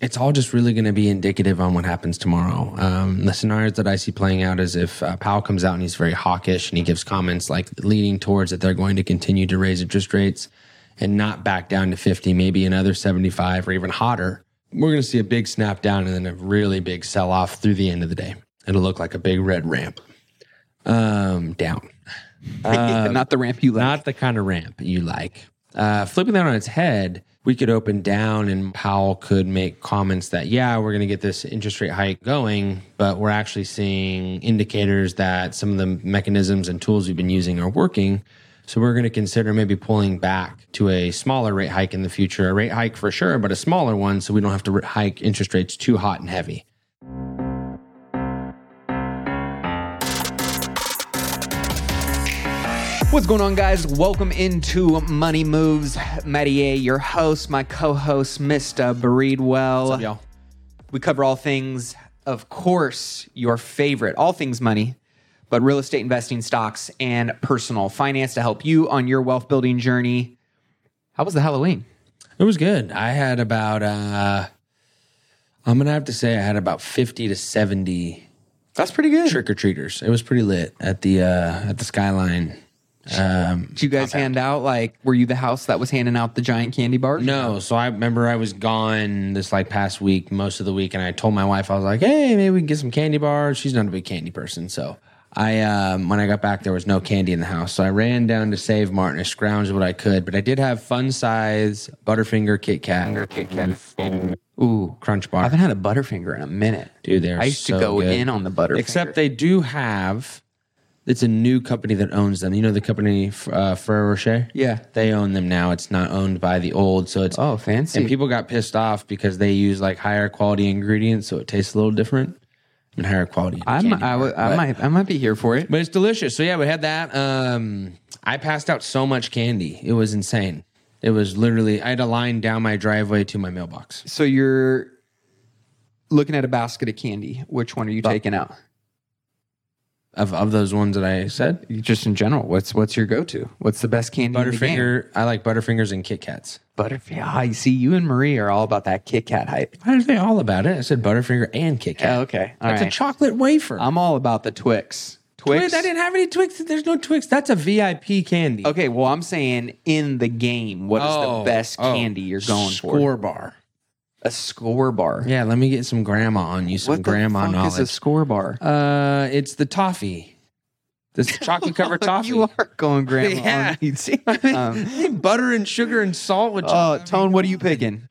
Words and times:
It's 0.00 0.16
all 0.16 0.32
just 0.32 0.52
really 0.52 0.72
going 0.72 0.84
to 0.84 0.92
be 0.92 1.08
indicative 1.08 1.60
on 1.60 1.72
what 1.72 1.84
happens 1.84 2.18
tomorrow. 2.18 2.74
Um, 2.78 3.24
the 3.24 3.32
scenarios 3.32 3.74
that 3.74 3.86
I 3.86 3.96
see 3.96 4.10
playing 4.10 4.42
out 4.42 4.58
is 4.58 4.74
if 4.74 5.02
uh, 5.02 5.16
Powell 5.16 5.40
comes 5.40 5.64
out 5.64 5.74
and 5.74 5.82
he's 5.82 5.94
very 5.94 6.12
hawkish 6.12 6.70
and 6.70 6.78
he 6.78 6.82
gives 6.82 7.04
comments 7.04 7.48
like 7.48 7.70
leaning 7.80 8.18
towards 8.18 8.50
that 8.50 8.60
they're 8.60 8.74
going 8.74 8.96
to 8.96 9.04
continue 9.04 9.46
to 9.46 9.56
raise 9.56 9.80
interest 9.80 10.12
rates 10.12 10.48
and 10.98 11.16
not 11.16 11.44
back 11.44 11.68
down 11.68 11.90
to 11.90 11.96
50, 11.96 12.34
maybe 12.34 12.64
another 12.64 12.92
75 12.92 13.68
or 13.68 13.72
even 13.72 13.90
hotter, 13.90 14.44
we're 14.72 14.90
going 14.90 15.02
to 15.02 15.08
see 15.08 15.20
a 15.20 15.24
big 15.24 15.46
snap 15.46 15.80
down 15.80 16.06
and 16.06 16.14
then 16.14 16.26
a 16.26 16.34
really 16.34 16.80
big 16.80 17.04
sell 17.04 17.30
off 17.30 17.62
through 17.62 17.74
the 17.74 17.88
end 17.88 18.02
of 18.02 18.08
the 18.08 18.14
day. 18.16 18.34
It'll 18.66 18.82
look 18.82 18.98
like 18.98 19.14
a 19.14 19.18
big 19.18 19.40
red 19.40 19.68
ramp 19.68 20.00
um, 20.86 21.52
down. 21.52 21.88
Uh, 22.64 23.08
not 23.12 23.30
the 23.30 23.38
ramp 23.38 23.62
you 23.62 23.72
like. 23.72 23.82
Not 23.82 24.04
the 24.04 24.12
kind 24.12 24.38
of 24.38 24.46
ramp 24.46 24.80
you 24.80 25.00
like. 25.00 25.46
Uh, 25.74 26.04
flipping 26.04 26.34
that 26.34 26.46
on 26.46 26.54
its 26.54 26.66
head, 26.66 27.24
we 27.44 27.54
could 27.54 27.68
open 27.68 28.00
down 28.00 28.48
and 28.48 28.72
Powell 28.72 29.16
could 29.16 29.46
make 29.46 29.80
comments 29.80 30.30
that, 30.30 30.46
yeah, 30.46 30.78
we're 30.78 30.92
going 30.92 31.00
to 31.00 31.06
get 31.06 31.20
this 31.20 31.44
interest 31.44 31.80
rate 31.80 31.90
hike 31.90 32.22
going, 32.22 32.80
but 32.96 33.18
we're 33.18 33.30
actually 33.30 33.64
seeing 33.64 34.40
indicators 34.42 35.14
that 35.14 35.54
some 35.54 35.70
of 35.70 35.76
the 35.76 35.86
mechanisms 35.86 36.68
and 36.68 36.80
tools 36.80 37.06
we've 37.06 37.16
been 37.16 37.30
using 37.30 37.60
are 37.60 37.68
working. 37.68 38.22
So 38.66 38.80
we're 38.80 38.94
going 38.94 39.04
to 39.04 39.10
consider 39.10 39.52
maybe 39.52 39.76
pulling 39.76 40.18
back 40.18 40.66
to 40.72 40.88
a 40.88 41.10
smaller 41.10 41.52
rate 41.52 41.68
hike 41.68 41.92
in 41.92 42.02
the 42.02 42.08
future, 42.08 42.48
a 42.48 42.54
rate 42.54 42.72
hike 42.72 42.96
for 42.96 43.10
sure, 43.10 43.38
but 43.38 43.52
a 43.52 43.56
smaller 43.56 43.94
one 43.94 44.22
so 44.22 44.32
we 44.32 44.40
don't 44.40 44.52
have 44.52 44.62
to 44.62 44.80
hike 44.80 45.20
interest 45.20 45.52
rates 45.52 45.76
too 45.76 45.98
hot 45.98 46.20
and 46.20 46.30
heavy. 46.30 46.64
What's 53.14 53.28
going 53.28 53.40
on, 53.40 53.54
guys? 53.54 53.86
Welcome 53.86 54.32
into 54.32 55.00
Money 55.02 55.44
Moves. 55.44 55.96
Matty 56.24 56.72
A, 56.72 56.74
your 56.74 56.98
host, 56.98 57.48
my 57.48 57.62
co-host, 57.62 58.42
Mr. 58.42 58.92
Breedwell. 58.92 59.90
What's 59.90 59.94
up, 59.94 60.00
y'all? 60.00 60.20
We 60.90 60.98
cover 60.98 61.22
all 61.22 61.36
things, 61.36 61.94
of 62.26 62.48
course, 62.48 63.28
your 63.32 63.56
favorite, 63.56 64.16
all 64.16 64.32
things 64.32 64.60
money, 64.60 64.96
but 65.48 65.62
real 65.62 65.78
estate 65.78 66.00
investing, 66.00 66.42
stocks, 66.42 66.90
and 66.98 67.40
personal 67.40 67.88
finance 67.88 68.34
to 68.34 68.42
help 68.42 68.64
you 68.64 68.90
on 68.90 69.06
your 69.06 69.22
wealth 69.22 69.46
building 69.46 69.78
journey. 69.78 70.36
How 71.12 71.22
was 71.22 71.34
the 71.34 71.40
Halloween? 71.40 71.84
It 72.40 72.42
was 72.42 72.56
good. 72.56 72.90
I 72.90 73.10
had 73.10 73.38
about 73.38 73.84
uh 73.84 74.48
I'm 75.64 75.78
gonna 75.78 75.92
have 75.92 76.06
to 76.06 76.12
say 76.12 76.36
I 76.36 76.40
had 76.40 76.56
about 76.56 76.80
fifty 76.80 77.28
to 77.28 77.36
seventy 77.36 78.28
That's 78.74 78.90
pretty 78.90 79.10
good. 79.10 79.30
trick 79.30 79.48
or 79.48 79.54
treaters. 79.54 80.02
It 80.02 80.10
was 80.10 80.20
pretty 80.20 80.42
lit 80.42 80.74
at 80.80 81.02
the 81.02 81.22
uh 81.22 81.68
at 81.68 81.78
the 81.78 81.84
skyline 81.84 82.58
um, 83.18 83.66
Did 83.66 83.82
you 83.82 83.88
guys 83.88 84.12
hand 84.12 84.36
out 84.36 84.62
like? 84.62 84.96
Were 85.04 85.14
you 85.14 85.26
the 85.26 85.34
house 85.34 85.66
that 85.66 85.78
was 85.78 85.90
handing 85.90 86.16
out 86.16 86.34
the 86.34 86.42
giant 86.42 86.74
candy 86.74 86.96
bars? 86.96 87.22
No. 87.22 87.58
So 87.58 87.76
I 87.76 87.86
remember 87.86 88.28
I 88.28 88.36
was 88.36 88.52
gone 88.52 89.34
this 89.34 89.52
like 89.52 89.68
past 89.68 90.00
week, 90.00 90.32
most 90.32 90.60
of 90.60 90.66
the 90.66 90.72
week, 90.72 90.94
and 90.94 91.02
I 91.02 91.12
told 91.12 91.34
my 91.34 91.44
wife 91.44 91.70
I 91.70 91.76
was 91.76 91.84
like, 91.84 92.00
"Hey, 92.00 92.34
maybe 92.36 92.50
we 92.50 92.60
can 92.60 92.66
get 92.66 92.78
some 92.78 92.90
candy 92.90 93.18
bars." 93.18 93.58
She's 93.58 93.74
not 93.74 93.86
a 93.86 93.90
big 93.90 94.04
candy 94.04 94.30
person, 94.30 94.68
so 94.68 94.96
I 95.34 95.60
um, 95.62 96.08
when 96.08 96.20
I 96.20 96.26
got 96.26 96.40
back 96.40 96.62
there 96.62 96.72
was 96.72 96.86
no 96.86 97.00
candy 97.00 97.32
in 97.32 97.40
the 97.40 97.46
house, 97.46 97.72
so 97.72 97.82
I 97.84 97.90
ran 97.90 98.26
down 98.26 98.50
to 98.52 98.56
Save 98.56 98.92
Mart. 98.92 99.18
I 99.18 99.22
scrounged 99.22 99.72
what 99.72 99.82
I 99.82 99.92
could, 99.92 100.24
but 100.24 100.34
I 100.34 100.40
did 100.40 100.58
have 100.58 100.82
fun 100.82 101.10
size 101.12 101.90
Butterfinger 102.06 102.60
Kit 102.60 102.82
Kat. 102.82 103.28
Kit 103.30 103.50
Kat. 103.50 104.38
Ooh, 104.62 104.96
Crunch 105.00 105.30
Bar. 105.30 105.40
I 105.40 105.42
haven't 105.44 105.58
had 105.58 105.72
a 105.72 105.74
Butterfinger 105.74 106.34
in 106.36 106.40
a 106.42 106.46
minute, 106.46 106.88
dude. 107.02 107.22
They're 107.22 107.40
I 107.40 107.46
used 107.46 107.64
so 107.64 107.74
to 107.74 107.80
go 107.80 108.00
good. 108.00 108.12
in 108.14 108.28
on 108.28 108.44
the 108.44 108.50
Butterfinger. 108.50 108.78
Except 108.78 109.14
they 109.16 109.28
do 109.28 109.60
have 109.62 110.42
it's 111.06 111.22
a 111.22 111.28
new 111.28 111.60
company 111.60 111.94
that 111.94 112.12
owns 112.12 112.40
them. 112.40 112.54
You 112.54 112.62
know 112.62 112.72
the 112.72 112.80
company 112.80 113.30
uh, 113.52 113.74
Ferrero 113.74 114.10
Rocher. 114.10 114.48
Yeah, 114.54 114.80
they 114.92 115.12
own 115.12 115.32
them 115.32 115.48
now. 115.48 115.70
It's 115.70 115.90
not 115.90 116.10
owned 116.10 116.40
by 116.40 116.58
the 116.58 116.72
old, 116.72 117.08
so 117.08 117.22
it's 117.22 117.38
oh 117.38 117.56
fancy. 117.56 118.00
And 118.00 118.08
people 118.08 118.28
got 118.28 118.48
pissed 118.48 118.74
off 118.74 119.06
because 119.06 119.38
they 119.38 119.52
use 119.52 119.80
like 119.80 119.98
higher 119.98 120.28
quality 120.28 120.68
ingredients, 120.68 121.26
so 121.26 121.38
it 121.38 121.48
tastes 121.48 121.74
a 121.74 121.78
little 121.78 121.92
different 121.92 122.38
and 122.96 123.06
higher 123.06 123.26
quality. 123.26 123.62
I'm, 123.66 123.92
I, 123.92 123.98
bar, 123.98 124.38
I 124.38 124.56
might 124.56 124.82
I 124.82 124.88
might 124.88 125.06
be 125.06 125.18
here 125.18 125.36
for 125.36 125.56
it, 125.56 125.70
but 125.70 125.80
it's 125.80 125.88
delicious. 125.88 126.36
So 126.36 126.42
yeah, 126.42 126.56
we 126.56 126.66
had 126.66 126.82
that. 126.82 127.14
Um, 127.14 127.98
I 128.22 128.38
passed 128.38 128.70
out 128.70 128.82
so 128.82 129.06
much 129.06 129.30
candy, 129.30 129.80
it 129.82 129.92
was 129.92 130.14
insane. 130.14 130.64
It 131.02 131.10
was 131.10 131.36
literally 131.36 131.82
I 131.82 131.90
had 131.90 132.00
a 132.00 132.06
line 132.06 132.40
down 132.40 132.62
my 132.62 132.76
driveway 132.76 133.24
to 133.24 133.38
my 133.38 133.50
mailbox. 133.50 134.04
So 134.06 134.22
you're 134.22 134.86
looking 136.10 136.34
at 136.34 136.44
a 136.44 136.48
basket 136.48 136.88
of 136.88 136.96
candy. 136.96 137.44
Which 137.48 137.76
one 137.76 137.88
are 137.88 137.92
you 137.92 138.00
but, 138.00 138.10
taking 138.10 138.32
out? 138.32 138.54
Of, 140.16 140.32
of 140.34 140.52
those 140.52 140.72
ones 140.72 140.96
that 140.96 141.04
I 141.04 141.28
said? 141.28 141.66
Just 141.80 142.06
in 142.06 142.14
general, 142.14 142.46
what's 142.46 142.74
what's 142.74 142.96
your 142.96 143.06
go 143.06 143.24
to? 143.24 143.48
What's 143.58 143.80
the 143.80 143.88
best 143.88 144.12
candy? 144.12 144.38
Butterfinger. 144.38 145.10
I 145.14 145.24
like 145.24 145.42
Butterfingers 145.42 145.92
and 145.92 146.04
Kit 146.04 146.20
Kats. 146.20 146.60
Butterfinger. 146.76 147.22
Ah, 147.22 147.42
you 147.42 147.54
see, 147.54 147.70
you 147.70 147.94
and 147.94 148.06
Marie 148.06 148.38
are 148.38 148.50
all 148.50 148.64
about 148.64 148.84
that 148.84 149.04
Kit 149.04 149.26
Kat 149.26 149.48
hype. 149.48 149.76
Why 149.84 149.96
are 149.96 150.02
they 150.02 150.16
all 150.16 150.40
about 150.40 150.66
it? 150.66 150.78
I 150.78 150.80
said 150.80 151.02
Butterfinger 151.02 151.50
and 151.54 151.78
Kit 151.78 151.98
Kat. 151.98 152.18
Oh, 152.18 152.20
okay, 152.22 152.54
all 152.60 152.70
That's 152.70 152.82
right. 152.82 152.88
a 152.88 152.90
chocolate 152.90 153.36
wafer. 153.36 153.78
I'm 153.78 153.98
all 153.98 154.16
about 154.16 154.42
the 154.42 154.50
Twix. 154.50 155.18
Twix. 155.36 155.60
Twix. 155.60 155.74
I 155.74 155.82
didn't 155.82 155.98
have 155.98 156.14
any 156.14 156.26
Twix. 156.26 156.58
There's 156.58 156.86
no 156.86 156.96
Twix. 156.96 157.26
That's 157.26 157.50
a 157.50 157.54
VIP 157.54 158.26
candy. 158.26 158.66
Okay, 158.66 158.88
well, 158.88 159.06
I'm 159.06 159.22
saying 159.22 159.76
in 159.84 160.18
the 160.18 160.28
game, 160.28 160.88
what 160.88 161.02
is 161.02 161.08
oh, 161.10 161.38
the 161.38 161.44
best 161.44 161.76
oh, 161.78 161.92
candy 161.92 162.22
you're 162.22 162.40
going 162.40 162.70
score 162.70 162.92
for? 162.92 163.18
Skor 163.18 163.20
bar. 163.20 163.54
A 164.24 164.28
Skor 164.28 164.94
bar. 164.94 165.22
Yeah, 165.26 165.44
let 165.44 165.58
me 165.58 165.68
get 165.68 165.84
some 165.84 166.02
grandma 166.02 166.40
on 166.40 166.68
you. 166.68 166.78
Some 166.78 166.94
what 166.94 167.02
grandma 167.02 167.40
the 167.40 167.46
fuck 167.46 167.52
knowledge. 167.52 167.80
is 167.80 167.96
a 167.96 168.00
Skor 168.00 168.26
bar? 168.26 168.56
Uh, 168.60 169.28
it's 169.30 169.54
the 169.56 169.66
toffee. 169.66 170.38
This 171.12 171.38
chocolate 171.42 171.76
covered 171.76 172.00
toffee. 172.00 172.28
you 172.28 172.42
are 172.42 172.70
going 172.76 173.04
grandma. 173.04 173.76
Yeah. 173.82 174.16
On 174.26 174.54
um, 174.54 175.16
butter 175.16 175.52
and 175.52 175.68
sugar 175.68 176.00
and 176.00 176.16
salt 176.16 176.54
with 176.54 176.64
chocolate. 176.66 177.02
Uh, 177.02 177.04
Tone, 177.04 177.32
what 177.32 177.44
are 177.44 177.48
you 177.48 177.58
picking? 177.58 178.08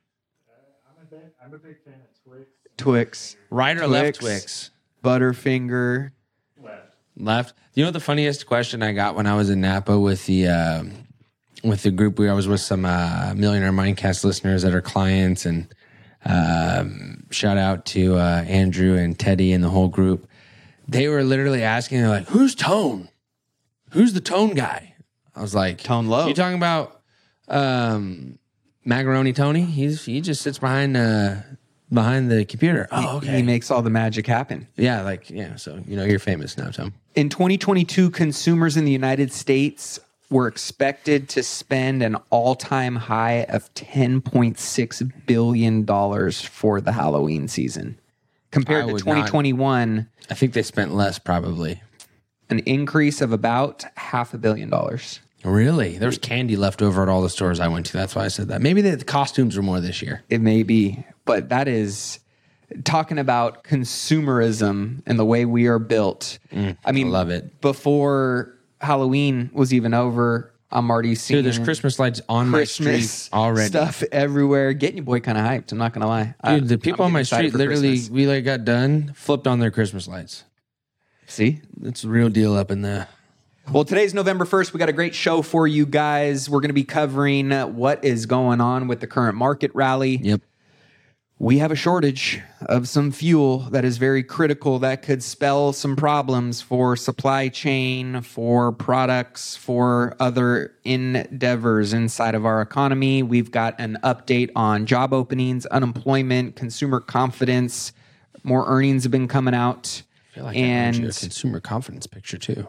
I'm, 0.87 1.01
a 1.01 1.05
big, 1.05 1.19
I'm 1.43 1.53
a 1.53 1.57
big 1.57 1.83
fan 1.83 1.95
of 1.95 2.23
Twix. 2.23 2.49
Twix. 2.77 3.35
Right 3.49 3.75
or 3.75 3.87
Twix, 3.87 3.91
left 3.91 4.19
Twix? 4.19 4.71
Butterfinger. 5.03 6.11
Left. 6.61 6.95
Left. 7.17 7.53
You 7.73 7.83
know 7.85 7.91
the 7.91 7.99
funniest 7.99 8.45
question 8.45 8.83
I 8.83 8.93
got 8.93 9.15
when 9.15 9.25
I 9.25 9.35
was 9.35 9.49
in 9.49 9.61
Napa 9.61 9.99
with 9.99 10.27
the 10.27 10.47
uh, 10.47 10.83
with 11.63 11.83
the 11.83 11.91
group 11.91 12.19
we 12.19 12.29
I 12.29 12.33
was 12.33 12.47
with 12.47 12.61
some 12.61 12.85
uh, 12.85 13.33
Millionaire 13.35 13.71
Mindcast 13.71 14.23
listeners 14.23 14.61
that 14.61 14.73
are 14.73 14.81
clients 14.81 15.45
and 15.45 15.67
um, 16.25 17.25
shout 17.31 17.57
out 17.57 17.85
to 17.87 18.15
uh, 18.15 18.43
Andrew 18.47 18.95
and 18.97 19.17
Teddy 19.17 19.51
and 19.53 19.63
the 19.63 19.69
whole 19.69 19.89
group 19.89 20.27
they 20.87 21.07
were 21.07 21.23
literally 21.23 21.63
asking, 21.63 21.99
they're 21.99 22.09
like, 22.09 22.27
who's 22.27 22.55
Tone? 22.55 23.09
Who's 23.91 24.13
the 24.13 24.21
Tone 24.21 24.53
guy? 24.53 24.95
I 25.35 25.41
was 25.41 25.55
like, 25.55 25.81
Tone 25.81 26.07
Low. 26.07 26.27
You 26.27 26.33
talking 26.33 26.57
about 26.57 27.01
um, 27.47 28.37
Macaroni 28.85 29.33
Tony? 29.33 29.61
He's 29.61 30.05
he 30.05 30.21
just 30.21 30.41
sits 30.41 30.59
behind 30.59 30.97
uh, 30.97 31.37
behind 31.91 32.31
the 32.31 32.45
computer. 32.45 32.87
Oh, 32.91 33.17
okay. 33.17 33.37
He 33.37 33.43
makes 33.43 33.71
all 33.71 33.81
the 33.81 33.89
magic 33.89 34.27
happen. 34.27 34.67
yeah, 34.75 35.01
like 35.01 35.29
yeah. 35.29 35.55
So 35.55 35.81
you 35.87 35.95
know 35.95 36.05
you're 36.05 36.19
famous 36.19 36.57
now, 36.57 36.69
Tom. 36.69 36.93
In 37.15 37.29
2022, 37.29 38.09
consumers 38.11 38.77
in 38.77 38.85
the 38.85 38.91
United 38.91 39.31
States 39.31 39.99
were 40.33 40.47
expected 40.47 41.29
to 41.29 41.43
spend 41.43 42.01
an 42.03 42.15
all-time 42.31 42.95
high 42.95 43.43
of 43.49 43.73
10.6 43.75 45.11
billion 45.25 45.85
dollars 45.85 46.41
for 46.41 46.81
the 46.81 46.91
Halloween 46.91 47.47
season. 47.47 47.97
Compared 48.51 48.83
I 48.83 48.87
to 48.87 48.93
would 48.93 49.05
not- 49.05 49.27
2021, 49.27 50.07
I 50.29 50.33
think 50.33 50.53
they 50.53 50.63
spent 50.63 50.93
less 50.93 51.19
probably. 51.19 51.81
an 52.49 52.59
increase 52.59 53.21
of 53.21 53.31
about 53.31 53.85
half 53.95 54.33
a 54.33 54.37
billion 54.37 54.69
dollars. 54.69 55.21
Really? 55.43 55.97
There 55.97 56.07
was 56.07 56.17
candy 56.17 56.55
left 56.55 56.81
over 56.81 57.01
at 57.03 57.09
all 57.09 57.21
the 57.21 57.29
stores 57.29 57.59
I 57.59 57.67
went 57.67 57.85
to. 57.87 57.93
That's 57.93 58.15
why 58.15 58.25
I 58.25 58.27
said 58.29 58.47
that. 58.49 58.61
Maybe 58.61 58.81
the, 58.81 59.03
costumes 59.03 59.57
were 59.57 59.63
more 59.63 59.79
this 59.81 60.01
year. 60.01 60.23
It 60.29 60.39
may 60.41 60.63
be, 60.63 61.03
but 61.25 61.49
that 61.49 61.67
is 61.67 62.19
talking 62.85 63.19
about 63.19 63.63
consumerism 63.65 65.01
and 65.05 65.19
the 65.19 65.25
way 65.25 65.45
we 65.45 65.67
are 65.67 65.79
built. 65.79 66.39
I 66.51 66.91
mean, 66.91 67.07
Mm, 67.07 67.11
love 67.11 67.29
it. 67.29 67.59
Before 67.61 68.53
Halloween 68.83 69.49
was 69.53 69.73
even 69.73 69.93
over, 69.93 70.53
I'm 70.71 70.89
already 70.89 71.15
seeing 71.15 71.39
Dude, 71.39 71.45
there's 71.45 71.59
Christmas 71.59 71.99
lights 71.99 72.21
on 72.27 72.51
Christmas 72.51 72.85
my 72.87 72.99
street 72.99 73.29
already. 73.37 73.69
stuff 73.69 74.03
everywhere. 74.11 74.73
Getting 74.73 74.97
your 74.97 75.05
boy 75.05 75.19
kind 75.19 75.37
of 75.37 75.43
hyped. 75.45 75.71
I'm 75.71 75.77
not 75.77 75.93
gonna 75.93 76.07
lie, 76.07 76.35
Dude, 76.45 76.67
the 76.67 76.75
I'm 76.75 76.79
people 76.79 77.05
on 77.05 77.11
my 77.11 77.23
street 77.23 77.53
literally, 77.53 77.89
Christmas. 77.97 78.09
we 78.09 78.27
like 78.27 78.43
got 78.43 78.65
done, 78.65 79.13
flipped 79.15 79.47
on 79.47 79.59
their 79.59 79.71
Christmas 79.71 80.07
lights. 80.07 80.43
see. 81.27 81.61
It's 81.83 82.01
the 82.03 82.09
real 82.09 82.29
deal 82.29 82.55
up 82.55 82.71
in 82.71 82.81
there. 82.81 83.07
Well, 83.71 83.85
today's 83.85 84.13
November 84.13 84.43
1st. 84.43 84.73
We 84.73 84.77
got 84.77 84.89
a 84.89 84.93
great 84.93 85.15
show 85.15 85.41
for 85.41 85.65
you 85.67 85.85
guys. 85.85 86.49
We're 86.49 86.59
going 86.59 86.67
to 86.69 86.73
be 86.73 86.83
covering 86.83 87.53
uh, 87.53 87.65
what 87.67 88.03
is 88.03 88.25
going 88.25 88.59
on 88.59 88.89
with 88.89 88.99
the 88.99 89.07
current 89.07 89.37
market 89.37 89.71
rally. 89.73 90.17
Yep. 90.21 90.41
We 91.39 91.57
have 91.57 91.71
a 91.71 91.75
shortage 91.75 92.41
of 92.67 92.87
some 92.87 93.11
fuel 93.11 93.59
that 93.71 93.83
is 93.83 93.97
very 93.97 94.23
critical 94.23 94.79
that 94.79 95.01
could 95.01 95.21
spell 95.21 95.73
some 95.73 95.95
problems 95.95 96.61
for 96.61 96.95
supply 96.95 97.49
chain, 97.49 98.21
for 98.21 98.71
products, 98.71 99.55
for 99.55 100.15
other 100.19 100.73
endeavors 100.85 101.91
inside 101.91 102.35
of 102.35 102.45
our 102.45 102.61
economy. 102.61 103.23
We've 103.23 103.51
got 103.51 103.75
an 103.79 103.97
update 104.03 104.51
on 104.55 104.85
job 104.85 105.13
openings, 105.13 105.65
unemployment, 105.65 106.55
consumer 106.55 106.99
confidence. 106.99 107.91
More 108.43 108.65
earnings 108.67 109.03
have 109.03 109.11
been 109.11 109.27
coming 109.27 109.53
out. 109.55 110.03
I 110.31 110.35
feel 110.35 110.43
like 110.45 110.55
I 110.55 110.59
and 110.59 110.95
and 110.95 111.05
a 111.05 111.13
consumer 111.13 111.59
confidence 111.59 112.07
picture 112.07 112.37
too. 112.37 112.67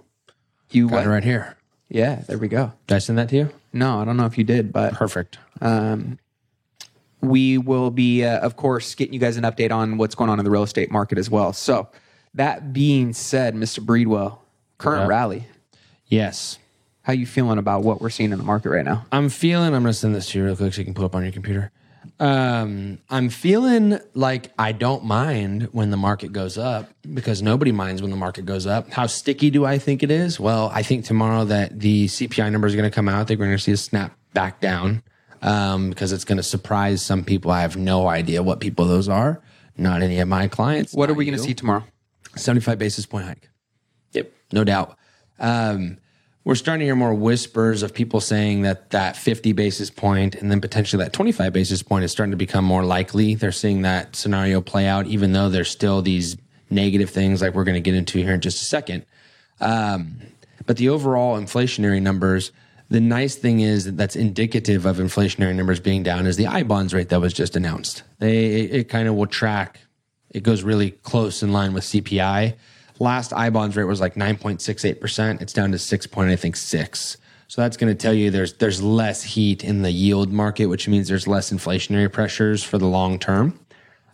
you 0.70 0.88
Got 0.88 0.96
what? 0.96 1.05
it 1.06 1.08
right 1.11 1.25
here. 1.25 1.56
Yeah, 1.88 2.22
there 2.26 2.38
we 2.38 2.49
go. 2.49 2.72
Did 2.87 2.94
I 2.96 2.99
send 2.99 3.19
that 3.19 3.28
to 3.28 3.37
you? 3.37 3.50
No, 3.72 4.00
I 4.00 4.05
don't 4.05 4.16
know 4.16 4.26
if 4.26 4.37
you 4.38 4.44
did, 4.44 4.72
but 4.72 4.94
Perfect. 4.94 5.38
Um, 5.61 6.19
we 7.29 7.59
will 7.59 7.91
be, 7.91 8.25
uh, 8.25 8.38
of 8.41 8.56
course, 8.56 8.94
getting 8.94 9.15
you 9.15 9.21
guys 9.21 9.37
an 9.37 9.44
update 9.44 9.73
on 9.73 9.97
what's 9.99 10.15
going 10.15 10.31
on 10.31 10.38
in 10.38 10.44
the 10.44 10.50
real 10.50 10.62
estate 10.62 10.91
market 10.91 11.19
as 11.19 11.29
well. 11.31 11.53
So, 11.53 11.88
that 12.35 12.73
being 12.73 13.12
said, 13.12 13.55
Mr. 13.55 13.79
Breedwell, 13.85 14.38
current 14.79 15.03
Yeah. 15.03 15.09
rally, 15.09 15.47
Yes. 16.09 16.59
how 17.03 17.12
you 17.12 17.26
feeling 17.26 17.59
about 17.59 17.82
what 17.85 18.00
we're 18.00 18.11
seeing 18.11 18.32
in 18.32 18.38
the 18.38 18.44
market 18.44 18.71
right 18.71 18.85
now? 18.85 19.06
I'm 19.12 19.29
feeling. 19.29 19.75
I'm 19.75 19.82
gonna 19.82 19.93
send 19.93 20.15
this 20.15 20.29
to 20.31 20.38
you 20.38 20.44
real 20.44 20.56
quick 20.56 20.75
so 20.75 20.81
you 20.81 20.85
can 20.85 20.94
pull 20.94 21.05
up 21.05 21.15
on 21.15 21.23
your 21.23 21.32
computer. 21.32 21.71
Um, 22.21 22.99
I'm 23.11 23.29
feeling 23.29 23.99
like 24.15 24.53
I 24.59 24.73
don't 24.73 25.05
mind 25.05 25.69
when 25.73 25.91
the 25.91 25.97
market 25.97 26.32
goes 26.32 26.56
up 26.59 26.91
because 27.12 27.43
nobody 27.43 27.73
minds 27.73 28.03
when 28.03 28.11
the 28.11 28.17
market 28.17 28.44
goes 28.47 28.67
up. 28.67 28.91
How 28.93 29.06
sticky 29.06 29.50
do 29.50 29.65
I 29.65 29.79
think 29.79 30.03
it 30.03 30.11
is? 30.11 30.38
Well, 30.38 30.71
I 30.73 30.82
think 30.82 31.05
tomorrow 31.05 31.44
that 31.47 31.81
the 31.81 32.06
CPI 32.06 32.50
numbers 32.50 32.73
are 32.75 32.76
going 32.76 32.88
to 32.91 32.94
come 32.94 33.09
out. 33.09 33.26
They're 33.26 33.37
going 33.37 33.50
to 33.50 33.59
see 33.59 33.73
a 33.73 33.76
snap 33.76 34.17
back 34.32 34.61
down 34.61 35.03
um, 35.44 35.91
because 35.91 36.11
it's 36.11 36.25
going 36.25 36.38
to 36.38 36.43
surprise 36.43 37.02
some 37.02 37.23
people. 37.23 37.50
I 37.50 37.61
have 37.61 37.76
no 37.76 38.08
idea 38.08 38.43
what 38.43 38.58
people 38.58 38.87
those 38.87 39.08
are. 39.08 39.41
Not 39.76 40.02
any 40.02 40.19
of 40.19 40.26
my 40.26 40.49
clients. 40.49 40.94
What 40.94 41.11
are 41.11 41.14
we 41.14 41.25
going 41.25 41.37
to 41.37 41.43
see 41.43 41.55
tomorrow? 41.55 41.85
75 42.35 42.79
basis 42.79 43.06
point 43.06 43.26
hike. 43.26 43.50
Yep, 44.12 44.32
no 44.52 44.64
doubt. 44.64 44.96
Um, 45.38 45.99
we're 46.44 46.55
starting 46.55 46.81
to 46.81 46.85
hear 46.87 46.96
more 46.96 47.14
whispers 47.14 47.82
of 47.82 47.94
people 47.94 48.20
saying 48.20 48.62
that 48.62 48.91
that 48.91 49.17
50 49.17 49.52
basis 49.52 49.91
point 49.91 50.35
and 50.35 50.50
then 50.50 50.61
potentially 50.61 51.02
that 51.02 51.12
25 51.12 51.52
basis 51.52 51.82
point 51.82 52.05
is 52.05 52.12
starting 52.12 52.32
to 52.32 52.37
become 52.37 52.64
more 52.64 52.85
likely. 52.85 53.35
They're 53.35 53.52
seeing 53.52 53.82
that 53.82 54.17
scenario 54.17 54.61
play 54.61 54.87
out, 54.87 55.06
even 55.06 55.32
though 55.32 55.49
there's 55.49 55.70
still 55.70 56.02
these 56.02 56.37
negative 56.70 57.11
things 57.11 57.43
like 57.43 57.55
we're 57.55 57.64
going 57.64 57.75
to 57.75 57.81
get 57.81 57.94
into 57.94 58.19
here 58.19 58.35
in 58.35 58.40
just 58.40 58.62
a 58.62 58.64
second. 58.64 59.05
Um, 59.61 60.19
but 60.67 60.76
the 60.76 60.88
overall 60.88 61.38
inflationary 61.38 62.00
numbers, 62.00 62.52
the 62.88 63.00
nice 63.00 63.34
thing 63.36 63.60
is 63.60 63.84
that 63.84 63.96
that's 63.96 64.16
indicative 64.16 64.86
of 64.86 64.98
inflationary 64.98 65.54
numbers 65.54 65.81
being 65.81 66.02
down 66.02 66.26
is 66.26 66.36
the 66.36 66.46
I 66.46 66.62
bonds 66.62 66.92
rate 66.92 67.08
that 67.08 67.20
was 67.20 67.32
just 67.32 67.56
announced. 67.56 68.02
They 68.19 68.46
it, 68.46 68.75
it 68.75 68.88
kind 68.88 69.08
of 69.08 69.14
will 69.14 69.26
track. 69.26 69.81
It 70.31 70.42
goes 70.42 70.62
really 70.62 70.90
close 70.90 71.42
in 71.42 71.52
line 71.52 71.72
with 71.72 71.84
CPI. 71.84 72.54
Last 72.98 73.32
I 73.32 73.50
bonds 73.50 73.76
rate 73.76 73.84
was 73.84 74.00
like 74.00 74.16
nine 74.16 74.36
point 74.36 74.60
six 74.60 74.84
eight 74.84 75.00
percent. 75.00 75.40
It's 75.40 75.52
down 75.52 75.72
to 75.72 75.78
six 75.78 76.06
point 76.06 76.31
I 76.31 76.36
think 76.36 76.56
six. 76.56 77.16
So 77.48 77.60
that's 77.62 77.76
going 77.76 77.94
to 77.94 78.00
tell 78.00 78.14
you 78.14 78.31
there's 78.31 78.54
there's 78.54 78.82
less 78.82 79.22
heat 79.22 79.64
in 79.64 79.82
the 79.82 79.90
yield 79.90 80.32
market, 80.32 80.66
which 80.66 80.88
means 80.88 81.08
there's 81.08 81.26
less 81.26 81.50
inflationary 81.50 82.12
pressures 82.12 82.62
for 82.62 82.78
the 82.78 82.87
long 82.87 83.19
term. 83.19 83.58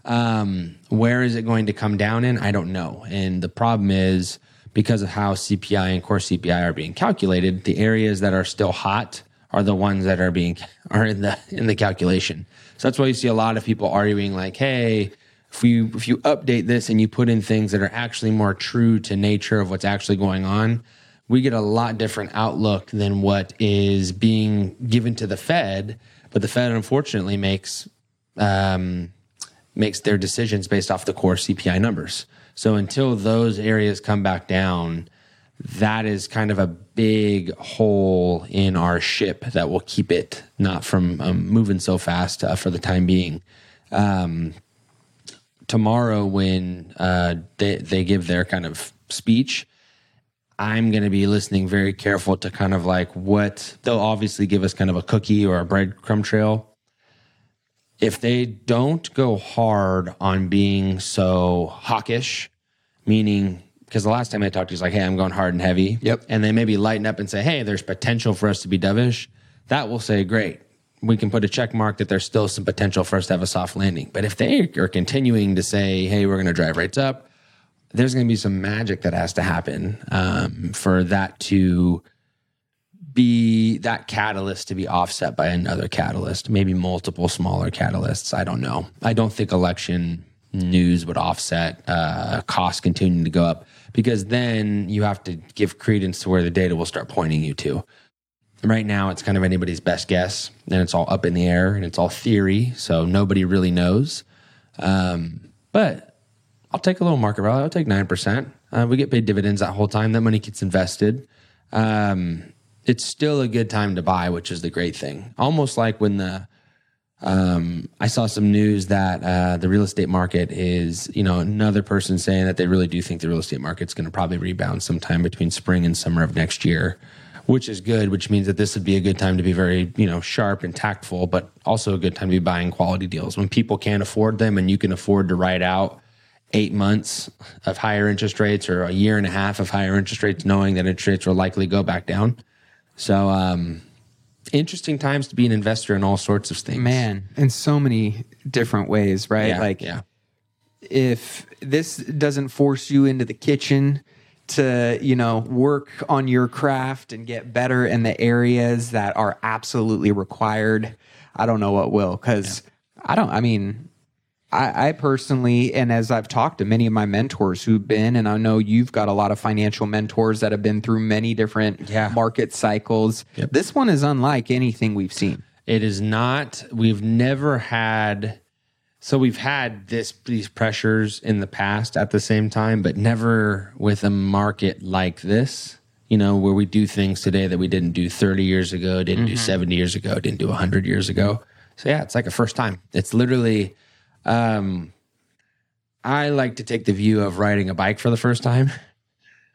Um, 0.04 0.76
where 0.88 1.22
is 1.22 1.34
it 1.36 1.42
going 1.42 1.66
to 1.66 1.72
come 1.72 1.96
down 1.96 2.24
in? 2.24 2.38
I 2.38 2.52
don't 2.52 2.72
know. 2.72 3.04
And 3.08 3.42
the 3.42 3.48
problem 3.48 3.90
is 3.90 4.38
because 4.72 5.02
of 5.02 5.08
how 5.08 5.34
CPI 5.34 5.94
and 5.94 6.02
core 6.02 6.18
CPI 6.18 6.64
are 6.64 6.72
being 6.72 6.94
calculated, 6.94 7.64
the 7.64 7.78
areas 7.78 8.20
that 8.20 8.32
are 8.32 8.44
still 8.44 8.72
hot 8.72 9.22
are 9.52 9.62
the 9.62 9.74
ones 9.74 10.04
that 10.04 10.20
are 10.20 10.30
being 10.30 10.56
are 10.90 11.04
in 11.04 11.22
the 11.22 11.38
in 11.50 11.66
the 11.66 11.74
calculation. 11.74 12.46
So 12.78 12.88
that's 12.88 12.98
why 12.98 13.06
you 13.06 13.14
see 13.14 13.28
a 13.28 13.34
lot 13.34 13.56
of 13.56 13.64
people 13.64 13.88
arguing 13.88 14.34
like, 14.34 14.56
hey, 14.56 15.12
if 15.52 15.64
you 15.64 15.90
if 15.94 16.08
you 16.08 16.18
update 16.18 16.66
this 16.66 16.88
and 16.88 17.00
you 17.00 17.08
put 17.08 17.28
in 17.28 17.42
things 17.42 17.72
that 17.72 17.82
are 17.82 17.90
actually 17.92 18.30
more 18.30 18.54
true 18.54 18.98
to 19.00 19.16
nature 19.16 19.60
of 19.60 19.70
what's 19.70 19.84
actually 19.84 20.16
going 20.16 20.44
on, 20.44 20.82
we 21.28 21.40
get 21.40 21.52
a 21.52 21.60
lot 21.60 21.98
different 21.98 22.30
outlook 22.34 22.86
than 22.90 23.22
what 23.22 23.52
is 23.58 24.12
being 24.12 24.76
given 24.86 25.14
to 25.16 25.26
the 25.26 25.36
Fed. 25.36 25.98
But 26.30 26.42
the 26.42 26.48
Fed 26.48 26.72
unfortunately 26.72 27.36
makes 27.36 27.88
um, 28.36 29.12
makes 29.74 30.00
their 30.00 30.18
decisions 30.18 30.68
based 30.68 30.90
off 30.90 31.04
the 31.04 31.12
core 31.12 31.34
CPI 31.34 31.80
numbers. 31.80 32.26
So 32.60 32.74
until 32.74 33.16
those 33.16 33.58
areas 33.58 34.00
come 34.00 34.22
back 34.22 34.46
down, 34.46 35.08
that 35.60 36.04
is 36.04 36.28
kind 36.28 36.50
of 36.50 36.58
a 36.58 36.66
big 36.66 37.56
hole 37.56 38.44
in 38.50 38.76
our 38.76 39.00
ship 39.00 39.46
that 39.54 39.70
will 39.70 39.80
keep 39.80 40.12
it 40.12 40.42
not 40.58 40.84
from 40.84 41.22
um, 41.22 41.46
moving 41.46 41.80
so 41.80 41.96
fast 41.96 42.44
uh, 42.44 42.56
for 42.56 42.68
the 42.68 42.78
time 42.78 43.06
being. 43.06 43.40
Um, 43.90 44.52
tomorrow, 45.68 46.26
when 46.26 46.92
uh, 46.98 47.36
they, 47.56 47.76
they 47.76 48.04
give 48.04 48.26
their 48.26 48.44
kind 48.44 48.66
of 48.66 48.92
speech, 49.08 49.66
I'm 50.58 50.90
going 50.90 51.04
to 51.04 51.08
be 51.08 51.26
listening 51.26 51.66
very 51.66 51.94
careful 51.94 52.36
to 52.36 52.50
kind 52.50 52.74
of 52.74 52.84
like 52.84 53.10
what 53.16 53.74
they'll 53.84 53.98
obviously 53.98 54.46
give 54.46 54.64
us 54.64 54.74
kind 54.74 54.90
of 54.90 54.96
a 54.96 55.02
cookie 55.02 55.46
or 55.46 55.60
a 55.60 55.64
breadcrumb 55.64 56.22
trail 56.22 56.69
if 58.00 58.20
they 58.20 58.46
don't 58.46 59.12
go 59.14 59.36
hard 59.36 60.14
on 60.20 60.48
being 60.48 61.00
so 61.00 61.66
hawkish, 61.66 62.50
meaning 63.06 63.62
because 63.90 64.04
the 64.04 64.10
last 64.10 64.30
time 64.30 64.44
I 64.44 64.50
talked 64.50 64.68
to 64.68 64.72
you, 64.72 64.76
he's 64.76 64.82
like, 64.82 64.92
hey, 64.92 65.02
I'm 65.02 65.16
going 65.16 65.32
hard 65.32 65.52
and 65.52 65.60
heavy. 65.60 65.98
Yep. 66.00 66.26
And 66.28 66.44
they 66.44 66.52
maybe 66.52 66.76
lighten 66.76 67.06
up 67.06 67.18
and 67.18 67.28
say, 67.28 67.42
hey, 67.42 67.64
there's 67.64 67.82
potential 67.82 68.34
for 68.34 68.48
us 68.48 68.62
to 68.62 68.68
be 68.68 68.78
dovish. 68.78 69.26
That 69.66 69.88
will 69.88 69.98
say, 69.98 70.22
great. 70.22 70.60
We 71.02 71.16
can 71.16 71.28
put 71.28 71.44
a 71.44 71.48
check 71.48 71.74
mark 71.74 71.98
that 71.98 72.08
there's 72.08 72.24
still 72.24 72.46
some 72.46 72.64
potential 72.64 73.02
for 73.02 73.16
us 73.16 73.26
to 73.26 73.32
have 73.32 73.42
a 73.42 73.48
soft 73.48 73.74
landing. 73.74 74.10
But 74.12 74.24
if 74.24 74.36
they 74.36 74.70
are 74.76 74.86
continuing 74.86 75.56
to 75.56 75.62
say, 75.64 76.06
hey, 76.06 76.26
we're 76.26 76.36
going 76.36 76.46
to 76.46 76.52
drive 76.52 76.76
rates 76.76 76.98
up, 76.98 77.28
there's 77.92 78.14
going 78.14 78.26
to 78.26 78.30
be 78.30 78.36
some 78.36 78.60
magic 78.60 79.02
that 79.02 79.12
has 79.12 79.32
to 79.32 79.42
happen 79.42 79.98
um, 80.12 80.72
for 80.72 81.02
that 81.02 81.40
to 81.40 82.00
be 83.12 83.78
that 83.78 84.08
catalyst 84.08 84.68
to 84.68 84.74
be 84.74 84.86
offset 84.86 85.36
by 85.36 85.48
another 85.48 85.88
catalyst, 85.88 86.50
maybe 86.50 86.74
multiple 86.74 87.28
smaller 87.28 87.70
catalysts. 87.70 88.32
I 88.32 88.44
don't 88.44 88.60
know. 88.60 88.86
I 89.02 89.12
don't 89.12 89.32
think 89.32 89.52
election 89.52 90.24
news 90.52 91.06
would 91.06 91.16
offset 91.16 91.82
uh, 91.86 92.42
costs 92.42 92.80
continuing 92.80 93.24
to 93.24 93.30
go 93.30 93.44
up 93.44 93.64
because 93.92 94.26
then 94.26 94.88
you 94.88 95.02
have 95.02 95.22
to 95.24 95.36
give 95.54 95.78
credence 95.78 96.20
to 96.20 96.28
where 96.28 96.42
the 96.42 96.50
data 96.50 96.76
will 96.76 96.86
start 96.86 97.08
pointing 97.08 97.42
you 97.42 97.54
to. 97.54 97.84
Right 98.62 98.84
now, 98.84 99.10
it's 99.10 99.22
kind 99.22 99.38
of 99.38 99.44
anybody's 99.44 99.80
best 99.80 100.06
guess, 100.06 100.50
and 100.70 100.82
it's 100.82 100.92
all 100.92 101.06
up 101.08 101.24
in 101.24 101.32
the 101.34 101.46
air 101.46 101.74
and 101.74 101.84
it's 101.84 101.98
all 101.98 102.10
theory, 102.10 102.72
so 102.76 103.06
nobody 103.06 103.44
really 103.44 103.70
knows. 103.70 104.22
Um, 104.78 105.40
but 105.72 106.18
I'll 106.70 106.80
take 106.80 107.00
a 107.00 107.04
little 107.04 107.16
market 107.16 107.42
rally. 107.42 107.62
I'll 107.62 107.70
take 107.70 107.86
9%. 107.86 108.50
Uh, 108.72 108.86
we 108.88 108.96
get 108.96 109.10
paid 109.10 109.24
dividends 109.24 109.60
that 109.60 109.72
whole 109.72 109.88
time. 109.88 110.12
That 110.12 110.20
money 110.20 110.38
gets 110.38 110.62
invested. 110.62 111.26
Um, 111.72 112.52
it's 112.84 113.04
still 113.04 113.40
a 113.40 113.48
good 113.48 113.70
time 113.70 113.94
to 113.96 114.02
buy, 114.02 114.30
which 114.30 114.50
is 114.50 114.62
the 114.62 114.70
great 114.70 114.96
thing. 114.96 115.34
Almost 115.38 115.76
like 115.76 116.00
when 116.00 116.16
the 116.16 116.48
um, 117.22 117.88
I 118.00 118.06
saw 118.06 118.26
some 118.26 118.50
news 118.50 118.86
that 118.86 119.22
uh, 119.22 119.58
the 119.58 119.68
real 119.68 119.82
estate 119.82 120.08
market 120.08 120.50
is, 120.50 121.10
you 121.14 121.22
know, 121.22 121.38
another 121.38 121.82
person 121.82 122.18
saying 122.18 122.46
that 122.46 122.56
they 122.56 122.66
really 122.66 122.86
do 122.86 123.02
think 123.02 123.20
the 123.20 123.28
real 123.28 123.38
estate 123.38 123.60
market's 123.60 123.92
going 123.92 124.06
to 124.06 124.10
probably 124.10 124.38
rebound 124.38 124.82
sometime 124.82 125.22
between 125.22 125.50
spring 125.50 125.84
and 125.84 125.96
summer 125.96 126.22
of 126.22 126.34
next 126.34 126.64
year, 126.64 126.98
which 127.44 127.68
is 127.68 127.82
good, 127.82 128.08
which 128.08 128.30
means 128.30 128.46
that 128.46 128.56
this 128.56 128.74
would 128.74 128.84
be 128.84 128.96
a 128.96 129.00
good 129.00 129.18
time 129.18 129.36
to 129.36 129.42
be 129.42 129.52
very, 129.52 129.92
you 129.96 130.06
know, 130.06 130.22
sharp 130.22 130.62
and 130.62 130.74
tactful, 130.74 131.26
but 131.26 131.50
also 131.66 131.94
a 131.94 131.98
good 131.98 132.16
time 132.16 132.28
to 132.28 132.32
be 132.32 132.38
buying 132.38 132.70
quality 132.70 133.06
deals 133.06 133.36
when 133.36 133.50
people 133.50 133.76
can't 133.76 134.02
afford 134.02 134.38
them 134.38 134.56
and 134.56 134.70
you 134.70 134.78
can 134.78 134.90
afford 134.90 135.28
to 135.28 135.34
ride 135.34 135.62
out 135.62 136.00
eight 136.52 136.72
months 136.72 137.30
of 137.66 137.76
higher 137.76 138.08
interest 138.08 138.40
rates 138.40 138.68
or 138.68 138.84
a 138.84 138.90
year 138.90 139.18
and 139.18 139.26
a 139.26 139.30
half 139.30 139.60
of 139.60 139.68
higher 139.68 139.96
interest 139.96 140.22
rates, 140.22 140.46
knowing 140.46 140.74
that 140.74 140.86
interest 140.86 141.06
rates 141.06 141.26
will 141.26 141.34
likely 141.34 141.66
go 141.66 141.82
back 141.82 142.06
down. 142.06 142.36
So, 143.00 143.30
um, 143.30 143.80
interesting 144.52 144.98
times 144.98 145.28
to 145.28 145.34
be 145.34 145.46
an 145.46 145.52
investor 145.52 145.96
in 145.96 146.04
all 146.04 146.18
sorts 146.18 146.50
of 146.50 146.58
things. 146.58 146.80
Man, 146.80 147.30
in 147.34 147.48
so 147.48 147.80
many 147.80 148.24
different 148.48 148.90
ways, 148.90 149.30
right? 149.30 149.48
yeah, 149.48 149.58
like 149.58 149.80
yeah, 149.80 150.02
if 150.82 151.46
this 151.60 151.96
doesn't 151.96 152.48
force 152.48 152.90
you 152.90 153.06
into 153.06 153.24
the 153.24 153.32
kitchen 153.32 154.02
to 154.48 154.98
you 155.00 155.16
know 155.16 155.38
work 155.38 155.88
on 156.10 156.28
your 156.28 156.46
craft 156.46 157.14
and 157.14 157.26
get 157.26 157.54
better 157.54 157.86
in 157.86 158.02
the 158.02 158.20
areas 158.20 158.90
that 158.90 159.16
are 159.16 159.38
absolutely 159.44 160.10
required 160.10 160.96
i 161.36 161.46
don't 161.46 161.60
know 161.60 161.70
what 161.70 161.92
will 161.92 162.16
because 162.16 162.64
i 163.04 163.14
don't 163.14 163.30
i 163.30 163.38
mean 163.38 163.89
I, 164.52 164.88
I 164.88 164.92
personally 164.92 165.72
and 165.74 165.92
as 165.92 166.10
i've 166.10 166.26
talked 166.28 166.58
to 166.58 166.64
many 166.64 166.86
of 166.86 166.92
my 166.92 167.06
mentors 167.06 167.62
who've 167.62 167.86
been 167.86 168.16
and 168.16 168.28
i 168.28 168.36
know 168.36 168.58
you've 168.58 168.92
got 168.92 169.08
a 169.08 169.12
lot 169.12 169.30
of 169.30 169.38
financial 169.38 169.86
mentors 169.86 170.40
that 170.40 170.50
have 170.52 170.62
been 170.62 170.80
through 170.80 171.00
many 171.00 171.34
different 171.34 171.88
Yeah. 171.88 172.10
market 172.14 172.52
cycles 172.52 173.24
this 173.52 173.74
one 173.74 173.88
is 173.88 174.02
unlike 174.02 174.50
anything 174.50 174.94
we've 174.94 175.12
seen 175.12 175.42
It 175.66 175.84
is 175.84 176.00
not. 176.00 176.64
We've 176.72 177.00
never 177.02 177.58
had. 177.58 178.40
So 178.98 179.18
we've 179.18 179.36
had 179.38 179.86
this 179.86 180.12
these 180.24 180.48
pressures 180.48 181.20
in 181.20 181.38
the 181.38 181.46
past 181.46 181.96
at 181.96 182.10
the 182.10 182.18
same 182.18 182.50
time, 182.50 182.82
but 182.82 182.96
never 182.96 183.72
with 183.76 184.02
a 184.02 184.10
market 184.10 184.82
like 184.82 185.20
this. 185.20 185.78
You 186.08 186.18
know, 186.18 186.34
where 186.36 186.52
we 186.54 186.66
do 186.66 186.88
things 186.88 187.20
today 187.20 187.46
that 187.46 187.58
we 187.58 187.68
didn't 187.68 187.92
do 187.92 188.10
30 188.10 188.42
years 188.42 188.72
ago, 188.72 189.04
didn't 189.04 189.26
do 189.26 189.34
mm-hmm. 189.34 189.52
70 189.70 189.76
years 189.76 189.94
ago, 189.94 190.18
didn't 190.18 190.38
do 190.40 190.48
100 190.48 190.84
years 190.86 191.08
ago. 191.08 191.40
So 191.76 191.88
yeah, 191.88 192.02
it's 192.02 192.16
like 192.16 192.26
a 192.26 192.32
first 192.32 192.56
time. 192.56 192.80
It's 192.92 193.14
literally. 193.14 193.76
Um, 194.24 194.92
I 196.02 196.30
like 196.30 196.56
to 196.56 196.64
take 196.64 196.84
the 196.84 196.92
view 196.92 197.22
of 197.22 197.38
riding 197.38 197.68
a 197.68 197.74
bike 197.74 197.98
for 197.98 198.10
the 198.10 198.16
first 198.16 198.42
time. 198.42 198.70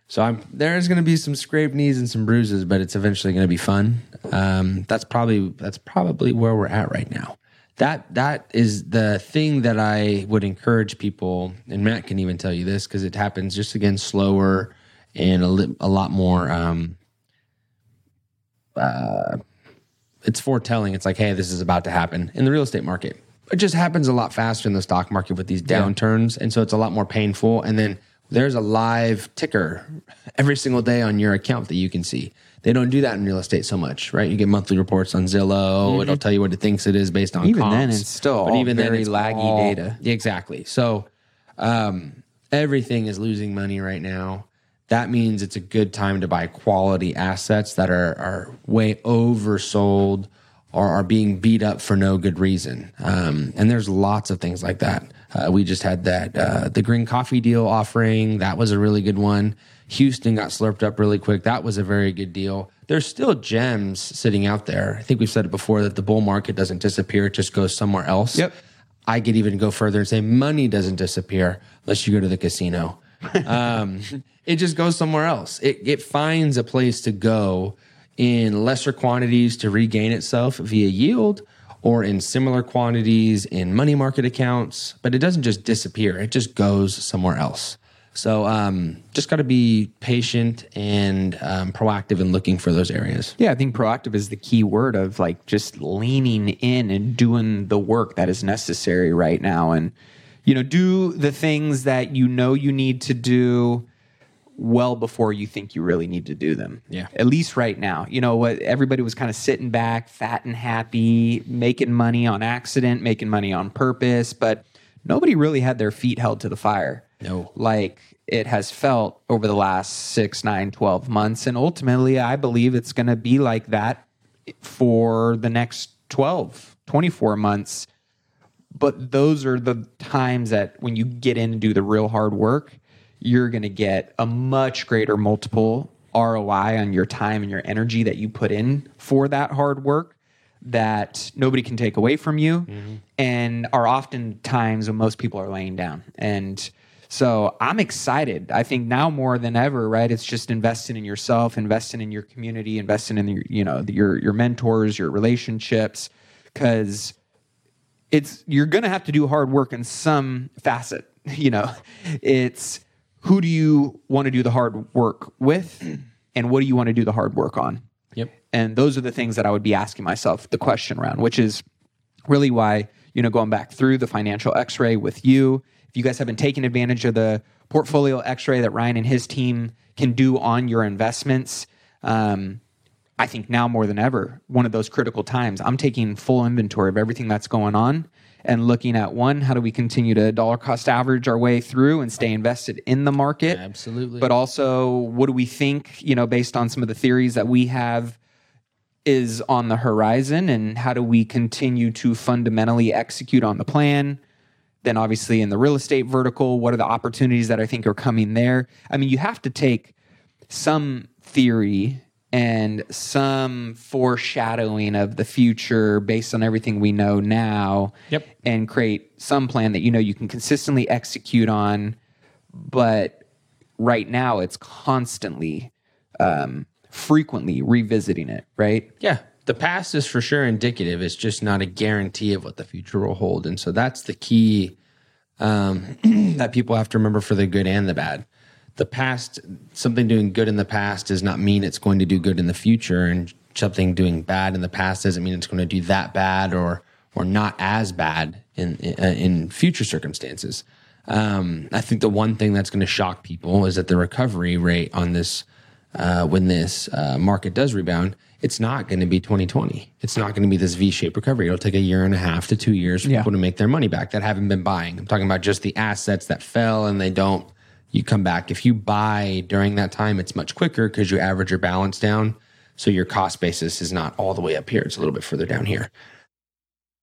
So 0.08 0.22
I'm 0.22 0.42
there's 0.54 0.88
going 0.88 0.98
to 0.98 1.04
be 1.04 1.18
some 1.18 1.36
scraped 1.36 1.74
knees 1.74 1.98
and 1.98 2.10
some 2.10 2.26
bruises, 2.26 2.64
but 2.64 2.80
it's 2.80 2.96
eventually 2.96 3.34
going 3.34 3.44
to 3.44 3.50
be 3.50 3.58
fun. 3.58 4.02
Um, 4.32 4.84
that's 4.84 5.04
probably 5.04 5.50
that's 5.50 5.80
probably 5.80 6.32
where 6.32 6.56
we're 6.56 6.68
at 6.68 6.92
right 6.92 7.10
now. 7.10 7.38
That 7.78 8.14
that 8.14 8.52
is 8.54 8.84
the 8.90 9.20
thing 9.20 9.64
that 9.64 9.80
I 9.80 10.26
would 10.30 10.44
encourage 10.44 10.98
people, 11.00 11.54
and 11.68 11.84
Matt 11.84 12.06
can 12.06 12.20
even 12.20 12.38
tell 12.38 12.54
you 12.54 12.66
this 12.66 12.86
because 12.86 13.04
it 13.04 13.16
happens 13.16 13.56
just 13.56 13.74
again 13.74 13.98
slower 13.98 14.76
and 15.16 15.44
a, 15.44 15.48
li- 15.48 15.76
a 15.80 15.90
lot 15.90 16.12
more. 16.12 16.52
Um, 16.52 16.98
uh, 18.76 19.38
it's 20.24 20.40
foretelling. 20.40 20.94
It's 20.94 21.06
like, 21.06 21.18
hey, 21.18 21.34
this 21.34 21.52
is 21.52 21.62
about 21.62 21.84
to 21.86 21.92
happen 21.92 22.32
in 22.36 22.46
the 22.46 22.52
real 22.52 22.64
estate 22.64 22.84
market. 22.84 23.22
It 23.52 23.58
just 23.58 23.76
happens 23.76 24.08
a 24.08 24.14
lot 24.14 24.34
faster 24.34 24.68
in 24.68 24.74
the 24.74 24.82
stock 24.82 25.12
market 25.12 25.36
with 25.36 25.48
these 25.48 25.62
downturns, 25.62 26.38
and 26.38 26.52
so 26.52 26.62
it's 26.62 26.74
a 26.74 26.78
lot 26.78 26.92
more 26.92 27.06
painful. 27.06 27.62
And 27.62 27.78
then 27.78 28.00
there's 28.30 28.56
a 28.56 28.62
live 28.62 29.34
ticker 29.36 29.86
every 30.38 30.58
single 30.58 30.82
day 30.82 31.02
on 31.02 31.20
your 31.20 31.34
account 31.34 31.68
that 31.68 31.76
you 31.76 31.90
can 31.90 32.04
see. 32.04 32.34
They 32.64 32.74
don't 32.74 32.90
do 32.90 33.02
that 33.02 33.14
in 33.14 33.24
real 33.24 33.38
estate 33.38 33.64
so 33.64 33.78
much, 33.78 34.12
right? 34.12 34.28
You 34.28 34.38
get 34.38 34.48
monthly 34.48 34.80
reports 34.80 35.14
on 35.14 35.26
Zillow. 35.26 36.02
It'll 36.02 36.18
tell 36.18 36.32
you 36.32 36.42
what 36.42 36.52
it 36.52 36.60
thinks 36.60 36.88
it 36.88 36.96
is 36.96 37.12
based 37.12 37.36
on 37.36 37.44
Mm-hmm. 37.44 37.50
Even 37.50 37.70
then, 37.70 37.90
it's 37.92 38.10
still 38.10 38.40
all 38.40 38.66
very 38.66 39.02
it's 39.02 39.10
laggy 39.10 39.58
data. 39.58 39.98
Exactly. 40.04 40.64
So 40.64 41.06
um, 41.60 42.24
everything 42.52 43.06
is 43.06 43.20
losing 43.20 43.54
money 43.54 43.82
right 43.82 44.02
now. 44.02 44.46
That 44.88 45.12
means 45.12 45.44
it's 45.44 45.56
a 45.56 45.60
good 45.60 45.94
time 45.94 46.22
to 46.22 46.28
buy 46.28 46.48
quality 46.48 47.16
assets 47.16 47.76
that 47.76 47.92
are 47.92 48.18
are 48.18 48.58
way 48.66 48.96
oversold 48.96 50.28
or 50.76 50.90
are 50.90 51.04
being 51.04 51.40
beat 51.40 51.64
up 51.64 51.80
for 51.80 51.96
no 51.96 52.18
good 52.18 52.38
reason. 52.38 52.92
Um, 53.00 53.54
and 53.56 53.72
there's 53.72 53.88
lots 53.88 54.30
of 54.30 54.42
things 54.42 54.62
like 54.62 54.80
that. 54.80 55.10
Uh, 55.34 55.50
we 55.50 55.64
just 55.64 55.84
had 55.84 56.04
that 56.04 56.36
uh, 56.38 56.68
the 56.68 56.82
green 56.82 57.06
coffee 57.06 57.40
deal 57.40 57.66
offering. 57.66 58.40
That 58.40 58.58
was 58.58 58.72
a 58.72 58.78
really 58.78 59.02
good 59.02 59.18
one. 59.18 59.56
Houston 59.88 60.36
got 60.36 60.50
slurped 60.50 60.84
up 60.84 61.00
really 61.00 61.18
quick. 61.18 61.44
That 61.44 61.64
was 61.64 61.78
a 61.78 61.84
very 61.84 62.12
good 62.12 62.34
deal. 62.34 62.72
There's 62.88 63.06
still 63.06 63.36
gems 63.36 64.02
sitting 64.02 64.46
out 64.46 64.66
there. 64.66 64.98
I 65.00 65.04
think 65.04 65.22
we've 65.22 65.30
said 65.30 65.46
it 65.46 65.52
before 65.52 65.82
that 65.82 65.96
the 65.96 66.02
bull 66.02 66.22
market 66.22 66.58
doesn't 66.58 66.80
disappear; 66.80 67.28
it 67.28 67.34
just 67.34 67.54
goes 67.54 67.76
somewhere 67.76 68.04
else. 68.04 68.38
Yep. 68.38 68.54
I 69.08 69.22
could 69.22 69.38
even 69.38 69.58
go 69.58 69.72
further 69.72 70.00
and 70.00 70.08
say 70.08 70.20
money 70.20 70.68
doesn't 70.68 70.98
disappear 70.98 71.62
unless 71.86 72.06
you 72.06 72.14
go 72.14 72.20
to 72.20 72.28
the 72.28 72.38
casino. 72.38 73.00
um, 73.46 74.02
it 74.46 74.58
just 74.58 74.76
goes 74.76 74.98
somewhere 74.98 75.26
else. 75.26 75.60
It, 75.60 75.80
it 75.86 76.02
finds 76.02 76.58
a 76.58 76.64
place 76.64 77.02
to 77.02 77.14
go 77.14 77.78
in 78.18 78.64
lesser 78.64 78.94
quantities 78.94 79.58
to 79.58 79.70
regain 79.70 80.12
itself 80.12 80.58
via 80.58 80.88
yield 80.88 81.42
or 81.82 82.04
in 82.04 82.20
similar 82.20 82.64
quantities 82.64 83.46
in 83.46 83.74
money 83.76 83.94
market 83.94 84.26
accounts, 84.26 84.96
but 85.02 85.14
it 85.14 85.20
doesn't 85.20 85.44
just 85.44 85.64
disappear. 85.64 86.18
It 86.18 86.32
just 86.32 86.56
goes 86.56 86.96
somewhere 86.96 87.38
else. 87.38 87.78
So 88.16 88.48
um, 88.48 89.04
just 89.14 89.30
got 89.30 89.36
to 89.36 89.44
be 89.44 89.92
patient 90.00 90.66
and 90.74 91.38
um, 91.42 91.74
proactive 91.74 92.22
in 92.22 92.32
looking 92.32 92.58
for 92.58 92.72
those 92.72 92.90
areas. 92.90 93.36
Yeah, 93.38 93.52
I 93.52 93.56
think 93.56 93.76
proactive 93.76 94.16
is 94.16 94.30
the 94.30 94.38
key 94.38 94.64
word 94.64 94.96
of 94.96 95.20
like 95.20 95.46
just 95.46 95.82
leaning 95.82 96.50
in 96.50 96.90
and 96.90 97.16
doing 97.16 97.68
the 97.68 97.78
work 97.78 98.16
that 98.16 98.30
is 98.30 98.44
necessary 98.44 99.14
right 99.14 99.42
now. 99.42 99.72
And, 99.72 99.92
you 100.46 100.56
know, 100.56 100.64
do 100.64 101.12
the 101.12 101.32
things 101.32 101.84
that 101.84 102.16
you 102.16 102.28
know 102.28 102.54
you 102.54 102.72
need 102.72 103.02
to 103.02 103.14
do 103.14 103.86
well 104.58 104.96
before 104.96 105.34
you 105.34 105.48
think 105.48 105.76
you 105.76 105.82
really 105.82 106.08
need 106.08 106.26
to 106.28 106.36
do 106.36 106.56
them. 106.56 106.82
Yeah. 106.90 107.08
At 107.16 107.26
least 107.28 107.58
right 107.58 107.78
now. 107.78 108.06
You 108.10 108.22
know 108.22 108.36
what 108.36 108.60
everybody 108.60 109.02
was 109.02 109.16
kind 109.16 109.30
of 109.30 109.36
sitting 109.36 109.70
back, 109.70 110.10
fat 110.10 110.46
and 110.46 110.56
happy, 110.56 111.44
making 111.46 111.94
money 111.94 112.26
on 112.28 112.42
accident, 112.42 113.02
making 113.02 113.30
money 113.30 113.52
on 113.54 113.70
purpose, 113.70 114.34
but 114.34 114.66
nobody 115.04 115.36
really 115.36 115.60
had 115.60 115.78
their 115.78 115.92
feet 115.92 116.20
held 116.20 116.40
to 116.42 116.50
the 116.50 116.56
fire. 116.56 117.04
No. 117.22 117.52
Like 117.56 118.00
it 118.28 118.48
has 118.48 118.72
felt 118.72 119.22
over 119.30 119.48
the 119.48 119.56
last 119.56 119.92
six, 119.94 120.44
nine, 120.44 120.72
12 120.72 121.10
months. 121.10 121.48
And 121.48 121.58
ultimately, 121.58 122.20
I 122.20 122.36
believe 122.36 122.76
it's 122.76 122.94
going 122.94 123.08
to 123.08 123.16
be 123.16 123.40
like 123.40 123.68
that 123.68 124.08
for 124.62 125.38
the 125.38 125.50
next 125.50 125.92
12, 126.10 126.76
24 126.88 127.36
months. 127.36 127.88
But 128.78 129.12
those 129.12 129.46
are 129.46 129.60
the 129.60 129.88
times 130.00 130.50
that 130.50 130.76
when 130.82 130.96
you 130.96 131.06
get 131.06 131.38
in 131.38 131.54
and 131.54 131.62
do 131.62 131.74
the 131.74 131.84
real 131.84 132.10
hard 132.10 132.34
work, 132.34 132.78
you're 133.20 133.50
going 133.50 133.64
to 133.64 133.70
get 133.70 134.14
a 134.20 134.26
much 134.26 134.88
greater 134.88 135.18
multiple 135.18 135.92
ROI 136.14 136.78
on 136.78 136.94
your 136.94 137.06
time 137.06 137.42
and 137.42 137.52
your 137.52 137.62
energy 137.66 138.04
that 138.04 138.18
you 138.18 138.30
put 138.30 138.52
in 138.52 138.88
for 138.98 139.28
that 139.28 139.52
hard 139.52 139.84
work 139.84 140.16
that 140.62 141.32
nobody 141.36 141.62
can 141.62 141.78
take 141.78 141.98
away 141.98 142.18
from 142.18 142.38
you 142.38 142.62
mm-hmm. 142.62 142.96
and 143.18 143.68
are 143.72 143.88
often 143.88 144.40
times 144.42 144.88
when 144.88 144.98
most 144.98 145.18
people 145.18 145.40
are 145.40 145.50
laying 145.50 145.76
down. 145.76 146.04
And 146.16 146.70
so 147.08 147.56
I'm 147.62 147.80
excited. 147.80 148.52
I 148.52 148.64
think 148.64 148.88
now 148.88 149.10
more 149.10 149.38
than 149.38 149.56
ever, 149.56 149.88
right? 149.88 150.10
It's 150.10 150.26
just 150.26 150.50
investing 150.50 150.98
in 150.98 151.06
yourself, 151.06 151.58
investing 151.58 152.02
in 152.02 152.12
your 152.12 152.24
community, 152.24 152.80
investing 152.80 153.18
in 153.18 153.28
your, 153.28 153.44
you 153.48 153.64
know, 153.64 153.86
your 153.88 154.18
your 154.18 154.34
mentors, 154.34 154.98
your 154.98 155.12
relationships 155.12 156.10
cuz 156.56 157.14
it's 158.12 158.44
you're 158.48 158.66
going 158.66 158.84
to 158.84 158.90
have 158.90 159.04
to 159.04 159.12
do 159.12 159.28
hard 159.28 159.52
work 159.52 159.72
in 159.72 159.84
some 159.84 160.50
facet, 160.62 161.06
you 161.26 161.52
know. 161.52 161.72
It's 162.22 162.80
who 163.26 163.42
do 163.42 163.48
you 163.48 164.00
want 164.08 164.26
to 164.26 164.32
do 164.32 164.44
the 164.44 164.52
hard 164.52 164.94
work 164.94 165.34
with 165.40 165.84
and 166.36 166.50
what 166.50 166.62
do 166.62 166.68
you 166.68 166.76
want 166.76 166.88
to 166.88 166.94
do 166.94 167.04
the 167.04 167.12
hard 167.12 167.36
work 167.36 167.58
on? 167.58 167.82
Yep. 168.14 168.32
And 168.54 168.76
those 168.76 168.98
are 168.98 169.02
the 169.02 169.12
things 169.12 169.36
that 169.36 169.46
I 169.46 169.52
would 169.52 169.64
be 169.64 169.74
asking 169.74 170.06
myself 170.06 170.50
the 170.50 170.58
question 170.58 171.00
around, 171.00 171.20
which 171.20 171.40
is 171.40 171.64
really 172.28 172.52
why, 172.52 172.88
you 173.14 173.24
know, 173.24 173.30
going 173.30 173.50
back 173.50 173.72
through 173.72 173.98
the 173.98 174.08
financial 174.08 174.56
x 174.56 174.80
ray 174.80 174.96
with 174.96 175.26
you, 175.26 175.64
if 175.90 175.98
you 175.98 176.04
guys 176.04 176.18
haven't 176.20 176.38
taken 176.38 176.64
advantage 176.64 177.04
of 177.04 177.16
the 177.16 177.42
portfolio 177.70 178.20
x 178.20 178.48
ray 178.48 178.62
that 178.62 178.72
Ryan 178.72 178.98
and 178.98 179.06
his 179.06 179.28
team 179.28 179.72
can 179.98 180.14
do 180.14 180.38
on 180.38 180.68
your 180.68 180.84
investments, 180.84 181.66
um, 182.04 182.62
I 183.18 183.26
think 183.26 183.50
now 183.50 183.68
more 183.68 183.88
than 183.88 183.98
ever, 183.98 184.42
one 184.48 184.66
of 184.66 184.72
those 184.72 184.88
critical 184.88 185.24
times, 185.24 185.62
I'm 185.62 185.78
taking 185.78 186.16
full 186.16 186.46
inventory 186.46 186.90
of 186.90 186.98
everything 186.98 187.28
that's 187.28 187.48
going 187.48 187.74
on 187.74 188.08
and 188.46 188.68
looking 188.68 188.96
at 188.96 189.14
one, 189.14 189.42
how 189.42 189.54
do 189.54 189.62
we 189.62 189.72
continue 189.72 190.14
to 190.14 190.32
dollar 190.32 190.58
cost 190.58 190.88
average 190.88 191.28
our 191.28 191.38
way 191.38 191.60
through 191.60 192.02
and 192.02 192.12
stay 192.12 192.32
invested 192.32 192.82
in 192.86 193.04
the 193.04 193.12
market? 193.12 193.58
Absolutely. 193.58 194.20
But 194.20 194.32
also, 194.32 194.90
what 194.90 195.26
do 195.26 195.34
we 195.34 195.46
think, 195.46 196.02
you 196.02 196.16
know, 196.16 196.28
based 196.28 196.56
on 196.56 196.70
some 196.70 196.82
of 196.84 196.88
the 196.88 196.96
theories 196.96 197.34
that 197.34 197.48
we 197.48 197.66
have 197.68 198.18
is 199.06 199.42
on 199.50 199.68
the 199.68 199.78
horizon 199.78 200.50
and 200.50 200.78
how 200.78 200.94
do 200.94 201.04
we 201.04 201.26
continue 201.26 201.92
to 201.92 202.16
fundamentally 202.16 202.94
execute 202.94 203.44
on 203.44 203.58
the 203.58 203.66
plan? 203.66 204.20
Then, 204.84 204.98
obviously, 204.98 205.42
in 205.42 205.50
the 205.50 205.58
real 205.58 205.76
estate 205.76 206.06
vertical, 206.06 206.60
what 206.60 206.74
are 206.74 206.78
the 206.78 206.86
opportunities 206.86 207.48
that 207.48 207.60
I 207.60 207.66
think 207.66 207.88
are 207.88 207.96
coming 207.96 208.36
there? 208.36 208.68
I 208.92 208.98
mean, 208.98 209.10
you 209.10 209.18
have 209.18 209.42
to 209.42 209.50
take 209.50 209.96
some 210.48 211.08
theory 211.22 212.02
and 212.36 212.84
some 212.90 213.74
foreshadowing 213.76 214.94
of 214.96 215.16
the 215.16 215.24
future 215.24 216.00
based 216.00 216.34
on 216.34 216.44
everything 216.44 216.80
we 216.80 216.92
know 216.92 217.20
now 217.20 217.94
Yep. 218.10 218.28
and 218.44 218.68
create 218.68 219.12
some 219.22 219.48
plan 219.48 219.72
that 219.72 219.80
you 219.82 219.90
know 219.92 220.00
you 220.00 220.14
can 220.14 220.28
consistently 220.28 220.88
execute 220.90 221.48
on 221.48 221.96
but 222.54 223.22
right 223.78 224.10
now 224.10 224.40
it's 224.40 224.58
constantly 224.58 225.72
um, 226.20 226.66
frequently 226.90 227.62
revisiting 227.62 228.30
it, 228.30 228.46
right? 228.58 228.90
Yeah. 229.00 229.20
The 229.46 229.54
past 229.54 229.94
is 229.94 230.08
for 230.08 230.22
sure 230.22 230.46
indicative. 230.46 231.02
It's 231.02 231.16
just 231.16 231.44
not 231.44 231.62
a 231.62 231.66
guarantee 231.66 232.34
of 232.34 232.44
what 232.46 232.56
the 232.58 232.64
future 232.64 233.00
will 233.00 233.16
hold. 233.16 233.46
And 233.46 233.60
so 233.60 233.72
that's 233.72 234.04
the 234.04 234.14
key 234.14 234.78
um, 235.40 235.98
that 236.38 236.54
people 236.54 236.76
have 236.76 236.88
to 236.90 236.98
remember 236.98 237.20
for 237.22 237.36
the 237.36 237.46
good 237.48 237.68
and 237.68 237.88
the 237.90 237.94
bad. 237.94 238.26
The 238.78 238.86
past, 238.86 239.40
something 239.74 240.08
doing 240.08 240.34
good 240.34 240.48
in 240.48 240.58
the 240.58 240.66
past 240.66 241.08
does 241.08 241.24
not 241.24 241.40
mean 241.40 241.64
it's 241.64 241.80
going 241.80 242.00
to 242.00 242.06
do 242.06 242.20
good 242.20 242.40
in 242.40 242.48
the 242.48 242.54
future. 242.54 243.06
And 243.06 243.34
something 243.56 243.94
doing 243.94 244.22
bad 244.22 244.54
in 244.54 244.62
the 244.62 244.70
past 244.70 245.04
doesn't 245.04 245.24
mean 245.24 245.34
it's 245.34 245.48
going 245.48 245.60
to 245.60 245.66
do 245.66 245.82
that 245.82 246.14
bad 246.14 246.54
or 246.54 246.82
or 247.16 247.24
not 247.24 247.56
as 247.60 247.92
bad 247.94 248.42
in 248.56 248.76
in, 248.78 248.94
in 249.18 249.50
future 249.50 249.86
circumstances. 249.86 250.64
Um, 251.08 251.70
I 251.72 251.82
think 251.82 252.02
the 252.02 252.10
one 252.10 252.36
thing 252.36 252.52
that's 252.54 252.70
going 252.70 252.80
to 252.82 252.86
shock 252.86 253.24
people 253.24 253.66
is 253.66 253.76
that 253.76 253.88
the 253.88 253.96
recovery 253.96 254.58
rate 254.58 254.94
on 254.94 255.14
this 255.14 255.44
uh, 255.94 256.26
when 256.28 256.48
this 256.48 256.90
uh, 256.92 257.18
market 257.18 257.54
does 257.54 257.74
rebound, 257.74 258.16
it's 258.42 258.60
not 258.60 258.90
going 258.90 259.00
to 259.00 259.06
be 259.06 259.20
2020. 259.22 259.94
It's 260.02 260.18
not 260.18 260.32
going 260.34 260.44
to 260.44 260.50
be 260.50 260.58
this 260.58 260.74
V-shaped 260.74 261.16
recovery. 261.16 261.46
It'll 261.46 261.58
take 261.58 261.76
a 261.76 261.80
year 261.80 262.04
and 262.04 262.14
a 262.14 262.18
half 262.18 262.48
to 262.48 262.58
two 262.58 262.74
years 262.74 263.04
for 263.04 263.10
Yeah. 263.12 263.20
people 263.22 263.32
to 263.32 263.38
make 263.38 263.56
their 263.56 263.70
money 263.70 263.88
back 263.88 264.12
that 264.12 264.22
haven't 264.24 264.50
been 264.50 264.64
buying. 264.64 265.00
I'm 265.00 265.08
talking 265.08 265.26
about 265.26 265.40
just 265.42 265.62
the 265.62 265.74
assets 265.78 266.26
that 266.26 266.44
fell 266.44 266.86
and 266.88 267.00
they 267.00 267.12
don't. 267.12 267.48
You 267.96 268.04
come 268.04 268.24
back. 268.24 268.52
If 268.52 268.66
you 268.66 268.74
buy 268.74 269.46
during 269.48 269.76
that 269.76 269.94
time, 269.94 270.20
it's 270.20 270.36
much 270.36 270.54
quicker 270.54 270.90
because 270.90 271.10
you 271.12 271.18
average 271.18 271.50
your 271.50 271.60
balance 271.60 271.98
down, 271.98 272.36
so 272.76 272.92
your 272.92 273.06
cost 273.06 273.40
basis 273.40 273.82
is 273.82 273.94
not 273.94 274.14
all 274.18 274.34
the 274.34 274.42
way 274.42 274.58
up 274.58 274.70
here. 274.70 274.82
It's 274.82 274.98
a 274.98 275.00
little 275.00 275.14
bit 275.14 275.24
further 275.24 275.46
down 275.46 275.66
here. 275.66 275.90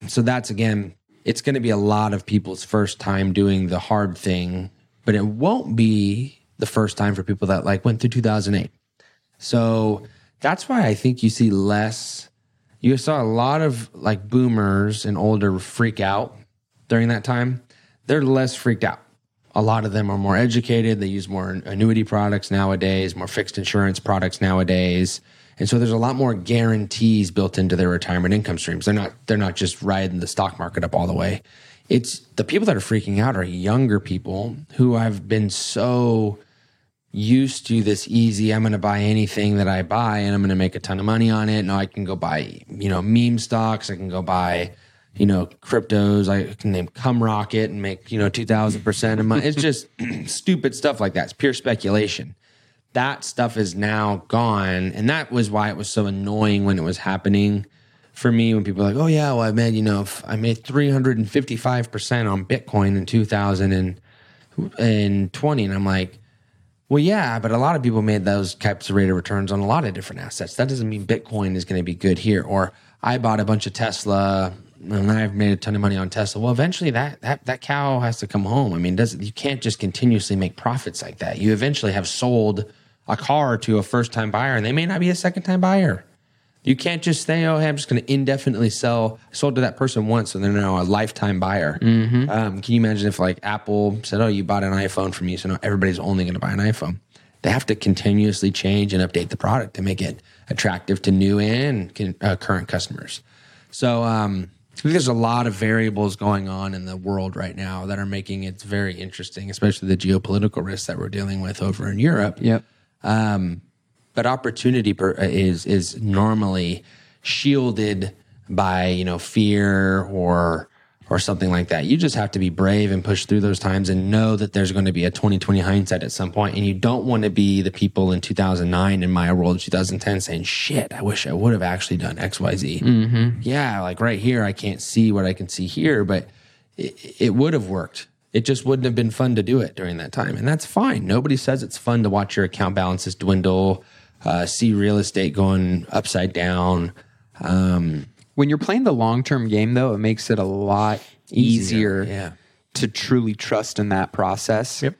So 0.06 0.20
that's 0.20 0.50
again, 0.50 0.94
it's 1.24 1.40
going 1.40 1.54
to 1.54 1.60
be 1.60 1.70
a 1.70 1.78
lot 1.78 2.12
of 2.12 2.26
people's 2.26 2.62
first 2.62 3.00
time 3.00 3.32
doing 3.32 3.68
the 3.68 3.78
hard 3.78 4.18
thing, 4.18 4.70
but 5.06 5.14
it 5.14 5.24
won't 5.24 5.76
be 5.76 6.38
the 6.58 6.66
first 6.66 6.98
time 6.98 7.14
for 7.14 7.22
people 7.22 7.48
that 7.48 7.64
like 7.64 7.86
went 7.86 8.00
through 8.00 8.10
2008. 8.10 8.70
So 9.38 10.02
that's 10.40 10.68
why 10.68 10.86
I 10.86 10.92
think 10.92 11.22
you 11.22 11.30
see 11.30 11.48
less. 11.48 12.28
You 12.80 12.98
saw 12.98 13.22
a 13.22 13.24
lot 13.24 13.62
of 13.62 13.88
like 13.94 14.28
boomers 14.28 15.06
and 15.06 15.16
older 15.16 15.58
freak 15.58 16.00
out 16.00 16.36
during 16.88 17.08
that 17.08 17.24
time. 17.24 17.62
They're 18.04 18.20
less 18.20 18.54
freaked 18.54 18.84
out. 18.84 19.00
A 19.54 19.62
lot 19.62 19.84
of 19.84 19.92
them 19.92 20.10
are 20.10 20.18
more 20.18 20.36
educated. 20.36 21.00
They 21.00 21.06
use 21.06 21.28
more 21.28 21.50
annuity 21.50 22.04
products 22.04 22.50
nowadays, 22.50 23.14
more 23.14 23.28
fixed 23.28 23.58
insurance 23.58 23.98
products 23.98 24.40
nowadays. 24.40 25.20
And 25.58 25.68
so 25.68 25.78
there's 25.78 25.90
a 25.90 25.98
lot 25.98 26.16
more 26.16 26.34
guarantees 26.34 27.30
built 27.30 27.58
into 27.58 27.76
their 27.76 27.88
retirement 27.88 28.34
income 28.34 28.58
streams. 28.58 28.86
They're 28.86 28.94
not 28.94 29.12
they're 29.26 29.36
not 29.36 29.56
just 29.56 29.82
riding 29.82 30.20
the 30.20 30.26
stock 30.26 30.58
market 30.58 30.84
up 30.84 30.94
all 30.94 31.06
the 31.06 31.12
way. 31.12 31.42
It's 31.88 32.20
the 32.36 32.44
people 32.44 32.66
that 32.66 32.76
are 32.76 32.80
freaking 32.80 33.22
out 33.22 33.36
are 33.36 33.44
younger 33.44 34.00
people 34.00 34.56
who 34.76 34.94
have 34.94 35.28
been 35.28 35.50
so 35.50 36.38
used 37.12 37.66
to 37.66 37.82
this 37.82 38.08
easy 38.08 38.54
i'm 38.54 38.62
going 38.62 38.72
to 38.72 38.78
buy 38.78 38.98
anything 38.98 39.58
that 39.58 39.68
i 39.68 39.82
buy 39.82 40.18
and 40.18 40.34
i'm 40.34 40.40
going 40.40 40.48
to 40.48 40.54
make 40.54 40.74
a 40.74 40.80
ton 40.80 40.98
of 40.98 41.04
money 41.04 41.28
on 41.28 41.50
it 41.50 41.62
now 41.62 41.76
i 41.76 41.84
can 41.84 42.04
go 42.04 42.16
buy 42.16 42.58
you 42.68 42.88
know 42.88 43.02
meme 43.02 43.38
stocks 43.38 43.90
i 43.90 43.96
can 43.96 44.08
go 44.08 44.22
buy 44.22 44.72
you 45.16 45.26
know 45.26 45.46
cryptos 45.46 46.28
i 46.28 46.54
can 46.54 46.72
name 46.72 46.88
come 46.88 47.22
rocket 47.22 47.70
and 47.70 47.80
make 47.82 48.10
you 48.10 48.18
know 48.18 48.30
2000% 48.30 49.20
of 49.20 49.26
money 49.26 49.44
it's 49.44 49.60
just 49.60 49.86
stupid 50.26 50.74
stuff 50.74 50.98
like 51.00 51.12
that 51.14 51.24
it's 51.24 51.32
pure 51.32 51.54
speculation 51.54 52.34
that 52.92 53.24
stuff 53.24 53.56
is 53.56 53.74
now 53.74 54.22
gone 54.28 54.92
and 54.92 55.08
that 55.08 55.32
was 55.32 55.50
why 55.50 55.70
it 55.70 55.76
was 55.76 55.88
so 55.88 56.06
annoying 56.06 56.64
when 56.64 56.78
it 56.78 56.82
was 56.82 56.98
happening 56.98 57.64
for 58.12 58.30
me 58.32 58.54
when 58.54 58.64
people 58.64 58.82
are 58.82 58.92
like 58.92 58.96
oh 58.96 59.06
yeah 59.06 59.32
well 59.32 59.42
i 59.42 59.52
made 59.52 59.74
you 59.74 59.82
know 59.82 60.04
i 60.26 60.36
made 60.36 60.62
355% 60.62 62.30
on 62.30 62.44
bitcoin 62.44 62.96
in 62.96 63.06
2020 63.06 65.64
and 65.64 65.74
i'm 65.74 65.84
like 65.84 66.18
well, 66.92 66.98
yeah, 66.98 67.38
but 67.38 67.52
a 67.52 67.56
lot 67.56 67.74
of 67.74 67.82
people 67.82 68.02
made 68.02 68.26
those 68.26 68.54
types 68.54 68.90
of 68.90 68.96
rate 68.96 69.08
of 69.08 69.16
returns 69.16 69.50
on 69.50 69.60
a 69.60 69.66
lot 69.66 69.86
of 69.86 69.94
different 69.94 70.20
assets. 70.20 70.56
That 70.56 70.68
doesn't 70.68 70.86
mean 70.86 71.06
Bitcoin 71.06 71.56
is 71.56 71.64
going 71.64 71.78
to 71.78 71.82
be 71.82 71.94
good 71.94 72.18
here. 72.18 72.42
Or 72.42 72.74
I 73.02 73.16
bought 73.16 73.40
a 73.40 73.46
bunch 73.46 73.66
of 73.66 73.72
Tesla 73.72 74.52
and 74.90 75.10
I've 75.10 75.34
made 75.34 75.52
a 75.52 75.56
ton 75.56 75.74
of 75.74 75.80
money 75.80 75.96
on 75.96 76.10
Tesla. 76.10 76.40
Well, 76.40 76.52
eventually 76.52 76.90
that 76.90 77.20
that 77.22 77.44
that 77.46 77.60
cow 77.60 78.00
has 78.00 78.18
to 78.18 78.26
come 78.26 78.44
home. 78.44 78.72
I 78.74 78.78
mean, 78.78 78.96
does 78.96 79.14
you 79.16 79.32
can't 79.32 79.60
just 79.60 79.78
continuously 79.78 80.36
make 80.36 80.56
profits 80.56 81.02
like 81.02 81.18
that. 81.18 81.38
You 81.38 81.52
eventually 81.52 81.92
have 81.92 82.08
sold 82.08 82.70
a 83.08 83.16
car 83.16 83.58
to 83.58 83.78
a 83.78 83.82
first 83.82 84.12
time 84.12 84.30
buyer, 84.30 84.54
and 84.56 84.64
they 84.64 84.72
may 84.72 84.86
not 84.86 85.00
be 85.00 85.10
a 85.10 85.14
second 85.14 85.42
time 85.42 85.60
buyer. 85.60 86.04
You 86.64 86.76
can't 86.76 87.02
just 87.02 87.26
say, 87.26 87.44
"Oh, 87.44 87.58
hey, 87.58 87.68
I'm 87.68 87.76
just 87.76 87.88
going 87.88 88.00
to 88.02 88.12
indefinitely 88.12 88.70
sell." 88.70 89.18
I 89.30 89.34
sold 89.34 89.56
to 89.56 89.60
that 89.62 89.76
person 89.76 90.06
once, 90.06 90.34
and 90.34 90.44
they're 90.44 90.52
now 90.52 90.80
a 90.80 90.84
lifetime 90.84 91.40
buyer. 91.40 91.78
Um, 92.30 92.60
can 92.60 92.74
you 92.74 92.80
imagine 92.80 93.08
if 93.08 93.18
like 93.18 93.40
Apple 93.42 93.98
said, 94.04 94.20
"Oh, 94.20 94.28
you 94.28 94.44
bought 94.44 94.62
an 94.62 94.72
iPhone 94.72 95.12
from 95.12 95.26
me, 95.26 95.36
so 95.36 95.48
now 95.48 95.58
everybody's 95.62 95.98
only 95.98 96.24
going 96.24 96.34
to 96.34 96.40
buy 96.40 96.52
an 96.52 96.60
iPhone"? 96.60 97.00
They 97.42 97.50
have 97.50 97.66
to 97.66 97.74
continuously 97.74 98.52
change 98.52 98.94
and 98.94 99.02
update 99.02 99.30
the 99.30 99.36
product 99.36 99.74
to 99.74 99.82
make 99.82 100.00
it 100.00 100.22
attractive 100.48 101.02
to 101.02 101.10
new 101.10 101.40
and 101.40 102.14
uh, 102.20 102.36
current 102.36 102.68
customers. 102.68 103.22
So 103.72 104.04
um, 104.04 104.50
there's 104.82 105.06
a 105.08 105.12
lot 105.12 105.46
of 105.46 105.54
variables 105.54 106.16
going 106.16 106.48
on 106.48 106.74
in 106.74 106.86
the 106.86 106.96
world 106.96 107.36
right 107.36 107.54
now 107.54 107.86
that 107.86 107.98
are 107.98 108.06
making 108.06 108.44
it 108.44 108.60
very 108.62 108.94
interesting, 108.94 109.50
especially 109.50 109.88
the 109.88 109.96
geopolitical 109.96 110.64
risks 110.64 110.86
that 110.86 110.98
we're 110.98 111.08
dealing 111.08 111.40
with 111.40 111.62
over 111.62 111.90
in 111.90 111.98
Europe 111.98 112.38
Yep. 112.40 112.64
but 114.14 114.26
opportunity 114.26 114.92
per, 114.92 115.12
uh, 115.12 115.22
is 115.22 115.66
is 115.66 116.00
normally 116.02 116.82
shielded 117.22 118.14
by 118.48 118.88
you 118.88 119.04
know 119.04 119.18
fear 119.18 120.02
or 120.02 120.68
or 121.12 121.18
something 121.18 121.50
like 121.50 121.68
that. 121.68 121.84
You 121.84 121.98
just 121.98 122.14
have 122.14 122.30
to 122.30 122.38
be 122.38 122.48
brave 122.48 122.90
and 122.90 123.04
push 123.04 123.26
through 123.26 123.40
those 123.40 123.58
times 123.58 123.90
and 123.90 124.10
know 124.10 124.34
that 124.34 124.54
there's 124.54 124.72
going 124.72 124.86
to 124.86 124.92
be 124.92 125.04
a 125.04 125.10
2020 125.10 125.60
hindsight 125.60 126.02
at 126.02 126.10
some 126.10 126.32
point. 126.32 126.56
and 126.56 126.64
you 126.64 126.72
don't 126.72 127.04
want 127.04 127.24
to 127.24 127.28
be 127.28 127.60
the 127.60 127.70
people 127.70 128.12
in 128.12 128.22
2009 128.22 129.02
in 129.02 129.10
my 129.10 129.30
world 129.30 129.60
2010 129.60 130.22
saying 130.22 130.44
shit 130.44 130.90
I 130.90 131.02
wish 131.02 131.26
I 131.26 131.34
would 131.34 131.52
have 131.52 131.60
actually 131.60 131.98
done 131.98 132.16
XYZ. 132.16 133.40
Yeah, 133.42 133.82
like 133.82 134.00
right 134.00 134.18
here 134.18 134.42
I 134.42 134.52
can't 134.52 134.80
see 134.80 135.12
what 135.12 135.26
I 135.26 135.34
can 135.34 135.50
see 135.50 135.66
here 135.66 136.02
but 136.02 136.30
it, 136.78 137.20
it 137.20 137.30
would 137.34 137.52
have 137.52 137.68
worked. 137.68 138.08
It 138.32 138.46
just 138.46 138.64
wouldn't 138.64 138.86
have 138.86 138.94
been 138.94 139.10
fun 139.10 139.34
to 139.34 139.42
do 139.42 139.60
it 139.60 139.76
during 139.76 139.98
that 139.98 140.12
time. 140.12 140.38
And 140.38 140.48
that's 140.48 140.64
fine. 140.64 141.06
Nobody 141.06 141.36
says 141.36 141.62
it's 141.62 141.76
fun 141.76 142.04
to 142.04 142.08
watch 142.08 142.36
your 142.36 142.46
account 142.46 142.74
balances 142.74 143.14
dwindle, 143.14 143.84
uh, 144.24 144.46
see 144.46 144.72
real 144.72 144.96
estate 144.96 145.34
going 145.34 145.84
upside 145.92 146.32
down. 146.32 146.94
Um, 147.42 148.06
When 148.34 148.48
you're 148.48 148.58
playing 148.58 148.84
the 148.84 148.92
long 148.92 149.22
term 149.22 149.48
game, 149.48 149.74
though, 149.74 149.94
it 149.94 149.98
makes 149.98 150.30
it 150.30 150.38
a 150.38 150.44
lot 150.44 151.00
easier, 151.30 152.02
yeah. 152.04 152.32
to 152.74 152.88
truly 152.88 153.34
trust 153.34 153.78
in 153.78 153.90
that 153.90 154.12
process. 154.12 154.82
Yep. 154.82 154.96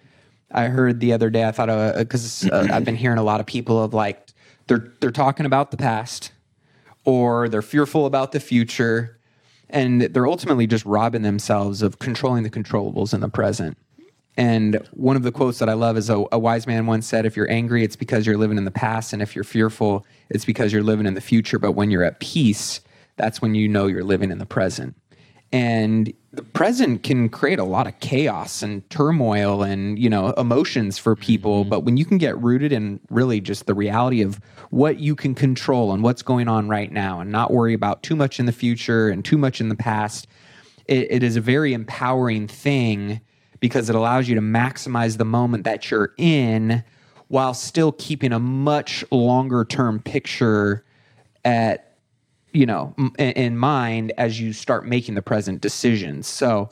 I 0.51 0.67
heard 0.67 1.01
the 1.01 1.13
other 1.13 1.31
day. 1.31 1.45
I 1.45 1.53
thought 1.53 1.97
because 1.97 2.49
uh, 2.49 2.69
I've 2.73 2.85
been 2.85 2.97
hearing 2.97 3.19
a 3.19 3.23
lot 3.23 3.41
of 3.41 3.47
people 3.47 3.83
of 3.83 3.95
like 3.95 4.29
they're 4.67 4.93
they're 5.01 5.11
talking 5.11 5.47
about 5.47 5.71
the 5.71 5.77
past, 5.77 6.33
or 7.05 7.49
they're 7.49 7.63
fearful 7.63 8.07
about 8.07 8.33
the 8.33 8.41
future, 8.41 9.19
and 9.71 10.03
they're 10.03 10.27
ultimately 10.27 10.67
just 10.67 10.85
robbing 10.85 11.23
themselves 11.23 11.83
of 11.83 11.99
controlling 11.99 12.43
the 12.43 12.51
controllables 12.51 13.15
in 13.15 13.21
the 13.21 13.29
present. 13.29 13.79
And 14.37 14.77
one 14.93 15.17
of 15.17 15.25
the 15.25 15.33
quotes 15.33 15.59
that 15.59 15.69
I 15.69 15.75
love 15.75 15.99
is 15.99 16.09
a, 16.09 16.25
a 16.33 16.39
wise 16.39 16.67
man 16.67 16.87
once 16.87 17.07
said, 17.07 17.27
If 17.27 17.37
you're 17.37 17.51
angry, 17.51 17.85
it's 17.85 17.97
because 17.97 18.27
you're 18.27 18.39
living 18.39 18.57
in 18.57 18.65
the 18.65 18.71
past. 18.71 19.13
And 19.13 19.21
if 19.21 19.35
you're 19.35 19.45
fearful, 19.45 20.07
it's 20.31 20.45
because 20.45 20.73
you're 20.73 20.83
living 20.83 21.07
in 21.07 21.15
the 21.15 21.21
future. 21.21 21.59
But 21.59 21.73
when 21.73 21.91
you're 21.91 22.05
at 22.05 22.19
peace, 22.21 22.81
that's 23.17 23.43
when 23.43 23.55
you 23.55 23.69
know 23.69 23.87
you're 23.87 24.05
living 24.05 24.31
in 24.31 24.39
the 24.39 24.47
present. 24.47 24.97
And 25.53 26.13
the 26.33 26.43
present 26.43 27.03
can 27.03 27.29
create 27.29 27.59
a 27.59 27.65
lot 27.65 27.87
of 27.87 28.01
chaos 28.01 28.63
and 28.63 28.89
turmoil 28.89 29.63
and, 29.63 29.99
you 29.99 30.09
know, 30.09 30.31
emotions 30.31 30.97
for 30.97 31.15
people. 31.15 31.61
Mm-hmm. 31.61 31.71
But 31.71 31.81
when 31.81 31.99
you 31.99 32.07
can 32.07 32.17
get 32.17 32.41
rooted 32.43 32.73
in 32.73 33.01
really 33.11 33.41
just 33.41 33.67
the 33.67 33.75
reality 33.75 34.23
of 34.23 34.41
what 34.71 34.99
you 34.99 35.15
can 35.15 35.35
control 35.35 35.93
and 35.93 36.03
what's 36.03 36.23
going 36.23 36.49
on 36.49 36.69
right 36.69 36.91
now 36.91 37.21
and 37.21 37.31
not 37.31 37.51
worry 37.51 37.75
about 37.75 38.03
too 38.03 38.17
much 38.17 38.41
in 38.41 38.47
the 38.47 38.53
future 38.53 39.11
and 39.11 39.23
too 39.23 39.37
much 39.37 39.61
in 39.61 39.69
the 39.69 39.75
past, 39.77 40.27
it, 40.87 41.07
it 41.11 41.23
is 41.23 41.37
a 41.37 41.41
very 41.41 41.75
empowering 41.75 42.49
thing 42.49 43.21
because 43.61 43.91
it 43.91 43.95
allows 43.95 44.29
you 44.29 44.35
to 44.35 44.41
maximize 44.41 45.19
the 45.19 45.25
moment 45.27 45.65
that 45.65 45.91
you're 45.91 46.15
in 46.17 46.83
while 47.29 47.53
still 47.53 47.93
keeping 47.93 48.33
a 48.33 48.39
much 48.39 49.05
longer 49.11 49.67
term 49.67 50.01
picture 50.01 50.85
at 51.45 51.92
you 52.53 52.67
know 52.67 52.95
in- 53.19 53.33
in 53.33 53.57
mind 53.57 54.13
as 54.19 54.41
you 54.41 54.53
start 54.53 54.87
making 54.87 55.15
the 55.15 55.23
present 55.23 55.61
decisions. 55.61 56.27
So 56.27 56.71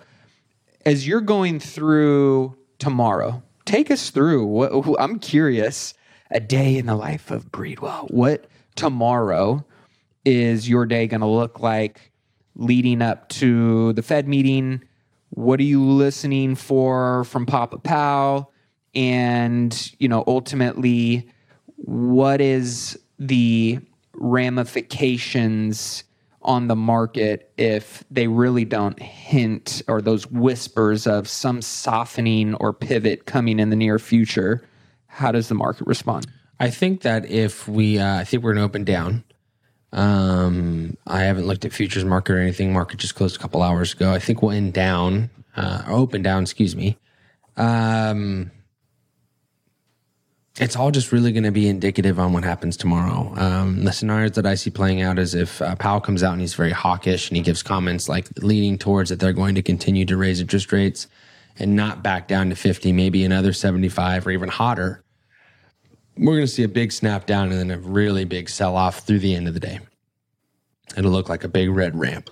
as 0.86 1.06
you're 1.06 1.20
going 1.20 1.60
through 1.60 2.56
tomorrow 2.78 3.42
take 3.66 3.90
us 3.90 4.08
through 4.10 4.44
what 4.46 4.72
i'm 4.98 5.18
curious 5.18 5.92
a 6.30 6.40
day 6.40 6.76
in 6.76 6.86
the 6.86 6.94
life 6.94 7.30
of 7.30 7.50
breedwell. 7.50 8.10
What 8.10 8.46
tomorrow 8.76 9.64
is 10.24 10.68
your 10.68 10.86
day 10.86 11.06
going 11.06 11.20
to 11.20 11.26
look 11.26 11.60
like 11.60 12.12
leading 12.54 13.02
up 13.02 13.28
to 13.30 13.92
the 13.94 14.02
fed 14.02 14.28
meeting? 14.28 14.82
What 15.30 15.60
are 15.60 15.64
you 15.64 15.82
listening 15.84 16.54
for 16.54 17.24
from 17.24 17.46
papa 17.46 17.78
pow 17.78 18.48
and 18.94 19.92
you 19.98 20.08
know 20.08 20.24
ultimately 20.26 21.28
what 21.76 22.40
is 22.40 22.98
the 23.18 23.78
ramifications 24.20 26.04
on 26.42 26.68
the 26.68 26.76
market 26.76 27.52
if 27.58 28.04
they 28.10 28.26
really 28.26 28.64
don't 28.64 28.98
hint 29.00 29.82
or 29.88 30.00
those 30.00 30.26
whispers 30.28 31.06
of 31.06 31.28
some 31.28 31.60
softening 31.60 32.54
or 32.54 32.72
pivot 32.72 33.26
coming 33.26 33.58
in 33.58 33.70
the 33.70 33.76
near 33.76 33.98
future 33.98 34.62
how 35.06 35.32
does 35.32 35.48
the 35.48 35.54
market 35.54 35.86
respond 35.86 36.26
I 36.60 36.68
think 36.68 37.00
that 37.02 37.24
if 37.24 37.66
we, 37.66 37.98
uh, 37.98 38.18
I 38.18 38.24
think 38.24 38.42
we're 38.42 38.52
to 38.52 38.60
open 38.60 38.84
down. 38.84 39.24
Um, 39.92 40.96
I 41.06 41.22
haven't 41.22 41.46
looked 41.46 41.64
at 41.64 41.72
futures 41.72 42.04
market 42.04 42.34
or 42.34 42.38
anything. 42.38 42.72
Market 42.72 43.00
just 43.00 43.14
closed 43.14 43.34
a 43.34 43.38
couple 43.38 43.62
hours 43.62 43.94
ago. 43.94 44.12
I 44.12 44.18
think 44.18 44.42
we'll 44.42 44.52
end 44.52 44.74
down, 44.74 45.30
uh, 45.56 45.82
open 45.88 46.22
down, 46.22 46.42
excuse 46.42 46.76
me. 46.76 46.98
Um, 47.56 48.50
it's 50.60 50.76
all 50.76 50.90
just 50.90 51.10
really 51.10 51.32
going 51.32 51.44
to 51.44 51.50
be 51.50 51.68
indicative 51.68 52.20
on 52.20 52.34
what 52.34 52.44
happens 52.44 52.76
tomorrow. 52.76 53.32
Um, 53.36 53.82
the 53.84 53.92
scenarios 53.92 54.32
that 54.32 54.44
I 54.44 54.54
see 54.54 54.68
playing 54.68 55.00
out 55.00 55.18
is 55.18 55.34
if 55.34 55.62
uh, 55.62 55.74
Powell 55.76 56.02
comes 56.02 56.22
out 56.22 56.32
and 56.32 56.40
he's 56.40 56.52
very 56.52 56.70
hawkish 56.70 57.28
and 57.30 57.36
he 57.36 57.42
gives 57.42 57.62
comments 57.62 58.10
like 58.10 58.28
leaning 58.36 58.76
towards 58.76 59.08
that 59.08 59.20
they're 59.20 59.32
going 59.32 59.54
to 59.54 59.62
continue 59.62 60.04
to 60.04 60.18
raise 60.18 60.38
interest 60.38 60.70
rates 60.70 61.06
and 61.58 61.74
not 61.76 62.02
back 62.02 62.28
down 62.28 62.50
to 62.50 62.54
50, 62.54 62.92
maybe 62.92 63.24
another 63.24 63.54
75 63.54 64.26
or 64.26 64.30
even 64.32 64.50
hotter, 64.50 65.02
we're 66.18 66.34
going 66.34 66.46
to 66.46 66.46
see 66.46 66.62
a 66.62 66.68
big 66.68 66.92
snap 66.92 67.24
down 67.24 67.50
and 67.50 67.58
then 67.58 67.70
a 67.70 67.78
really 67.78 68.26
big 68.26 68.50
sell 68.50 68.76
off 68.76 69.06
through 69.06 69.20
the 69.20 69.34
end 69.34 69.48
of 69.48 69.54
the 69.54 69.60
day. 69.60 69.80
It'll 70.94 71.10
look 71.10 71.30
like 71.30 71.42
a 71.42 71.48
big 71.48 71.70
red 71.70 71.98
ramp 71.98 72.28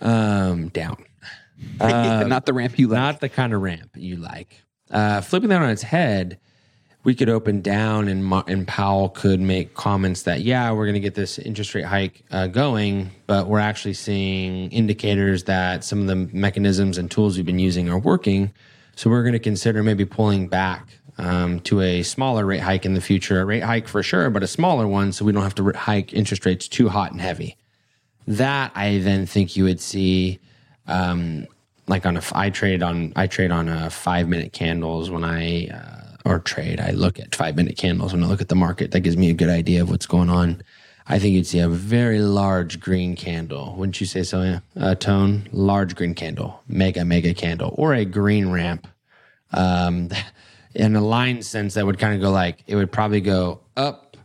um, 0.00 0.68
down. 0.68 1.04
not 1.78 2.44
the 2.44 2.52
ramp 2.52 2.76
you 2.76 2.88
like. 2.88 2.98
Not 2.98 3.20
the 3.20 3.28
kind 3.28 3.54
of 3.54 3.62
ramp 3.62 3.90
you 3.94 4.16
like. 4.16 4.62
Uh, 4.90 5.20
flipping 5.20 5.50
that 5.50 5.62
on 5.62 5.70
its 5.70 5.82
head, 5.82 6.38
we 7.06 7.14
could 7.14 7.28
open 7.28 7.60
down 7.60 8.08
and, 8.08 8.32
and 8.48 8.66
Powell 8.66 9.10
could 9.10 9.40
make 9.40 9.74
comments 9.74 10.22
that, 10.22 10.40
yeah, 10.40 10.72
we're 10.72 10.86
going 10.86 10.94
to 10.94 11.00
get 11.00 11.14
this 11.14 11.38
interest 11.38 11.72
rate 11.72 11.84
hike 11.84 12.24
uh, 12.32 12.48
going, 12.48 13.12
but 13.28 13.46
we're 13.46 13.60
actually 13.60 13.94
seeing 13.94 14.72
indicators 14.72 15.44
that 15.44 15.84
some 15.84 16.00
of 16.00 16.08
the 16.08 16.16
mechanisms 16.36 16.98
and 16.98 17.08
tools 17.08 17.36
we've 17.36 17.46
been 17.46 17.60
using 17.60 17.88
are 17.88 17.98
working. 17.98 18.52
So 18.96 19.08
we're 19.08 19.22
going 19.22 19.34
to 19.34 19.38
consider 19.38 19.84
maybe 19.84 20.04
pulling 20.04 20.48
back 20.48 20.98
um, 21.16 21.60
to 21.60 21.80
a 21.80 22.02
smaller 22.02 22.44
rate 22.44 22.58
hike 22.58 22.84
in 22.84 22.94
the 22.94 23.00
future, 23.00 23.40
a 23.40 23.44
rate 23.44 23.62
hike 23.62 23.86
for 23.86 24.02
sure, 24.02 24.28
but 24.28 24.42
a 24.42 24.48
smaller 24.48 24.88
one 24.88 25.12
so 25.12 25.24
we 25.24 25.30
don't 25.30 25.44
have 25.44 25.54
to 25.54 25.72
hike 25.76 26.12
interest 26.12 26.44
rates 26.44 26.66
too 26.66 26.88
hot 26.88 27.12
and 27.12 27.20
heavy. 27.20 27.56
That 28.26 28.72
I 28.74 28.98
then 28.98 29.26
think 29.26 29.56
you 29.56 29.62
would 29.62 29.80
see 29.80 30.40
um, 30.88 31.46
like 31.86 32.04
on 32.04 32.16
a 32.16 32.22
I 32.32 32.50
trade 32.50 32.82
on 32.82 33.12
I 33.14 33.28
trade 33.28 33.52
on 33.52 33.68
a 33.68 33.90
five 33.90 34.28
minute 34.28 34.52
candles 34.52 35.08
when 35.08 35.22
I 35.22 35.68
uh, 35.68 35.95
or 36.26 36.40
trade. 36.40 36.80
I 36.80 36.90
look 36.90 37.20
at 37.20 37.34
five 37.34 37.56
minute 37.56 37.76
candles 37.76 38.12
when 38.12 38.24
I 38.24 38.26
look 38.26 38.40
at 38.40 38.48
the 38.48 38.56
market. 38.56 38.90
That 38.90 39.00
gives 39.00 39.16
me 39.16 39.30
a 39.30 39.34
good 39.34 39.48
idea 39.48 39.82
of 39.82 39.90
what's 39.90 40.06
going 40.06 40.28
on. 40.28 40.62
I 41.08 41.20
think 41.20 41.34
you'd 41.34 41.46
see 41.46 41.60
a 41.60 41.68
very 41.68 42.18
large 42.18 42.80
green 42.80 43.14
candle, 43.14 43.76
wouldn't 43.76 44.00
you 44.00 44.06
say 44.06 44.24
so? 44.24 44.42
Yeah, 44.42 44.58
uh, 44.76 44.96
tone? 44.96 45.48
Large 45.52 45.94
green 45.94 46.14
candle, 46.14 46.60
mega 46.66 47.04
mega 47.04 47.32
candle, 47.32 47.74
or 47.78 47.94
a 47.94 48.04
green 48.04 48.50
ramp. 48.50 48.88
Um, 49.52 50.08
in 50.74 50.96
a 50.96 51.00
line 51.00 51.42
sense, 51.42 51.74
that 51.74 51.86
would 51.86 52.00
kind 52.00 52.14
of 52.14 52.20
go 52.20 52.30
like 52.30 52.64
it 52.66 52.74
would 52.74 52.90
probably 52.90 53.20
go 53.20 53.60
up, 53.76 54.16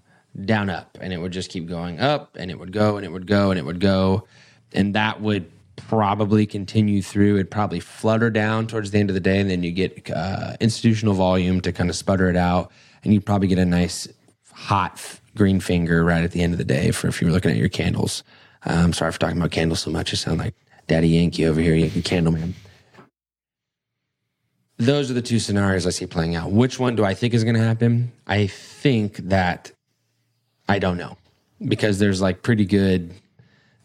down, 0.43 0.71
up, 0.71 0.97
and 0.99 1.13
it 1.13 1.17
would 1.17 1.31
just 1.31 1.51
keep 1.51 1.67
going 1.67 1.99
up, 1.99 2.35
and 2.35 2.49
it 2.49 2.57
would 2.57 2.71
go, 2.71 2.97
and 2.97 3.05
it 3.05 3.11
would 3.11 3.27
go, 3.27 3.51
and 3.51 3.59
it 3.59 3.65
would 3.65 3.79
go, 3.79 4.27
and 4.73 4.95
that 4.95 5.21
would 5.21 5.51
probably 5.87 6.45
continue 6.45 7.01
through. 7.01 7.35
It'd 7.35 7.51
probably 7.51 7.79
flutter 7.79 8.29
down 8.29 8.67
towards 8.67 8.91
the 8.91 8.99
end 8.99 9.09
of 9.09 9.13
the 9.13 9.19
day, 9.19 9.39
and 9.39 9.49
then 9.49 9.63
you 9.63 9.71
get 9.71 10.09
uh, 10.09 10.55
institutional 10.59 11.13
volume 11.13 11.61
to 11.61 11.71
kind 11.71 11.89
of 11.89 11.95
sputter 11.95 12.29
it 12.29 12.35
out, 12.35 12.71
and 13.03 13.13
you'd 13.13 13.25
probably 13.25 13.47
get 13.47 13.59
a 13.59 13.65
nice 13.65 14.07
hot 14.53 15.19
green 15.35 15.59
finger 15.59 16.03
right 16.03 16.23
at 16.23 16.31
the 16.31 16.41
end 16.41 16.53
of 16.53 16.57
the 16.57 16.65
day 16.65 16.91
for 16.91 17.07
if 17.07 17.21
you 17.21 17.27
were 17.27 17.33
looking 17.33 17.51
at 17.51 17.57
your 17.57 17.69
candles. 17.69 18.23
Um, 18.65 18.93
sorry 18.93 19.11
for 19.11 19.19
talking 19.19 19.37
about 19.37 19.51
candles 19.51 19.79
so 19.79 19.91
much. 19.91 20.13
I 20.13 20.17
sound 20.17 20.39
like 20.39 20.53
Daddy 20.87 21.09
Yankee 21.09 21.45
over 21.45 21.59
here, 21.59 21.73
Yankee 21.73 22.01
Candleman. 22.01 22.53
Those 24.77 25.11
are 25.11 25.13
the 25.13 25.21
two 25.21 25.39
scenarios 25.39 25.85
I 25.85 25.91
see 25.91 26.05
playing 26.05 26.35
out. 26.35 26.51
Which 26.51 26.79
one 26.79 26.95
do 26.95 27.05
I 27.05 27.13
think 27.13 27.33
is 27.33 27.43
going 27.43 27.55
to 27.55 27.61
happen? 27.61 28.11
I 28.25 28.47
think 28.47 29.17
that 29.17 29.71
I 30.67 30.79
don't 30.79 30.97
know 30.97 31.17
because 31.65 31.99
there's 31.99 32.21
like 32.21 32.41
pretty 32.41 32.65
good 32.65 33.13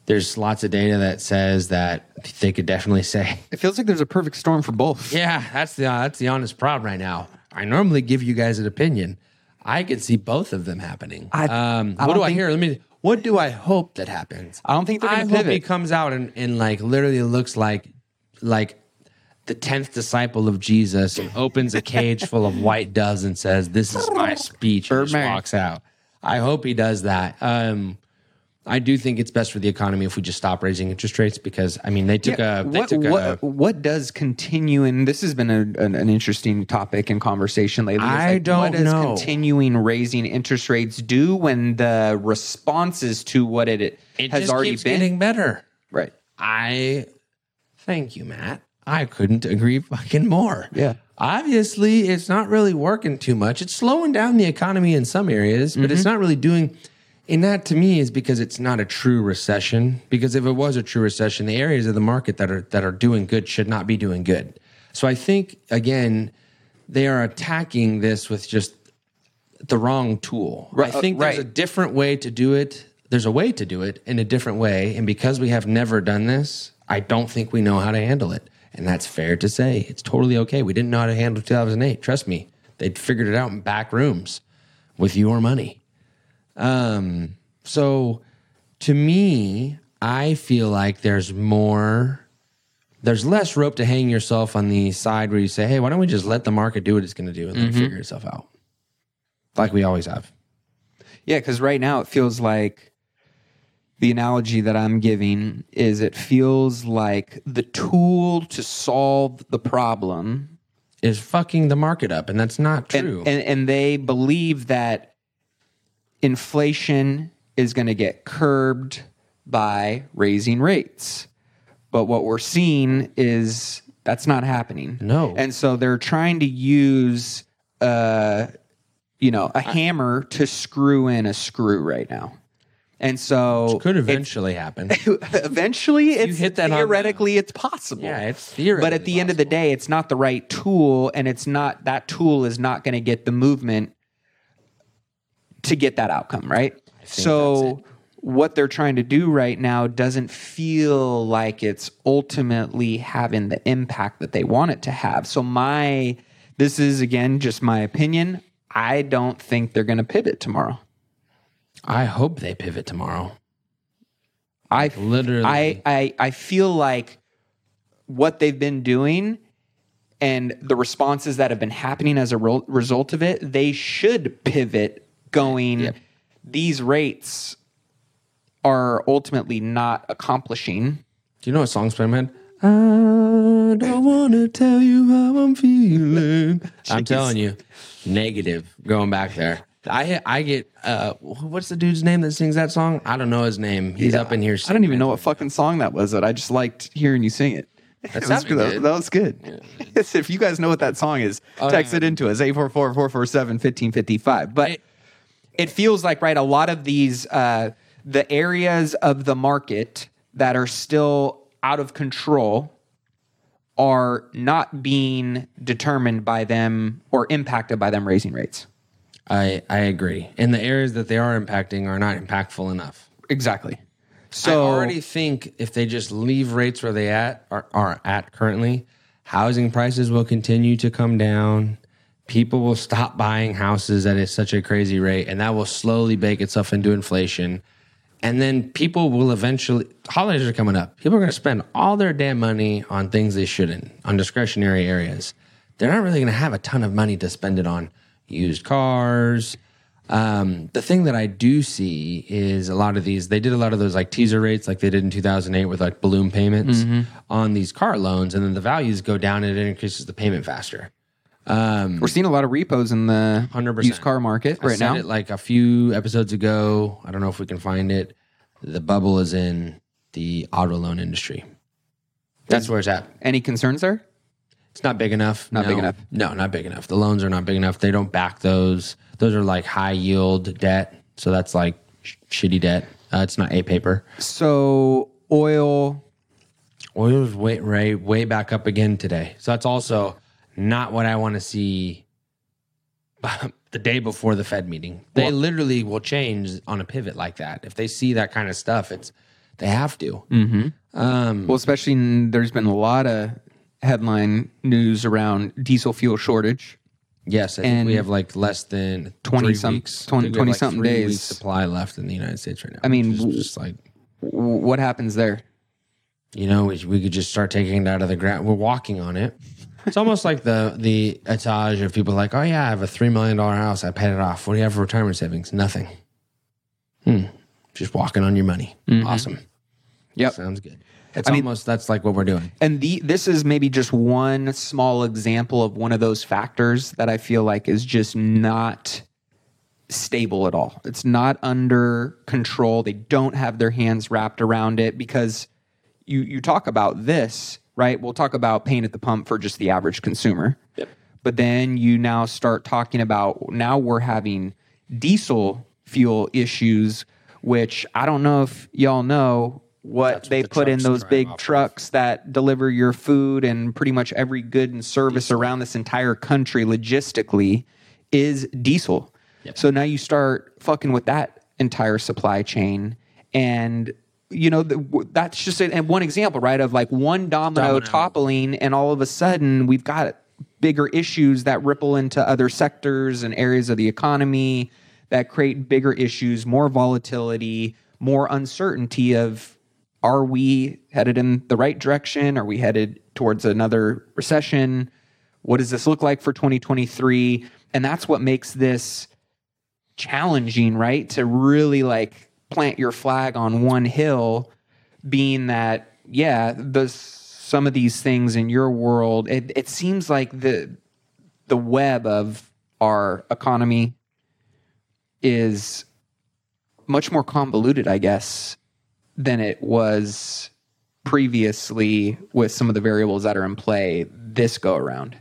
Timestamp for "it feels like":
3.51-3.87, 102.01-102.93, 106.01-107.43, 205.59-206.23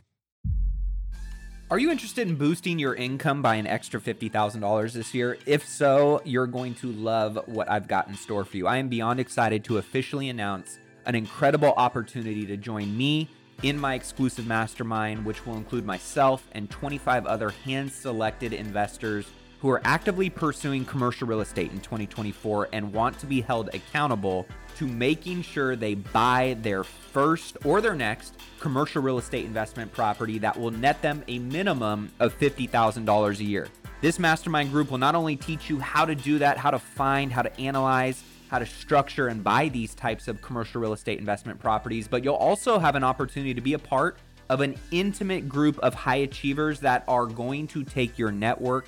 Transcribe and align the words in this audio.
are 1.71 1.79
you 1.79 1.89
interested 1.89 2.27
in 2.27 2.35
boosting 2.35 2.77
your 2.77 2.93
income 2.93 3.41
by 3.41 3.55
an 3.55 3.65
extra 3.65 3.99
$50,000 3.99 4.93
this 4.93 5.15
year? 5.15 5.39
If 5.47 5.67
so, 5.67 6.21
you're 6.23 6.45
going 6.45 6.75
to 6.75 6.91
love 6.91 7.39
what 7.47 7.67
I've 7.71 7.87
got 7.87 8.07
in 8.07 8.13
store 8.13 8.45
for 8.45 8.55
you. 8.55 8.67
I 8.67 8.77
am 8.77 8.87
beyond 8.87 9.19
excited 9.19 9.63
to 9.63 9.79
officially 9.79 10.29
announce 10.29 10.77
an 11.07 11.15
incredible 11.15 11.73
opportunity 11.75 12.45
to 12.45 12.55
join 12.55 12.95
me 12.95 13.29
in 13.63 13.79
my 13.79 13.95
exclusive 13.95 14.45
mastermind, 14.45 15.25
which 15.25 15.43
will 15.47 15.55
include 15.55 15.87
myself 15.87 16.47
and 16.51 16.69
25 16.69 17.25
other 17.25 17.49
hand 17.49 17.91
selected 17.91 18.53
investors 18.53 19.25
who 19.59 19.69
are 19.71 19.81
actively 19.85 20.29
pursuing 20.29 20.85
commercial 20.85 21.27
real 21.27 21.41
estate 21.41 21.71
in 21.71 21.79
2024 21.79 22.69
and 22.73 22.93
want 22.93 23.17
to 23.17 23.25
be 23.25 23.41
held 23.41 23.73
accountable 23.73 24.45
to 24.75 24.87
making 24.87 25.41
sure 25.41 25.75
they 25.75 25.95
buy 25.95 26.57
their 26.61 26.83
first 26.83 27.57
or 27.65 27.81
their 27.81 27.95
next 27.95 28.35
commercial 28.59 29.01
real 29.01 29.17
estate 29.17 29.45
investment 29.45 29.91
property 29.91 30.37
that 30.39 30.59
will 30.59 30.71
net 30.71 31.01
them 31.01 31.23
a 31.27 31.39
minimum 31.39 32.11
of 32.19 32.37
$50,000 32.39 33.39
a 33.39 33.43
year. 33.43 33.67
This 34.01 34.19
mastermind 34.19 34.71
group 34.71 34.91
will 34.91 34.97
not 34.97 35.15
only 35.15 35.35
teach 35.35 35.69
you 35.69 35.79
how 35.79 36.05
to 36.05 36.15
do 36.15 36.39
that, 36.39 36.57
how 36.57 36.71
to 36.71 36.79
find, 36.79 37.31
how 37.31 37.41
to 37.41 37.59
analyze, 37.59 38.23
how 38.49 38.59
to 38.59 38.65
structure 38.65 39.27
and 39.27 39.43
buy 39.43 39.69
these 39.69 39.95
types 39.95 40.27
of 40.27 40.41
commercial 40.41 40.81
real 40.81 40.93
estate 40.93 41.19
investment 41.19 41.59
properties, 41.59 42.07
but 42.07 42.23
you'll 42.23 42.35
also 42.35 42.79
have 42.79 42.95
an 42.95 43.03
opportunity 43.03 43.53
to 43.53 43.61
be 43.61 43.73
a 43.73 43.79
part 43.79 44.17
of 44.49 44.61
an 44.61 44.75
intimate 44.91 45.49
group 45.49 45.79
of 45.79 45.93
high 45.93 46.17
achievers 46.17 46.79
that 46.79 47.03
are 47.07 47.25
going 47.25 47.67
to 47.67 47.83
take 47.83 48.17
your 48.17 48.31
network 48.31 48.87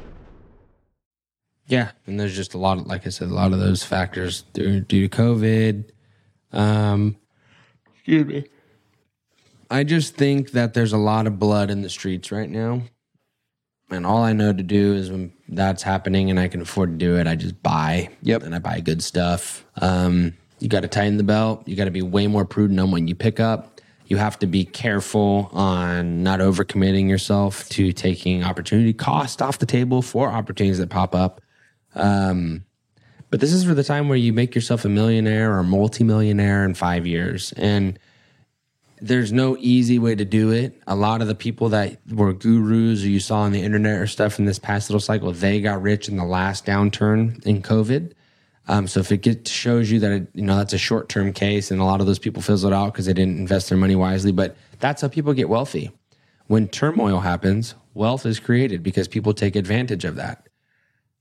Yeah, 1.71 1.91
and 2.05 2.19
there's 2.19 2.35
just 2.35 2.53
a 2.53 2.57
lot 2.57 2.79
of, 2.79 2.87
like 2.87 3.07
I 3.07 3.09
said, 3.09 3.29
a 3.29 3.33
lot 3.33 3.53
of 3.53 3.59
those 3.59 3.81
factors 3.81 4.41
due, 4.51 4.81
due 4.81 5.07
to 5.07 5.17
COVID. 5.17 5.85
Um, 6.51 7.15
excuse 7.93 8.25
me. 8.25 8.45
I 9.69 9.85
just 9.85 10.15
think 10.15 10.51
that 10.51 10.73
there's 10.73 10.91
a 10.91 10.97
lot 10.97 11.27
of 11.27 11.39
blood 11.39 11.71
in 11.71 11.81
the 11.81 11.87
streets 11.87 12.29
right 12.29 12.49
now, 12.49 12.81
and 13.89 14.05
all 14.05 14.21
I 14.21 14.33
know 14.33 14.51
to 14.51 14.61
do 14.61 14.95
is 14.95 15.11
when 15.11 15.31
that's 15.47 15.81
happening 15.81 16.29
and 16.29 16.37
I 16.37 16.49
can 16.49 16.59
afford 16.59 16.91
to 16.91 16.97
do 16.97 17.15
it, 17.15 17.25
I 17.25 17.37
just 17.37 17.63
buy. 17.63 18.09
Yep. 18.21 18.43
and 18.43 18.53
I 18.53 18.59
buy 18.59 18.81
good 18.81 19.01
stuff. 19.01 19.65
Um, 19.77 20.33
you 20.59 20.67
got 20.67 20.81
to 20.81 20.89
tighten 20.89 21.15
the 21.15 21.23
belt. 21.23 21.65
You 21.69 21.77
got 21.77 21.85
to 21.85 21.91
be 21.91 22.01
way 22.01 22.27
more 22.27 22.43
prudent 22.43 22.81
on 22.81 22.91
what 22.91 23.07
you 23.07 23.15
pick 23.15 23.39
up. 23.39 23.79
You 24.07 24.17
have 24.17 24.37
to 24.39 24.45
be 24.45 24.65
careful 24.65 25.49
on 25.53 26.21
not 26.21 26.41
overcommitting 26.41 27.07
yourself 27.07 27.69
to 27.69 27.93
taking 27.93 28.43
opportunity 28.43 28.91
cost 28.91 29.41
off 29.41 29.57
the 29.59 29.65
table 29.65 30.01
for 30.01 30.27
opportunities 30.27 30.79
that 30.79 30.89
pop 30.89 31.15
up. 31.15 31.39
Um, 31.95 32.65
but 33.29 33.39
this 33.39 33.53
is 33.53 33.63
for 33.63 33.73
the 33.73 33.83
time 33.83 34.09
where 34.09 34.17
you 34.17 34.33
make 34.33 34.55
yourself 34.55 34.83
a 34.83 34.89
millionaire 34.89 35.57
or 35.57 35.63
multimillionaire 35.63 36.65
in 36.65 36.73
five 36.73 37.07
years. 37.07 37.53
And 37.53 37.97
there's 39.01 39.31
no 39.31 39.57
easy 39.59 39.97
way 39.97 40.15
to 40.15 40.25
do 40.25 40.51
it. 40.51 40.79
A 40.85 40.95
lot 40.95 41.21
of 41.21 41.27
the 41.27 41.35
people 41.35 41.69
that 41.69 41.99
were 42.11 42.33
gurus 42.33 43.03
or 43.03 43.09
you 43.09 43.19
saw 43.19 43.39
on 43.39 43.51
the 43.51 43.61
internet 43.61 43.99
or 43.99 44.05
stuff 44.05 44.37
in 44.37 44.45
this 44.45 44.59
past 44.59 44.89
little 44.89 44.99
cycle, 44.99 45.31
they 45.31 45.59
got 45.61 45.81
rich 45.81 46.07
in 46.07 46.17
the 46.17 46.25
last 46.25 46.65
downturn 46.65 47.43
in 47.45 47.61
COVID. 47.61 48.11
Um, 48.67 48.87
so 48.87 48.99
if 48.99 49.11
it 49.11 49.47
shows 49.47 49.89
you 49.89 49.99
that 49.99 50.11
it, 50.11 50.27
you 50.33 50.43
know 50.43 50.55
that's 50.55 50.73
a 50.73 50.77
short 50.77 51.09
term 51.09 51.33
case, 51.33 51.71
and 51.71 51.81
a 51.81 51.83
lot 51.83 51.99
of 51.99 52.05
those 52.05 52.19
people 52.19 52.43
fizzled 52.43 52.73
out 52.73 52.93
because 52.93 53.07
they 53.07 53.13
didn't 53.13 53.39
invest 53.39 53.69
their 53.69 53.77
money 53.77 53.95
wisely, 53.95 54.31
but 54.31 54.55
that's 54.79 55.01
how 55.01 55.07
people 55.07 55.33
get 55.33 55.49
wealthy. 55.49 55.91
When 56.45 56.67
turmoil 56.67 57.21
happens, 57.21 57.73
wealth 57.93 58.25
is 58.25 58.39
created 58.39 58.83
because 58.83 59.07
people 59.07 59.33
take 59.33 59.55
advantage 59.55 60.05
of 60.05 60.15
that. 60.15 60.47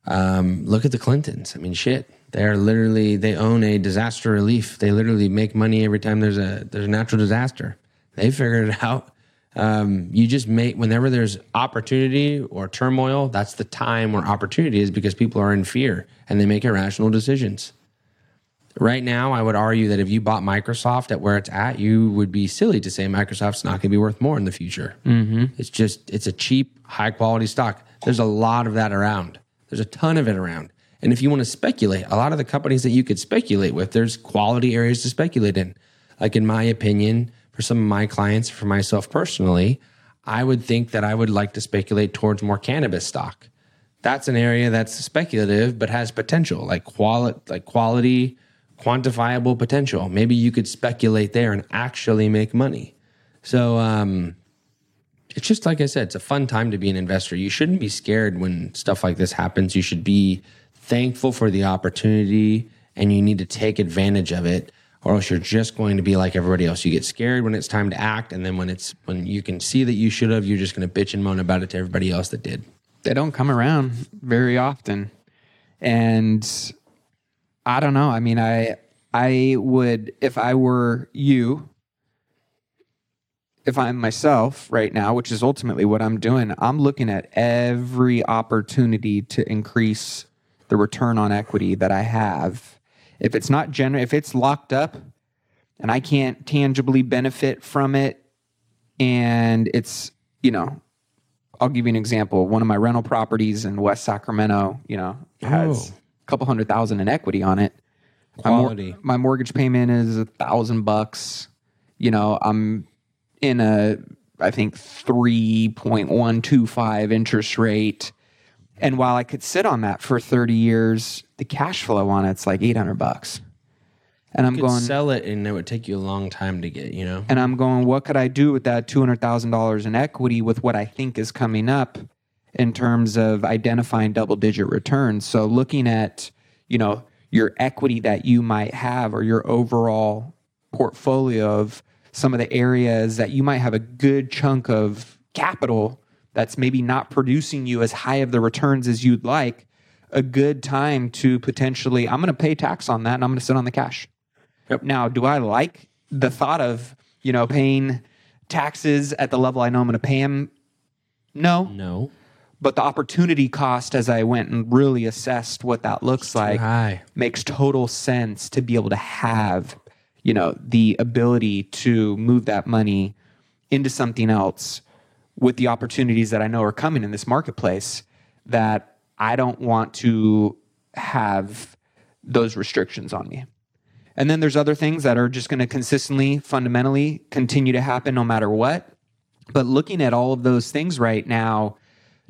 Um, 0.07 0.65
look 0.65 0.85
at 0.85 0.93
the 0.93 0.99
Clintons. 0.99 1.55
I 1.57 1.59
mean, 1.59 1.75
shit. 1.75 2.11
They're 2.33 2.57
literally 2.57 3.17
they 3.17 3.35
own 3.35 3.65
a 3.65 3.79
disaster 3.79 4.31
relief. 4.31 4.79
They 4.79 4.93
literally 4.93 5.29
make 5.29 5.55
money 5.55 5.85
every 5.85 5.99
time 5.99 6.21
there's 6.21 6.39
a 6.39 6.67
there's 6.71 6.85
a 6.85 6.89
natural 6.89 7.19
disaster. 7.19 7.77
They 8.15 8.31
figured 8.31 8.69
it 8.69 8.83
out. 8.83 9.13
Um, 9.57 10.11
you 10.13 10.29
just 10.29 10.47
make 10.47 10.77
whenever 10.77 11.11
there's 11.11 11.39
opportunity 11.55 12.41
or 12.41 12.69
turmoil, 12.69 13.29
that's 13.29 13.55
the 13.55 13.65
time 13.65 14.13
where 14.13 14.25
opportunity 14.25 14.81
is 14.81 14.91
because 14.91 15.15
people 15.15 15.41
are 15.41 15.53
in 15.53 15.65
fear 15.65 16.07
and 16.29 16.41
they 16.41 16.47
make 16.47 16.65
irrational 16.65 17.11
decisions. 17.11 17.73
Right 18.79 19.03
now, 19.03 19.33
I 19.33 19.43
would 19.43 19.57
argue 19.57 19.89
that 19.89 19.99
if 19.99 20.09
you 20.09 20.21
bought 20.21 20.45
Microsoft 20.45 21.11
at 21.11 21.21
where 21.21 21.37
it's 21.37 21.51
at, 21.51 21.81
you 21.81 22.13
would 22.13 22.31
be 22.31 22.47
silly 22.47 22.79
to 22.81 22.91
say 22.91 23.07
Microsoft's 23.07 23.65
not 23.65 23.73
going 23.73 23.81
to 23.81 23.89
be 23.89 23.97
worth 23.97 24.21
more 24.21 24.37
in 24.37 24.45
the 24.45 24.53
future. 24.53 24.95
Mm-hmm. 25.05 25.47
It's 25.59 25.69
just 25.69 26.09
it's 26.09 26.29
a 26.29 26.33
cheap, 26.33 26.79
high 26.87 27.11
quality 27.11 27.47
stock. 27.47 27.85
There's 28.05 28.21
a 28.21 28.25
lot 28.25 28.69
of 28.69 28.75
that 28.75 28.93
around. 28.93 29.41
There's 29.71 29.81
a 29.81 29.85
ton 29.85 30.19
of 30.19 30.29
it 30.29 30.37
around. 30.37 30.73
And 31.01 31.13
if 31.13 31.23
you 31.23 31.31
want 31.31 31.41
to 31.41 31.47
speculate, 31.47 32.05
a 32.09 32.17
lot 32.17 32.33
of 32.33 32.39
the 32.39 32.45
companies 32.45 32.83
that 32.83 32.91
you 32.91 33.03
could 33.03 33.19
speculate 33.19 33.73
with, 33.73 33.93
there's 33.93 34.17
quality 34.17 34.75
areas 34.75 35.03
to 35.03 35.09
speculate 35.09 35.57
in. 35.57 35.75
Like 36.21 36.37
in 36.37 36.47
my 36.47 36.63
opinion, 36.65 37.33
for 37.53 37.63
some 37.63 37.79
of 37.79 37.85
my 37.85 38.07
clients, 38.07 38.51
for 38.51 38.67
myself 38.67 39.09
personally, 39.09 39.81
I 40.25 40.45
would 40.45 40.63
think 40.63 40.91
that 40.91 41.05
I 41.05 41.15
would 41.15 41.31
like 41.31 41.55
to 41.55 41.61
speculate 41.61 42.13
towards 42.13 42.43
more 42.43 42.59
cannabis 42.59 43.07
stock. 43.07 43.49
That's 44.03 44.29
an 44.29 44.37
area 44.37 44.71
that's 44.71 44.95
speculative 44.95 45.79
but 45.79 45.89
has 45.91 46.11
potential, 46.11 46.67
like 46.67 46.85
quality, 46.85 47.41
like 47.49 47.65
quality, 47.65 48.37
quantifiable 48.79 49.59
potential. 49.59 50.09
Maybe 50.09 50.35
you 50.35 50.53
could 50.53 50.69
speculate 50.69 51.33
there 51.33 51.53
and 51.53 51.65
actually 51.71 52.29
make 52.29 52.55
money. 52.55 52.97
So 53.43 53.79
um, 53.79 54.37
it's 55.37 55.47
just 55.47 55.67
like 55.67 55.81
I 55.81 55.87
said, 55.87 56.05
it's 56.05 56.15
a 56.15 56.21
fun 56.21 56.47
time 56.47 56.71
to 56.71 56.79
be 56.79 56.91
an 56.91 56.97
investor. 56.97 57.37
You 57.37 57.51
shouldn't 57.51 57.81
be 57.81 57.89
scared 57.89 58.41
when 58.41 58.75
stuff 58.75 59.05
like 59.05 59.17
this 59.17 59.33
happens. 59.33 59.77
You 59.77 59.83
should 59.83 60.03
be 60.03 60.43
thankful 60.75 61.33
for 61.33 61.51
the 61.51 61.65
opportunity 61.65 62.69
and 62.97 63.13
you 63.13 63.23
need 63.23 63.39
to 63.39 63.47
take 63.47 63.79
advantage 63.79 64.33
of 64.33 64.45
it 64.45 64.73
or 65.03 65.15
else 65.15 65.31
you're 65.31 65.39
just 65.39 65.77
going 65.77 65.97
to 65.97 66.03
be 66.03 66.17
like 66.17 66.37
everybody 66.37 66.67
else. 66.67 66.85
You 66.85 66.91
get 66.91 67.05
scared 67.05 67.45
when 67.45 67.55
it's 67.55 67.69
time 67.69 67.91
to 67.91 68.01
act 68.01 68.33
and 68.33 68.45
then 68.45 68.57
when 68.57 68.69
it's 68.69 68.95
when 69.05 69.27
you 69.27 69.43
can 69.43 69.61
see 69.61 69.85
that 69.85 69.93
you 69.93 70.11
should 70.11 70.31
have, 70.31 70.45
you're 70.45 70.59
just 70.59 70.75
going 70.75 70.89
to 70.89 70.93
bitch 70.93 71.15
and 71.15 71.23
moan 71.23 71.39
about 71.39 71.63
it 71.63 71.71
to 71.71 71.79
everybody 71.79 72.11
else 72.11 72.29
that 72.31 72.43
did. 72.43 72.65
They 73.03 73.15
don't 73.15 73.33
come 73.33 73.51
around 73.51 73.93
very 74.13 74.59
often. 74.59 75.11
And 75.81 76.47
I 77.65 77.81
don't 77.81 77.95
know. 77.95 78.11
I 78.11 78.21
mean, 78.21 78.39
I 78.39 78.77
I 79.15 79.57
would 79.59 80.13
if 80.21 80.37
I 80.37 80.55
were 80.55 81.09
you 81.13 81.69
if 83.67 83.77
I'm 83.79 83.97
myself 83.97 84.69
right 84.73 84.93
now, 84.93 85.15
which 85.15 85.31
is 85.31 85.43
ultimately 85.43 85.85
what 85.85 86.01
I'm 86.03 86.19
doing, 86.19 86.55
I'm 86.59 86.79
looking 86.81 87.11
at 87.11 87.29
every 87.35 88.25
opportunity 88.27 89.23
to 89.23 89.51
increase 89.51 90.27
the 90.69 90.77
return 90.77 91.19
on 91.19 91.31
equity 91.33 91.75
that 91.75 91.91
I 91.93 92.03
have. 92.03 92.79
If 93.19 93.35
it's 93.35 93.51
not 93.51 93.71
gener 93.71 94.01
if 94.01 94.15
it's 94.15 94.35
locked 94.35 94.73
up 94.73 94.97
and 95.79 95.91
I 95.91 96.01
can't 96.01 96.47
tangibly 96.47 97.03
benefit 97.03 97.63
from 97.63 97.95
it 97.95 98.25
and 98.99 99.69
it's, 99.75 100.11
you 100.43 100.51
know, 100.51 100.81
I'll 101.61 101.69
give 101.69 101.87
you 101.87 101.91
an 101.91 101.97
example. 101.97 102.47
One 102.49 102.63
of 102.63 102.69
my 102.69 102.77
rental 102.77 103.03
properties 103.03 103.65
in 103.67 103.81
West 103.81 104.05
Sacramento, 104.05 104.81
you 104.87 104.97
know, 104.97 105.19
has 105.43 105.91
Oh. 105.91 105.95
a 105.95 106.27
couple 106.27 106.47
hundred 106.47 106.69
thousand 106.69 107.01
in 107.01 107.09
equity 107.09 107.43
on 107.43 107.59
it. 107.59 107.75
My, 108.45 108.51
mor- 108.51 108.61
Quality. 108.61 108.97
my 109.03 109.17
mortgage 109.19 109.53
payment 109.53 109.91
is 109.91 110.17
a 110.17 110.25
thousand 110.25 110.83
bucks. 110.83 111.49
You 111.99 112.11
know, 112.11 112.39
I'm 112.41 112.87
in 113.41 113.61
a 113.61 113.99
I 114.39 114.51
think 114.51 114.77
three 114.77 115.71
point 115.71 116.09
one 116.09 116.43
two 116.43 116.67
five 116.67 117.13
interest 117.13 117.59
rate. 117.59 118.13
And 118.79 118.97
while 118.97 119.15
I 119.15 119.25
could 119.25 119.43
sit 119.43 119.67
on 119.67 119.83
that 119.83 120.01
for 120.01 120.19
30 120.19 120.55
years, 120.55 121.23
the 121.37 121.45
cash 121.45 121.83
flow 121.85 122.09
on 122.09 122.25
it's 122.25 122.47
like 122.47 122.63
800 122.63 122.95
bucks. 122.95 123.43
And 124.33 124.47
I'm 124.47 124.55
You 124.55 124.63
could 124.63 124.69
going 124.69 124.81
sell 124.81 125.11
it 125.11 125.25
and 125.25 125.47
it 125.47 125.53
would 125.53 125.67
take 125.67 125.87
you 125.87 125.97
a 125.97 125.99
long 125.99 126.31
time 126.31 126.63
to 126.63 126.71
get, 126.71 126.95
you 126.95 127.05
know? 127.05 127.25
and 127.29 127.39
I'm 127.39 127.57
going, 127.57 127.85
what 127.85 128.05
could 128.05 128.17
I 128.17 128.29
do 128.29 128.53
with 128.53 128.65
that 128.65 128.89
$200,000 128.89 129.87
in 129.87 129.95
equity 129.95 130.41
with 130.41 130.63
what 130.63 130.77
I 130.77 130.87
think 130.87 131.19
is 131.19 131.31
coming 131.31 131.69
up 131.69 131.99
in 132.55 132.73
terms 132.73 133.17
of 133.19 133.45
identifying 133.45 134.13
double 134.13 134.37
digit 134.37 134.69
returns? 134.69 135.27
So 135.27 135.45
looking 135.45 135.87
at, 135.87 136.31
you 136.69 136.79
know, 136.79 137.05
your 137.31 137.53
equity 137.59 138.01
that 138.01 138.25
you 138.25 138.41
might 138.41 138.73
have 138.73 139.13
or 139.13 139.23
your 139.23 139.47
overall 139.49 140.35
portfolio 140.73 141.61
of 141.61 141.83
some 142.13 142.35
of 142.35 142.39
the 142.39 142.53
areas 142.53 143.17
that 143.17 143.31
you 143.31 143.43
might 143.43 143.59
have 143.59 143.75
a 143.75 143.79
good 143.79 144.31
chunk 144.31 144.69
of 144.69 145.19
capital 145.35 146.01
that's 146.33 146.57
maybe 146.59 146.83
not 146.83 147.11
producing 147.11 147.67
you 147.67 147.83
as 147.83 147.93
high 147.93 148.17
of 148.17 148.31
the 148.31 148.41
returns 148.41 148.87
as 148.89 149.05
you'd 149.05 149.25
like, 149.25 149.67
a 150.13 150.23
good 150.23 150.63
time 150.63 151.11
to 151.11 151.39
potentially, 151.39 152.09
I'm 152.09 152.21
going 152.21 152.29
to 152.29 152.35
pay 152.35 152.55
tax 152.55 152.89
on 152.89 153.05
that 153.05 153.15
and 153.15 153.25
I'm 153.25 153.31
going 153.31 153.39
to 153.39 153.45
sit 153.45 153.57
on 153.57 153.65
the 153.65 153.71
cash. 153.71 154.09
Now, 154.83 155.09
do 155.09 155.25
I 155.25 155.39
like 155.39 155.89
the 156.11 156.31
thought 156.31 156.61
of, 156.61 156.95
you 157.23 157.33
know, 157.33 157.47
paying 157.47 158.03
taxes 158.49 159.13
at 159.15 159.31
the 159.31 159.39
level 159.39 159.63
I 159.63 159.69
know 159.69 159.81
I'm 159.81 159.87
going 159.87 159.93
to 159.95 159.99
pay 159.99 160.21
them? 160.23 160.51
No. 161.35 161.65
No. 161.65 162.11
But 162.61 162.77
the 162.77 162.83
opportunity 162.83 163.49
cost 163.49 163.95
as 163.95 164.09
I 164.09 164.23
went 164.23 164.51
and 164.51 164.73
really 164.73 165.07
assessed 165.07 165.65
what 165.65 165.83
that 165.83 166.03
looks 166.03 166.35
like 166.35 166.61
high. 166.61 167.03
makes 167.15 167.43
total 167.43 167.89
sense 167.89 168.51
to 168.51 168.61
be 168.61 168.75
able 168.75 168.91
to 168.91 168.97
have, 168.97 169.77
you 170.23 170.35
know, 170.35 170.57
the 170.61 170.97
ability 170.99 171.65
to 171.65 172.17
move 172.17 172.47
that 172.47 172.67
money 172.67 173.17
into 173.71 173.89
something 173.89 174.31
else 174.31 174.83
with 175.37 175.57
the 175.57 175.69
opportunities 175.69 176.31
that 176.31 176.43
I 176.43 176.47
know 176.47 176.63
are 176.63 176.73
coming 176.73 177.05
in 177.05 177.11
this 177.11 177.27
marketplace 177.27 178.03
that 178.47 178.97
I 179.19 179.37
don't 179.37 179.61
want 179.61 179.95
to 179.95 180.57
have 180.95 181.77
those 182.23 182.57
restrictions 182.57 183.13
on 183.13 183.29
me. 183.29 183.45
And 184.17 184.29
then 184.29 184.41
there's 184.41 184.57
other 184.57 184.75
things 184.75 185.03
that 185.05 185.17
are 185.17 185.29
just 185.29 185.49
going 185.49 185.61
to 185.61 185.67
consistently, 185.67 186.39
fundamentally 186.39 187.23
continue 187.31 187.73
to 187.73 187.81
happen 187.81 188.15
no 188.15 188.25
matter 188.25 188.51
what. 188.51 188.93
But 189.53 189.67
looking 189.67 190.03
at 190.03 190.13
all 190.13 190.33
of 190.33 190.43
those 190.43 190.71
things 190.71 190.99
right 190.99 191.27
now, 191.27 191.77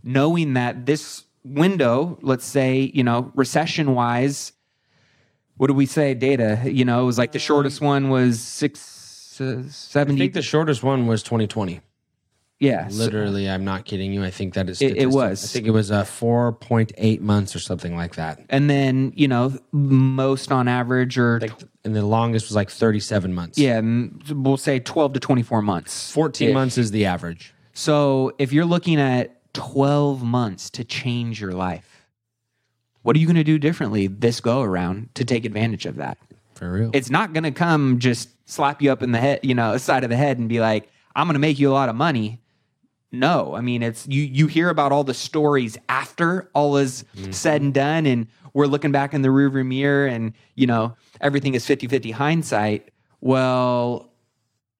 knowing 0.03 0.55
that 0.55 0.86
this 0.86 1.24
window, 1.45 2.18
let's 2.22 2.45
say, 2.45 2.91
you 2.95 3.03
know, 3.03 3.32
recession 3.34 3.95
wise, 3.95 4.53
what 5.61 5.66
do 5.66 5.74
we 5.74 5.84
say? 5.84 6.14
Data, 6.14 6.58
you 6.64 6.86
know, 6.86 7.02
it 7.02 7.04
was 7.04 7.18
like 7.18 7.32
the 7.32 7.38
shortest 7.38 7.82
one 7.82 8.08
was 8.08 8.40
six, 8.40 9.38
uh, 9.42 9.62
I 9.94 10.04
think 10.06 10.32
the 10.32 10.40
shortest 10.40 10.82
one 10.82 11.06
was 11.06 11.22
2020. 11.22 11.80
yeah. 12.61 12.88
so- 12.88 12.96
Literally, 12.96 13.46
I'm 13.46 13.62
not 13.62 13.84
kidding 13.84 14.11
you. 14.11 14.24
I 14.24 14.30
think 14.30 14.54
that 14.54 14.70
is. 14.70 14.80
It- 14.80 14.96
it 14.96 15.11
was. 15.11 15.44
I 15.44 15.48
think 15.52 15.66
it 15.66 15.72
was 15.72 15.90
uh, 15.90 16.04
4.8 16.04 17.20
months 17.20 17.54
or 17.54 17.58
something 17.58 17.94
like 17.94 18.14
that. 18.14 18.40
and 18.48 18.70
then, 18.70 19.12
you 19.14 19.28
know, 19.28 19.52
most 19.72 20.50
on 20.50 20.66
average 20.66 21.18
or, 21.18 21.40
Like, 21.40 21.52
and 21.84 21.94
the 21.94 22.06
longest 22.06 22.48
was 22.48 22.56
like 22.56 22.70
37 22.70 23.34
months. 23.34 23.58
yeah, 23.58 23.82
we'll 24.32 24.56
say 24.56 24.78
12 24.80 25.12
to 25.12 25.20
24 25.20 25.61
months. 25.61 26.11
14 26.11 26.48
Ish. 26.48 26.54
months 26.54 26.78
is 26.78 26.90
the 26.90 27.04
average. 27.04 27.52
So 27.74 28.32
if 28.38 28.50
you're 28.50 28.64
looking 28.64 28.98
at 28.98 29.52
12 29.52 30.22
months 30.22 30.70
to 30.70 30.84
change 30.84 31.38
your 31.38 31.52
life, 31.52 31.89
what 33.03 33.16
are 33.16 33.18
you 33.18 33.26
going 33.26 33.36
to 33.36 33.44
do 33.44 33.59
differently 33.59 34.07
this 34.07 34.40
go 34.40 34.62
around 34.62 35.14
to 35.14 35.24
take 35.24 35.44
advantage 35.44 35.86
of 35.86 35.96
that? 35.96 36.18
For 36.55 36.70
real. 36.70 36.90
It's 36.92 37.11
not 37.11 37.32
going 37.32 37.44
to 37.44 37.51
come 37.51 37.98
just 37.98 38.28
slap 38.48 38.82
you 38.82 38.92
up 38.92 39.03
in 39.03 39.12
the 39.12 39.18
head, 39.18 39.40
you 39.42 39.55
know, 39.55 39.76
side 39.78 40.05
of 40.05 40.11
the 40.11 40.16
head 40.16 40.38
and 40.38 40.48
be 40.48 40.61
like, 40.61 40.90
I'm 41.16 41.26
going 41.26 41.34
to 41.34 41.40
make 41.40 41.59
you 41.59 41.70
a 41.70 41.72
lot 41.72 41.88
of 41.88 41.96
money. 41.96 42.40
No, 43.12 43.55
I 43.55 43.61
mean, 43.61 43.82
it's 43.82 44.07
you, 44.07 44.22
you 44.22 44.46
hear 44.46 44.68
about 44.68 44.92
all 44.92 45.03
the 45.03 45.14
stories 45.14 45.76
after 45.88 46.48
all 46.55 46.76
is 46.76 47.05
mm-hmm. 47.16 47.32
said 47.32 47.62
and 47.62 47.74
done. 47.74 48.07
And 48.07 48.28
we're 48.53 48.66
looking 48.66 48.92
back 48.92 49.14
in 49.14 49.22
the 49.22 49.28
rearview 49.28 49.66
mirror 49.66 50.07
and, 50.07 50.32
you 50.55 50.66
know, 50.66 50.96
everything 51.20 51.55
is 51.55 51.66
50 51.66 51.88
50 51.88 52.12
hindsight. 52.12 52.90
Well, 53.20 54.12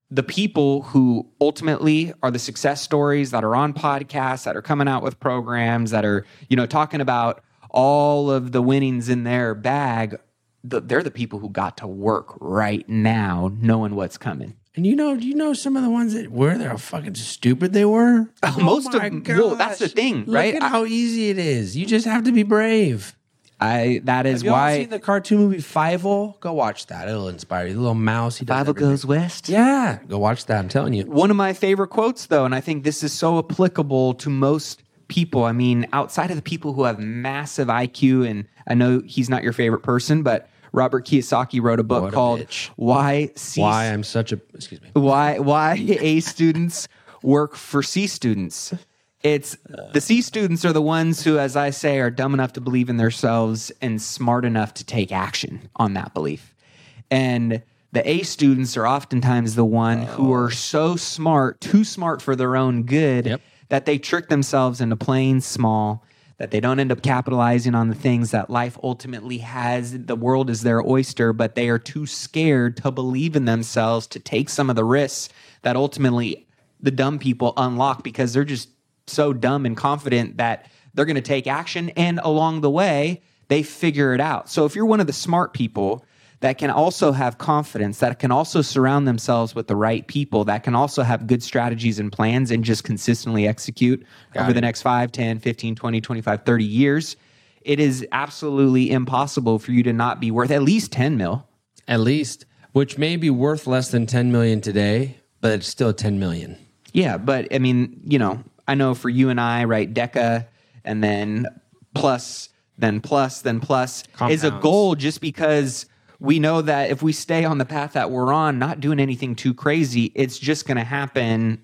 the 0.09 0.23
people 0.23 0.83
who 0.83 1.27
ultimately 1.39 2.13
are 2.21 2.31
the 2.31 2.39
success 2.39 2.81
stories 2.81 3.31
that 3.31 3.43
are 3.43 3.55
on 3.55 3.73
podcasts, 3.73 4.43
that 4.43 4.55
are 4.55 4.61
coming 4.61 4.87
out 4.87 5.03
with 5.03 5.19
programs, 5.19 5.91
that 5.91 6.05
are, 6.05 6.25
you 6.49 6.57
know, 6.57 6.65
talking 6.65 7.01
about 7.01 7.43
all 7.71 8.29
of 8.29 8.51
the 8.51 8.61
winnings 8.61 9.09
in 9.09 9.23
their 9.23 9.55
bag, 9.55 10.17
the, 10.63 10.79
they're 10.81 11.01
the 11.03 11.09
people 11.11 11.39
who 11.39 11.49
got 11.49 11.77
to 11.77 11.87
work 11.87 12.35
right 12.39 12.87
now, 12.87 13.51
knowing 13.59 13.95
what's 13.95 14.17
coming. 14.17 14.55
and 14.75 14.85
you 14.85 14.95
know, 14.95 15.15
do 15.17 15.25
you 15.27 15.33
know 15.35 15.53
some 15.53 15.75
of 15.75 15.83
the 15.83 15.89
ones 15.89 16.13
that 16.13 16.31
were 16.31 16.57
there? 16.57 16.69
How 16.69 16.77
fucking 16.77 17.15
stupid 17.15 17.73
they 17.73 17.85
were. 17.85 18.29
Most 18.59 18.93
oh 18.93 18.97
of- 18.97 19.01
them. 19.03 19.23
well, 19.27 19.55
that's 19.55 19.79
the 19.79 19.87
thing, 19.89 20.25
Look 20.25 20.35
right? 20.35 20.53
at 20.55 20.61
I- 20.63 20.67
how 20.69 20.85
easy 20.85 21.29
it 21.29 21.37
is. 21.39 21.75
You 21.75 21.85
just 21.85 22.05
have 22.05 22.23
to 22.25 22.31
be 22.31 22.43
brave. 22.43 23.15
I 23.63 24.01
that 24.05 24.25
is 24.25 24.43
why. 24.43 24.45
Have 24.45 24.45
you 24.45 24.51
why 24.51 24.77
seen 24.81 24.89
the 24.89 24.99
cartoon 24.99 25.37
movie 25.37 25.57
Fievel? 25.57 26.39
Go 26.39 26.51
watch 26.53 26.87
that. 26.87 27.07
It'll 27.07 27.29
inspire 27.29 27.67
you. 27.67 27.73
The 27.75 27.79
little 27.79 27.93
mouse. 27.93 28.37
He 28.37 28.45
does 28.45 28.65
Fievel 28.67 28.73
goes 28.75 29.05
west. 29.05 29.49
Yeah, 29.49 29.99
go 30.07 30.17
watch 30.17 30.47
that. 30.47 30.57
I'm 30.57 30.67
telling 30.67 30.93
you. 30.93 31.03
One 31.05 31.29
of 31.29 31.37
my 31.37 31.53
favorite 31.53 31.89
quotes, 31.89 32.25
though, 32.25 32.43
and 32.43 32.55
I 32.55 32.59
think 32.59 32.83
this 32.83 33.03
is 33.03 33.13
so 33.13 33.37
applicable 33.37 34.15
to 34.15 34.31
most 34.31 34.81
people. 35.11 35.43
I 35.43 35.51
mean, 35.51 35.85
outside 35.91 36.31
of 36.31 36.37
the 36.37 36.41
people 36.41 36.71
who 36.71 36.85
have 36.85 36.97
massive 36.97 37.67
IQ, 37.67 38.27
and 38.27 38.47
I 38.65 38.73
know 38.73 39.01
he's 39.05 39.29
not 39.29 39.43
your 39.43 39.51
favorite 39.51 39.81
person, 39.83 40.23
but 40.23 40.49
Robert 40.71 41.05
Kiyosaki 41.05 41.61
wrote 41.61 41.81
a 41.81 41.83
book 41.83 42.03
What 42.03 42.13
a 42.13 42.15
called 42.15 42.39
bitch. 42.39 42.69
"Why 42.77 43.29
C 43.35 43.61
Why 43.61 43.91
I'm 43.91 44.03
such 44.03 44.31
a 44.31 44.39
excuse 44.53 44.81
me. 44.81 44.89
why 44.93 45.37
why 45.37 45.73
A 45.73 46.21
students 46.21 46.87
work 47.21 47.55
for 47.55 47.83
C 47.83 48.07
students. 48.07 48.73
It's 49.21 49.57
the 49.93 50.01
C 50.01 50.21
students 50.21 50.63
are 50.63 50.73
the 50.73 50.81
ones 50.81 51.23
who, 51.23 51.37
as 51.37 51.55
I 51.55 51.69
say, 51.69 51.99
are 51.99 52.09
dumb 52.09 52.33
enough 52.33 52.53
to 52.53 52.61
believe 52.61 52.89
in 52.89 52.97
themselves 52.97 53.71
and 53.81 54.01
smart 54.01 54.45
enough 54.45 54.73
to 54.75 54.85
take 54.85 55.11
action 55.11 55.69
on 55.75 55.93
that 55.93 56.13
belief. 56.13 56.55
And 57.11 57.61
the 57.91 58.09
A 58.09 58.23
students 58.23 58.77
are 58.77 58.87
oftentimes 58.87 59.55
the 59.55 59.65
one 59.65 60.03
who 60.03 60.29
oh. 60.29 60.33
are 60.33 60.51
so 60.51 60.95
smart, 60.95 61.59
too 61.59 61.83
smart 61.83 62.21
for 62.21 62.35
their 62.35 62.55
own 62.55 62.83
good, 62.83 63.25
Yep. 63.25 63.41
That 63.71 63.85
they 63.85 63.97
trick 63.97 64.27
themselves 64.27 64.81
into 64.81 64.97
playing 64.97 65.39
small, 65.39 66.03
that 66.37 66.51
they 66.51 66.59
don't 66.59 66.81
end 66.81 66.91
up 66.91 67.01
capitalizing 67.01 67.73
on 67.73 67.87
the 67.87 67.95
things 67.95 68.31
that 68.31 68.49
life 68.49 68.77
ultimately 68.83 69.37
has. 69.37 69.97
The 69.97 70.15
world 70.17 70.49
is 70.49 70.61
their 70.61 70.85
oyster, 70.85 71.31
but 71.31 71.55
they 71.55 71.69
are 71.69 71.79
too 71.79 72.05
scared 72.05 72.75
to 72.83 72.91
believe 72.91 73.33
in 73.33 73.45
themselves 73.45 74.07
to 74.07 74.19
take 74.19 74.49
some 74.49 74.69
of 74.69 74.75
the 74.75 74.83
risks 74.83 75.33
that 75.61 75.77
ultimately 75.77 76.45
the 76.81 76.91
dumb 76.91 77.17
people 77.17 77.53
unlock 77.55 78.03
because 78.03 78.33
they're 78.33 78.43
just 78.43 78.67
so 79.07 79.31
dumb 79.31 79.65
and 79.65 79.77
confident 79.77 80.35
that 80.35 80.69
they're 80.93 81.05
going 81.05 81.15
to 81.15 81.21
take 81.21 81.47
action. 81.47 81.91
And 81.91 82.19
along 82.25 82.59
the 82.59 82.69
way, 82.69 83.21
they 83.47 83.63
figure 83.63 84.13
it 84.13 84.19
out. 84.19 84.49
So 84.49 84.65
if 84.65 84.75
you're 84.75 84.85
one 84.85 84.99
of 84.99 85.07
the 85.07 85.13
smart 85.13 85.53
people, 85.53 86.03
that 86.41 86.57
can 86.57 86.69
also 86.69 87.11
have 87.11 87.37
confidence, 87.37 87.99
that 87.99 88.19
can 88.19 88.31
also 88.31 88.61
surround 88.61 89.07
themselves 89.07 89.55
with 89.55 89.67
the 89.67 89.75
right 89.75 90.05
people, 90.07 90.43
that 90.43 90.63
can 90.63 90.75
also 90.75 91.03
have 91.03 91.27
good 91.27 91.41
strategies 91.41 91.99
and 91.99 92.11
plans 92.11 92.51
and 92.51 92.63
just 92.63 92.83
consistently 92.83 93.47
execute 93.47 94.03
over 94.35 94.51
the 94.51 94.61
next 94.61 94.81
5, 94.81 95.11
10, 95.11 95.39
15, 95.39 95.75
20, 95.75 96.01
25, 96.01 96.43
30 96.43 96.63
years, 96.65 97.15
it 97.61 97.79
is 97.79 98.05
absolutely 98.11 98.89
impossible 98.89 99.59
for 99.59 99.71
you 99.71 99.83
to 99.83 99.93
not 99.93 100.19
be 100.19 100.31
worth 100.31 100.49
at 100.49 100.63
least 100.63 100.91
10 100.91 101.15
mil. 101.15 101.47
At 101.87 101.99
least, 101.99 102.45
which 102.71 102.97
may 102.97 103.17
be 103.17 103.29
worth 103.29 103.67
less 103.67 103.91
than 103.91 104.07
10 104.07 104.31
million 104.31 104.61
today, 104.61 105.17
but 105.41 105.51
it's 105.51 105.67
still 105.67 105.93
10 105.93 106.19
million. 106.19 106.57
Yeah, 106.91 107.17
but 107.17 107.53
I 107.53 107.59
mean, 107.59 108.01
you 108.03 108.17
know, 108.17 108.43
I 108.67 108.73
know 108.73 108.95
for 108.95 109.09
you 109.09 109.29
and 109.29 109.39
I, 109.39 109.65
right, 109.65 109.91
Deca 109.91 110.47
and 110.83 111.03
then 111.03 111.45
plus, 111.93 112.49
then 112.79 112.99
plus, 112.99 113.41
then 113.41 113.59
plus 113.59 114.03
is 114.27 114.43
a 114.43 114.51
goal 114.51 114.95
just 114.95 115.21
because 115.21 115.85
we 116.21 116.37
know 116.37 116.61
that 116.61 116.91
if 116.91 117.01
we 117.01 117.11
stay 117.11 117.45
on 117.45 117.57
the 117.57 117.65
path 117.65 117.93
that 117.93 118.11
we're 118.11 118.31
on, 118.31 118.59
not 118.59 118.79
doing 118.79 118.99
anything 118.99 119.35
too 119.35 119.55
crazy, 119.55 120.11
it's 120.13 120.37
just 120.37 120.67
going 120.67 120.77
to 120.77 120.83
happen. 120.83 121.59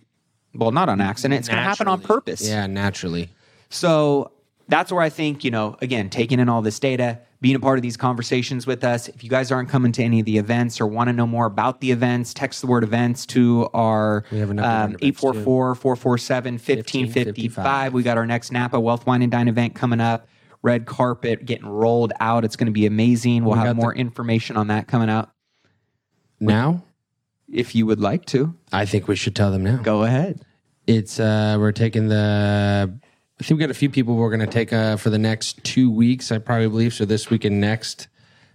Well, 0.55 0.71
not 0.71 0.89
on 0.89 0.99
accident. 0.99 1.37
It's 1.39 1.47
going 1.47 1.59
to 1.59 1.63
happen 1.63 1.87
on 1.87 2.01
purpose. 2.01 2.45
Yeah, 2.45 2.65
naturally. 2.65 3.29
So 3.69 4.31
that's 4.67 4.91
where 4.91 5.03
I 5.03 5.09
think, 5.09 5.43
you 5.43 5.51
know, 5.51 5.77
again, 5.79 6.09
taking 6.09 6.39
in 6.39 6.49
all 6.49 6.63
this 6.63 6.79
data, 6.79 7.19
being 7.39 7.55
a 7.55 7.59
part 7.59 7.77
of 7.77 7.83
these 7.83 7.97
conversations 7.97 8.65
with 8.65 8.83
us. 8.83 9.07
If 9.09 9.23
you 9.23 9.29
guys 9.29 9.51
aren't 9.51 9.69
coming 9.69 9.91
to 9.91 10.01
any 10.03 10.21
of 10.21 10.25
the 10.25 10.39
events 10.39 10.81
or 10.81 10.87
want 10.87 11.09
to 11.09 11.13
know 11.13 11.27
more 11.27 11.45
about 11.45 11.79
the 11.79 11.91
events, 11.91 12.33
text 12.33 12.61
the 12.61 12.67
word 12.67 12.83
events 12.83 13.27
to 13.27 13.69
our 13.75 14.23
We 14.31 14.39
have 14.39 14.49
a 14.49 14.55
number 14.55 14.67
of 14.67 14.89
um, 14.89 14.97
844 14.99 15.75
447 15.75 16.53
1555. 16.55 17.57
1555. 17.57 17.93
We 17.93 18.01
got 18.01 18.17
our 18.17 18.25
next 18.25 18.51
Napa 18.51 18.79
Wealth 18.79 19.05
Wine 19.05 19.21
and 19.21 19.31
Dine 19.31 19.49
event 19.49 19.75
coming 19.75 20.01
up. 20.01 20.27
Red 20.63 20.85
carpet 20.85 21.45
getting 21.45 21.67
rolled 21.67 22.13
out. 22.19 22.43
It's 22.43 22.55
going 22.55 22.65
to 22.67 22.71
be 22.73 22.85
amazing. 22.85 23.43
We'll 23.45 23.53
We 23.53 23.59
have 23.59 23.67
got 23.67 23.75
the- 23.75 23.81
more 23.81 23.95
information 23.95 24.57
on 24.57 24.67
that 24.67 24.87
coming 24.87 25.09
out. 25.09 25.31
Now, 26.39 26.83
If 27.51 27.73
you 27.75 27.85
would 27.85 27.99
like 28.01 28.25
to, 28.27 28.53
I 28.73 28.85
think 28.85 29.07
we 29.07 29.15
should 29.15 29.35
tell 29.35 29.51
them 29.51 29.63
now. 29.63 29.77
go 29.77 30.03
ahead. 30.03 30.41
It's 30.85 31.19
uh 31.19 31.57
we're 31.59 31.71
taking 31.71 32.07
the 32.09 32.91
I 33.39 33.43
think 33.43 33.57
we 33.57 33.61
got 33.61 33.69
a 33.71 33.73
few 33.75 33.89
people 33.89 34.15
we're 34.15 34.29
going 34.35 34.45
to 34.45 34.51
take 34.51 34.71
uh 34.73 34.97
for 34.97 35.09
the 35.09 35.17
next 35.17 35.63
2 35.63 35.89
weeks, 35.91 36.31
I 36.31 36.37
probably 36.39 36.67
believe, 36.69 36.93
so 36.93 37.05
this 37.05 37.29
week 37.29 37.45
and 37.45 37.59
next. 37.61 38.07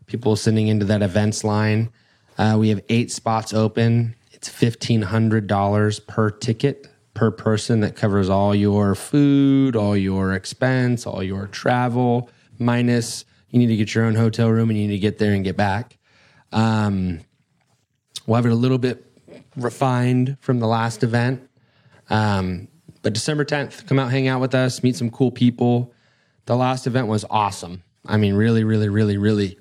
People 0.07 0.35
sending 0.37 0.69
into 0.69 0.85
that 0.87 1.03
events 1.03 1.45
line. 1.45 1.91
Uh 2.39 2.57
we 2.59 2.69
have 2.71 2.83
8 2.89 3.11
spots 3.11 3.53
open. 3.55 4.15
It's 4.33 4.49
$1500 4.49 6.07
per 6.07 6.31
ticket 6.31 6.87
per 7.15 7.31
person 7.31 7.81
that 7.81 7.97
covers 7.97 8.29
all 8.29 8.55
your 8.55 8.95
food, 8.95 9.77
all 9.77 9.97
your 9.97 10.33
expense, 10.33 11.07
all 11.07 11.23
your 11.23 11.47
travel 11.47 12.31
minus 12.59 13.25
you 13.51 13.59
need 13.59 13.67
to 13.67 13.77
get 13.77 13.95
your 13.95 14.05
own 14.05 14.15
hotel 14.15 14.49
room 14.49 14.71
and 14.71 14.79
you 14.79 14.87
need 14.87 14.95
to 14.95 15.01
get 15.01 15.19
there 15.19 15.33
and 15.33 15.45
get 15.45 15.57
back. 15.57 15.99
Um 16.53 17.21
we'll 18.27 18.37
have 18.37 18.47
it 18.47 18.53
a 18.53 18.55
little 18.55 18.79
bit 18.79 19.13
refined 19.57 20.37
from 20.41 20.61
the 20.61 20.67
last 20.67 21.03
event. 21.03 21.49
Um, 22.11 22.69
but 23.03 23.13
December 23.13 23.45
10th, 23.45 23.87
come 23.87 23.99
out, 23.99 24.11
hang 24.11 24.29
out 24.29 24.41
with 24.41 24.55
us, 24.55 24.83
meet 24.83 24.97
some 24.97 25.11
cool 25.11 25.31
people. 25.31 25.93
The 26.47 26.57
last 26.57 26.87
event 26.87 27.09
was 27.09 27.25
awesome. 27.31 27.83
I 28.07 28.17
mean, 28.17 28.35
really, 28.35 28.65
really, 28.65 28.89
really, 28.89 29.17
really 29.17 29.59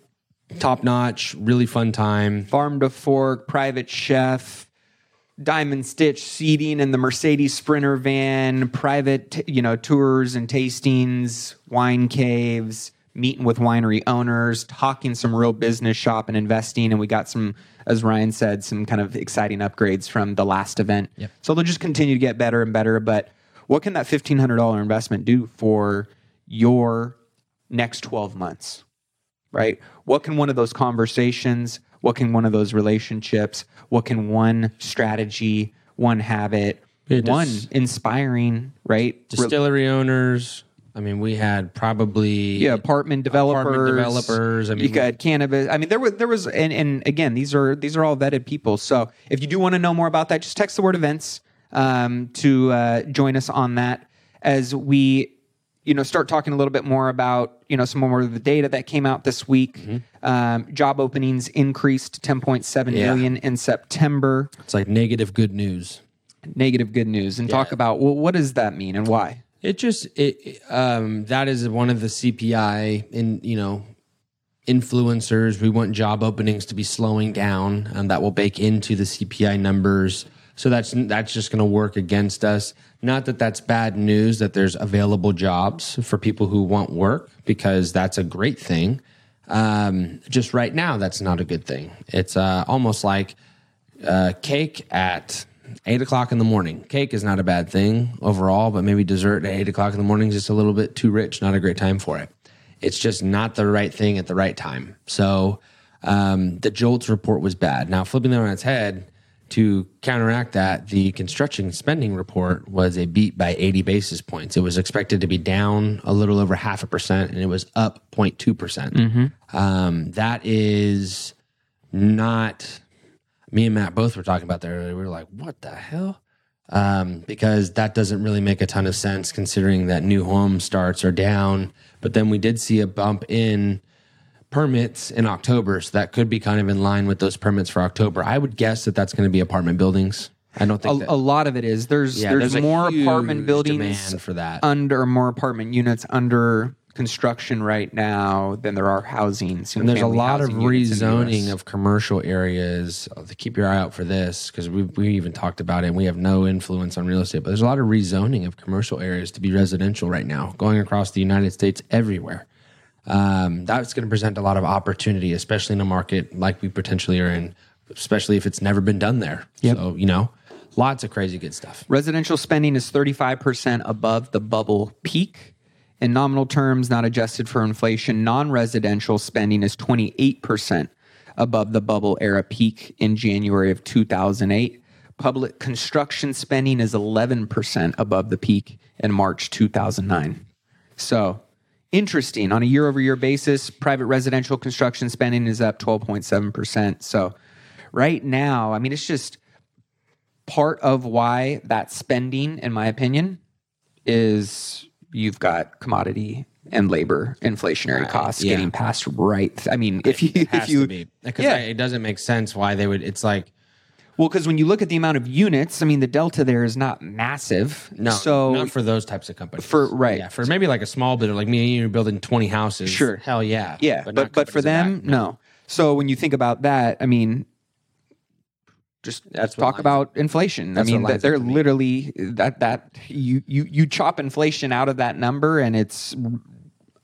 top 0.59 0.83
notch, 0.83 1.35
really 1.35 1.65
fun 1.65 1.91
time. 1.91 2.45
farm 2.45 2.79
to 2.81 2.89
fork, 2.89 3.47
private 3.47 3.89
chef, 3.89 4.67
diamond 5.43 5.85
stitch 5.85 6.23
seating 6.23 6.79
in 6.79 6.91
the 6.91 6.97
Mercedes 6.97 7.53
Sprinter 7.53 7.95
van, 7.95 8.69
private 8.69 9.43
you 9.47 9.61
know 9.61 9.75
tours 9.75 10.35
and 10.35 10.47
tastings, 10.47 11.55
wine 11.69 12.07
caves, 12.07 12.91
meeting 13.13 13.45
with 13.45 13.57
winery 13.57 14.03
owners, 14.07 14.63
talking 14.65 15.15
some 15.15 15.35
real 15.35 15.53
business 15.53 15.97
shop 15.97 16.27
and 16.27 16.37
investing, 16.37 16.91
and 16.91 16.99
we 16.99 17.07
got 17.07 17.29
some, 17.29 17.55
as 17.85 18.03
Ryan 18.03 18.31
said, 18.31 18.63
some 18.63 18.85
kind 18.85 19.01
of 19.01 19.15
exciting 19.15 19.59
upgrades 19.59 20.09
from 20.09 20.35
the 20.35 20.45
last 20.45 20.79
event. 20.79 21.09
Yep. 21.17 21.31
So 21.41 21.53
they'll 21.53 21.63
just 21.63 21.79
continue 21.79 22.15
to 22.15 22.19
get 22.19 22.37
better 22.37 22.61
and 22.61 22.71
better. 22.73 22.99
But 22.99 23.29
what 23.67 23.83
can 23.83 23.93
that 23.93 24.07
fifteen 24.07 24.37
hundred 24.37 24.57
dollar 24.57 24.81
investment 24.81 25.25
do 25.25 25.49
for 25.57 26.07
your 26.47 27.15
next 27.69 28.01
twelve 28.01 28.35
months? 28.35 28.83
right? 29.51 29.79
What 30.05 30.23
can 30.23 30.37
one 30.37 30.49
of 30.49 30.55
those 30.55 30.73
conversations, 30.73 31.79
what 32.01 32.15
can 32.15 32.33
one 32.33 32.45
of 32.45 32.51
those 32.51 32.73
relationships, 32.73 33.65
what 33.89 34.05
can 34.05 34.29
one 34.29 34.71
strategy, 34.79 35.73
one 35.95 36.19
habit, 36.19 36.83
It 37.09 37.25
one 37.25 37.47
inspiring, 37.71 38.73
right? 38.85 39.15
Re- 39.15 39.25
Distillery 39.29 39.87
owners, 39.87 40.63
I 40.93 40.99
mean, 40.99 41.19
we 41.19 41.35
had 41.35 41.73
probably 41.73 42.57
yeah, 42.57 42.73
apartment 42.73 43.23
developers, 43.23 43.61
Apartment 43.61 43.95
developers, 43.95 44.69
I 44.69 44.75
mean, 44.75 44.83
you 44.83 44.89
got 44.89 45.19
cannabis. 45.19 45.69
I 45.69 45.77
mean, 45.77 45.87
there 45.89 45.99
was 45.99 46.13
there 46.13 46.27
was, 46.27 46.47
and, 46.47 46.73
and 46.73 47.03
again, 47.05 47.33
these 47.33 47.55
are 47.55 47.75
these 47.75 47.95
are 47.95 48.03
all 48.03 48.17
vetted 48.17 48.45
people. 48.45 48.77
So 48.77 49.09
if 49.29 49.41
you 49.41 49.47
do 49.47 49.57
want 49.57 49.73
to 49.73 49.79
know 49.79 49.93
more 49.93 50.07
about 50.07 50.29
that, 50.29 50.41
just 50.41 50.57
text 50.57 50.75
the 50.75 50.81
word 50.81 50.95
events 50.95 51.39
um, 51.71 52.29
to 52.33 52.71
uh, 52.71 53.03
join 53.03 53.37
us 53.37 53.49
on 53.49 53.75
that 53.75 54.09
as 54.41 54.75
we, 54.75 55.31
you 55.83 55.93
know, 55.93 56.03
start 56.03 56.27
talking 56.27 56.53
a 56.53 56.55
little 56.55 56.71
bit 56.71 56.85
more 56.85 57.09
about 57.09 57.63
you 57.69 57.75
know 57.77 57.85
some 57.85 58.01
more 58.01 58.21
of 58.21 58.33
the 58.33 58.39
data 58.39 58.69
that 58.69 58.85
came 58.87 59.05
out 59.05 59.23
this 59.23 59.47
week. 59.47 59.79
Mm-hmm. 59.79 60.25
Um, 60.25 60.67
job 60.73 60.99
openings 60.99 61.47
increased 61.49 62.21
10.7 62.21 62.91
Yeah. 62.95 63.07
million 63.13 63.37
in 63.37 63.57
September. 63.57 64.49
it's 64.59 64.73
like 64.73 64.87
negative 64.87 65.33
good 65.33 65.51
news. 65.53 66.01
Negative 66.55 66.91
good 66.91 67.07
news, 67.07 67.37
and 67.39 67.47
talk 67.49 67.71
about 67.71 67.99
well, 67.99 68.15
what 68.15 68.33
does 68.33 68.53
that 68.53 68.75
mean 68.75 68.95
and 68.95 69.07
why? 69.07 69.43
It 69.61 69.77
just 69.77 70.05
it 70.17 70.37
it, 70.43 70.61
um 70.71 71.25
that 71.25 71.47
is 71.47 71.69
one 71.69 71.89
of 71.91 72.01
the 72.01 72.07
CPI 72.07 73.11
in 73.11 73.39
you 73.43 73.55
know 73.55 73.83
influencers. 74.67 75.61
We 75.61 75.69
want 75.69 75.91
job 75.93 76.23
openings 76.23 76.65
to 76.67 76.75
be 76.75 76.83
slowing 76.83 77.33
down, 77.33 77.89
and 77.93 78.09
that 78.09 78.21
will 78.21 78.31
bake 78.31 78.59
into 78.59 78.95
the 78.95 79.03
CPI 79.03 79.59
numbers. 79.59 80.25
So 80.55 80.69
that's 80.69 80.93
that's 80.95 81.33
just 81.33 81.51
going 81.51 81.59
to 81.59 81.65
work 81.65 81.95
against 81.95 82.43
us. 82.45 82.73
Not 83.01 83.25
that 83.25 83.39
that's 83.39 83.61
bad 83.61 83.97
news 83.97 84.39
that 84.39 84.53
there's 84.53 84.75
available 84.75 85.33
jobs 85.33 85.97
for 86.03 86.17
people 86.17 86.47
who 86.47 86.61
want 86.61 86.91
work 86.91 87.29
because 87.45 87.91
that's 87.91 88.17
a 88.17 88.23
great 88.23 88.59
thing. 88.59 89.01
Um, 89.47 90.21
just 90.29 90.53
right 90.53 90.73
now, 90.73 90.97
that's 90.97 91.19
not 91.19 91.39
a 91.39 91.43
good 91.43 91.65
thing. 91.65 91.91
It's 92.07 92.37
uh, 92.37 92.63
almost 92.67 93.03
like 93.03 93.35
uh, 94.07 94.33
cake 94.41 94.85
at 94.91 95.45
eight 95.85 96.01
o'clock 96.01 96.31
in 96.31 96.37
the 96.37 96.43
morning. 96.43 96.83
Cake 96.83 97.13
is 97.13 97.23
not 97.23 97.39
a 97.39 97.43
bad 97.43 97.69
thing 97.69 98.17
overall, 98.21 98.71
but 98.71 98.83
maybe 98.83 99.03
dessert 99.03 99.45
at 99.45 99.51
eight 99.51 99.67
o'clock 99.67 99.93
in 99.93 99.99
the 99.99 100.05
morning 100.05 100.29
is 100.29 100.35
just 100.35 100.49
a 100.49 100.53
little 100.53 100.73
bit 100.73 100.95
too 100.95 101.11
rich. 101.11 101.41
Not 101.41 101.55
a 101.55 101.59
great 101.59 101.77
time 101.77 101.97
for 101.97 102.19
it. 102.19 102.29
It's 102.81 102.99
just 102.99 103.23
not 103.23 103.55
the 103.55 103.67
right 103.67 103.93
thing 103.93 104.17
at 104.17 104.27
the 104.27 104.35
right 104.35 104.55
time. 104.55 104.95
So 105.05 105.59
um, 106.03 106.59
the 106.59 106.71
JOLTS 106.71 107.09
report 107.09 107.41
was 107.41 107.55
bad. 107.55 107.89
Now 107.89 108.03
flipping 108.03 108.31
that 108.31 108.39
on 108.39 108.49
its 108.49 108.63
head 108.63 109.10
to 109.51 109.87
counteract 110.01 110.53
that, 110.53 110.87
the 110.87 111.11
construction 111.13 111.71
spending 111.71 112.15
report 112.15 112.67
was 112.67 112.97
a 112.97 113.05
beat 113.05 113.37
by 113.37 113.55
80 113.57 113.81
basis 113.83 114.21
points. 114.21 114.57
It 114.57 114.61
was 114.61 114.77
expected 114.77 115.21
to 115.21 115.27
be 115.27 115.37
down 115.37 116.01
a 116.03 116.13
little 116.13 116.39
over 116.39 116.55
half 116.55 116.83
a 116.83 116.87
percent, 116.87 117.31
and 117.31 117.39
it 117.39 117.45
was 117.45 117.65
up 117.75 118.09
0.2 118.11 118.57
percent. 118.57 118.97
Um, 119.53 120.11
that 120.11 120.45
is 120.45 121.33
not 121.91 122.81
me 123.51 123.65
and 123.65 123.75
Matt 123.75 123.93
both 123.93 124.15
were 124.15 124.23
talking 124.23 124.45
about 124.45 124.61
that 124.61 124.69
earlier. 124.69 124.95
We 124.95 125.01
were 125.03 125.09
like, 125.09 125.27
what 125.27 125.61
the 125.61 125.75
hell? 125.75 126.21
Um, 126.69 127.19
because 127.27 127.73
that 127.73 127.93
doesn't 127.93 128.23
really 128.23 128.39
make 128.39 128.61
a 128.61 128.65
ton 128.65 128.87
of 128.87 128.95
sense 128.95 129.31
considering 129.33 129.87
that 129.87 130.03
new 130.03 130.23
home 130.23 130.61
starts 130.61 131.03
are 131.03 131.11
down. 131.11 131.73
But 131.99 132.13
then 132.13 132.29
we 132.29 132.37
did 132.37 132.59
see 132.61 132.79
a 132.79 132.87
bump 132.87 133.25
in 133.27 133.81
permits 134.51 135.09
in 135.09 135.25
October. 135.25 135.81
So 135.81 135.97
that 135.97 136.11
could 136.11 136.29
be 136.29 136.39
kind 136.39 136.59
of 136.59 136.69
in 136.69 136.83
line 136.83 137.07
with 137.07 137.17
those 137.19 137.37
permits 137.37 137.69
for 137.69 137.81
October. 137.81 138.23
I 138.23 138.37
would 138.37 138.55
guess 138.55 138.85
that 138.85 138.93
that's 138.93 139.13
going 139.13 139.25
to 139.27 139.31
be 139.31 139.39
apartment 139.39 139.79
buildings. 139.79 140.29
I 140.57 140.65
don't 140.65 140.75
A, 140.75 140.89
think 140.89 140.99
that, 140.99 141.09
a 141.09 141.15
lot 141.15 141.47
of 141.47 141.55
it 141.55 141.63
is 141.65 141.87
there's 141.87 142.21
Yeah, 142.21 142.31
there's, 142.35 142.51
there's 142.53 142.61
more 142.61 142.89
apartment 142.89 143.45
buildings 143.45 144.13
for 144.21 144.33
that. 144.33 144.63
under 144.63 145.05
more 145.05 145.29
apartment 145.29 145.73
units 145.73 146.05
under 146.09 146.75
construction 146.93 147.63
right 147.63 147.93
now 147.93 148.57
than 148.57 148.75
there 148.75 148.89
are 148.89 149.01
housing. 149.01 149.65
And 149.75 149.87
there's 149.87 150.01
a 150.01 150.07
lot 150.07 150.41
of 150.41 150.49
housing 150.49 150.61
units 150.61 150.91
in 150.91 150.99
the 150.99 151.05
rezoning 151.15 151.53
of 151.53 151.63
commercial 151.63 152.21
areas. 152.25 153.07
Uh, 153.15 153.23
Keep 153.37 153.55
your 153.55 153.67
eye 153.69 153.77
out 153.77 153.93
for 153.93 154.03
this 154.03 154.51
because 154.51 154.69
we 154.69 154.83
we 154.83 155.07
even 155.15 155.31
talked 155.31 155.61
about 155.61 155.85
it. 155.85 155.87
and 155.87 155.95
We 155.95 156.03
have 156.03 156.17
no 156.17 156.45
influence 156.45 156.97
on 156.97 157.05
real 157.07 157.21
estate, 157.21 157.43
but 157.43 157.51
there's 157.51 157.61
a 157.61 157.65
lot 157.65 157.79
of 157.79 157.85
rezoning 157.87 158.45
of 158.45 158.57
commercial 158.57 158.99
areas 158.99 159.31
to 159.31 159.39
be 159.39 159.53
residential 159.53 160.09
right 160.09 160.25
now, 160.25 160.53
going 160.57 160.79
across 160.79 161.11
the 161.11 161.21
United 161.21 161.51
States 161.51 161.81
everywhere. 161.91 162.45
Um, 163.07 163.65
that's 163.65 163.93
going 163.93 164.05
to 164.05 164.09
present 164.09 164.37
a 164.37 164.41
lot 164.41 164.57
of 164.57 164.63
opportunity, 164.63 165.33
especially 165.33 165.73
in 165.73 165.81
a 165.81 165.85
market 165.85 166.37
like 166.37 166.61
we 166.61 166.69
potentially 166.69 167.19
are 167.19 167.29
in, 167.29 167.55
especially 167.89 168.37
if 168.37 168.45
it's 168.45 168.61
never 168.61 168.81
been 168.81 168.99
done 168.99 169.19
there. 169.19 169.47
So 169.75 169.95
you 169.95 170.05
know, 170.05 170.29
lots 170.75 171.03
of 171.03 171.09
crazy 171.09 171.37
good 171.37 171.53
stuff. 171.53 171.83
Residential 171.87 172.37
spending 172.37 172.75
is 172.75 172.91
35% 172.91 173.81
above 173.85 174.31
the 174.31 174.39
bubble 174.39 174.91
peak. 175.03 175.55
In 175.99 176.13
nominal 176.13 176.47
terms, 176.47 176.89
not 176.89 177.05
adjusted 177.05 177.47
for 177.47 177.63
inflation, 177.63 178.23
non 178.23 178.51
residential 178.51 179.19
spending 179.19 179.61
is 179.63 179.75
28% 179.75 180.89
above 181.37 181.73
the 181.73 181.81
bubble 181.81 182.17
era 182.21 182.43
peak 182.43 182.95
in 182.97 183.15
January 183.15 183.71
of 183.71 183.83
2008. 183.83 184.81
Public 185.17 185.59
construction 185.59 186.33
spending 186.33 186.79
is 186.79 186.93
11% 186.93 187.93
above 187.97 188.29
the 188.29 188.37
peak 188.37 188.79
in 188.99 189.11
March 189.11 189.51
2009. 189.51 190.45
So, 190.95 191.41
interesting. 191.91 192.51
On 192.51 192.63
a 192.63 192.65
year 192.65 192.87
over 192.87 192.99
year 192.99 193.15
basis, 193.15 193.69
private 193.69 194.05
residential 194.05 194.57
construction 194.57 195.09
spending 195.09 195.47
is 195.47 195.61
up 195.61 195.79
12.7%. 195.79 197.03
So, 197.03 197.33
right 197.91 198.23
now, 198.23 198.73
I 198.73 198.79
mean, 198.79 198.91
it's 198.93 199.05
just 199.05 199.37
part 200.45 200.79
of 200.79 201.05
why 201.05 201.61
that 201.65 201.91
spending, 201.91 202.59
in 202.59 202.71
my 202.73 202.87
opinion, 202.87 203.39
is 204.05 204.85
you've 205.13 205.39
got 205.39 205.79
commodity 205.79 206.45
and 206.71 206.89
labor 206.89 207.37
inflationary 207.41 208.07
costs 208.07 208.43
yeah. 208.43 208.51
getting 208.55 208.71
passed 208.71 209.07
right. 209.07 209.67
I 209.69 209.75
mean, 209.75 210.01
if 210.05 210.23
you 210.23 210.31
if 210.35 210.69
you 210.69 210.87
because 211.23 211.43
Yeah. 211.43 211.57
it 211.57 211.75
doesn't 211.75 212.01
make 212.01 212.19
sense 212.19 212.55
why 212.55 212.75
they 212.75 212.87
would. 212.87 213.01
It's 213.03 213.23
like 213.23 213.51
well, 214.17 214.29
because 214.29 214.45
when 214.45 214.57
you 214.57 214.65
look 214.65 214.81
at 214.81 214.89
the 214.89 214.95
amount 214.95 215.17
of 215.17 215.27
units, 215.27 215.81
I 215.81 215.85
mean, 215.85 215.99
the 215.99 216.07
delta 216.07 216.43
there 216.43 216.63
is 216.63 216.75
not 216.75 217.01
massive. 217.01 217.91
No, 217.97 218.11
so 218.11 218.53
not 218.53 218.69
for 218.69 218.81
those 218.81 219.05
types 219.05 219.29
of 219.29 219.35
companies. 219.35 219.65
For- 219.65 219.87
right. 219.93 220.17
yeah, 220.17 220.27
for 220.27 220.45
maybe 220.45 220.67
like 220.67 220.81
a 220.81 220.85
small 220.85 221.17
builder 221.17 221.33
like 221.33 221.47
me 221.47 221.59
and 221.59 221.69
you 221.69 221.89
building 221.89 222.19
twenty 222.19 222.47
houses. 222.47 222.89
Sure. 222.89 223.17
hell 223.17 223.43
yeah, 223.43 223.77
yeah, 223.79 224.03
but 224.03 224.15
not 224.15 224.31
but, 224.33 224.49
for 224.49 224.61
them, 224.61 225.01
that. 225.01 225.05
no. 225.05 225.39
So 225.67 225.93
when 225.93 226.09
you 226.09 226.15
think 226.15 226.33
about 226.33 226.63
that, 226.63 226.97
I 226.99 227.05
mean, 227.05 227.45
just 229.03 229.23
That's 229.31 229.55
talk 229.55 229.79
about 229.79 230.11
inflation. 230.15 230.71
I 230.71 230.73
that's 230.75 230.91
what 230.91 230.97
mean, 230.97 231.07
that 231.07 231.21
they're 231.21 231.39
literally 231.39 232.13
that 232.17 232.59
that 232.59 232.97
you 233.07 233.41
you 233.47 233.65
you 233.69 233.85
chop 233.87 234.19
inflation 234.19 234.71
out 234.71 234.89
of 234.89 234.97
that 234.97 235.17
number, 235.17 235.59
and 235.59 235.75
it's 235.75 236.15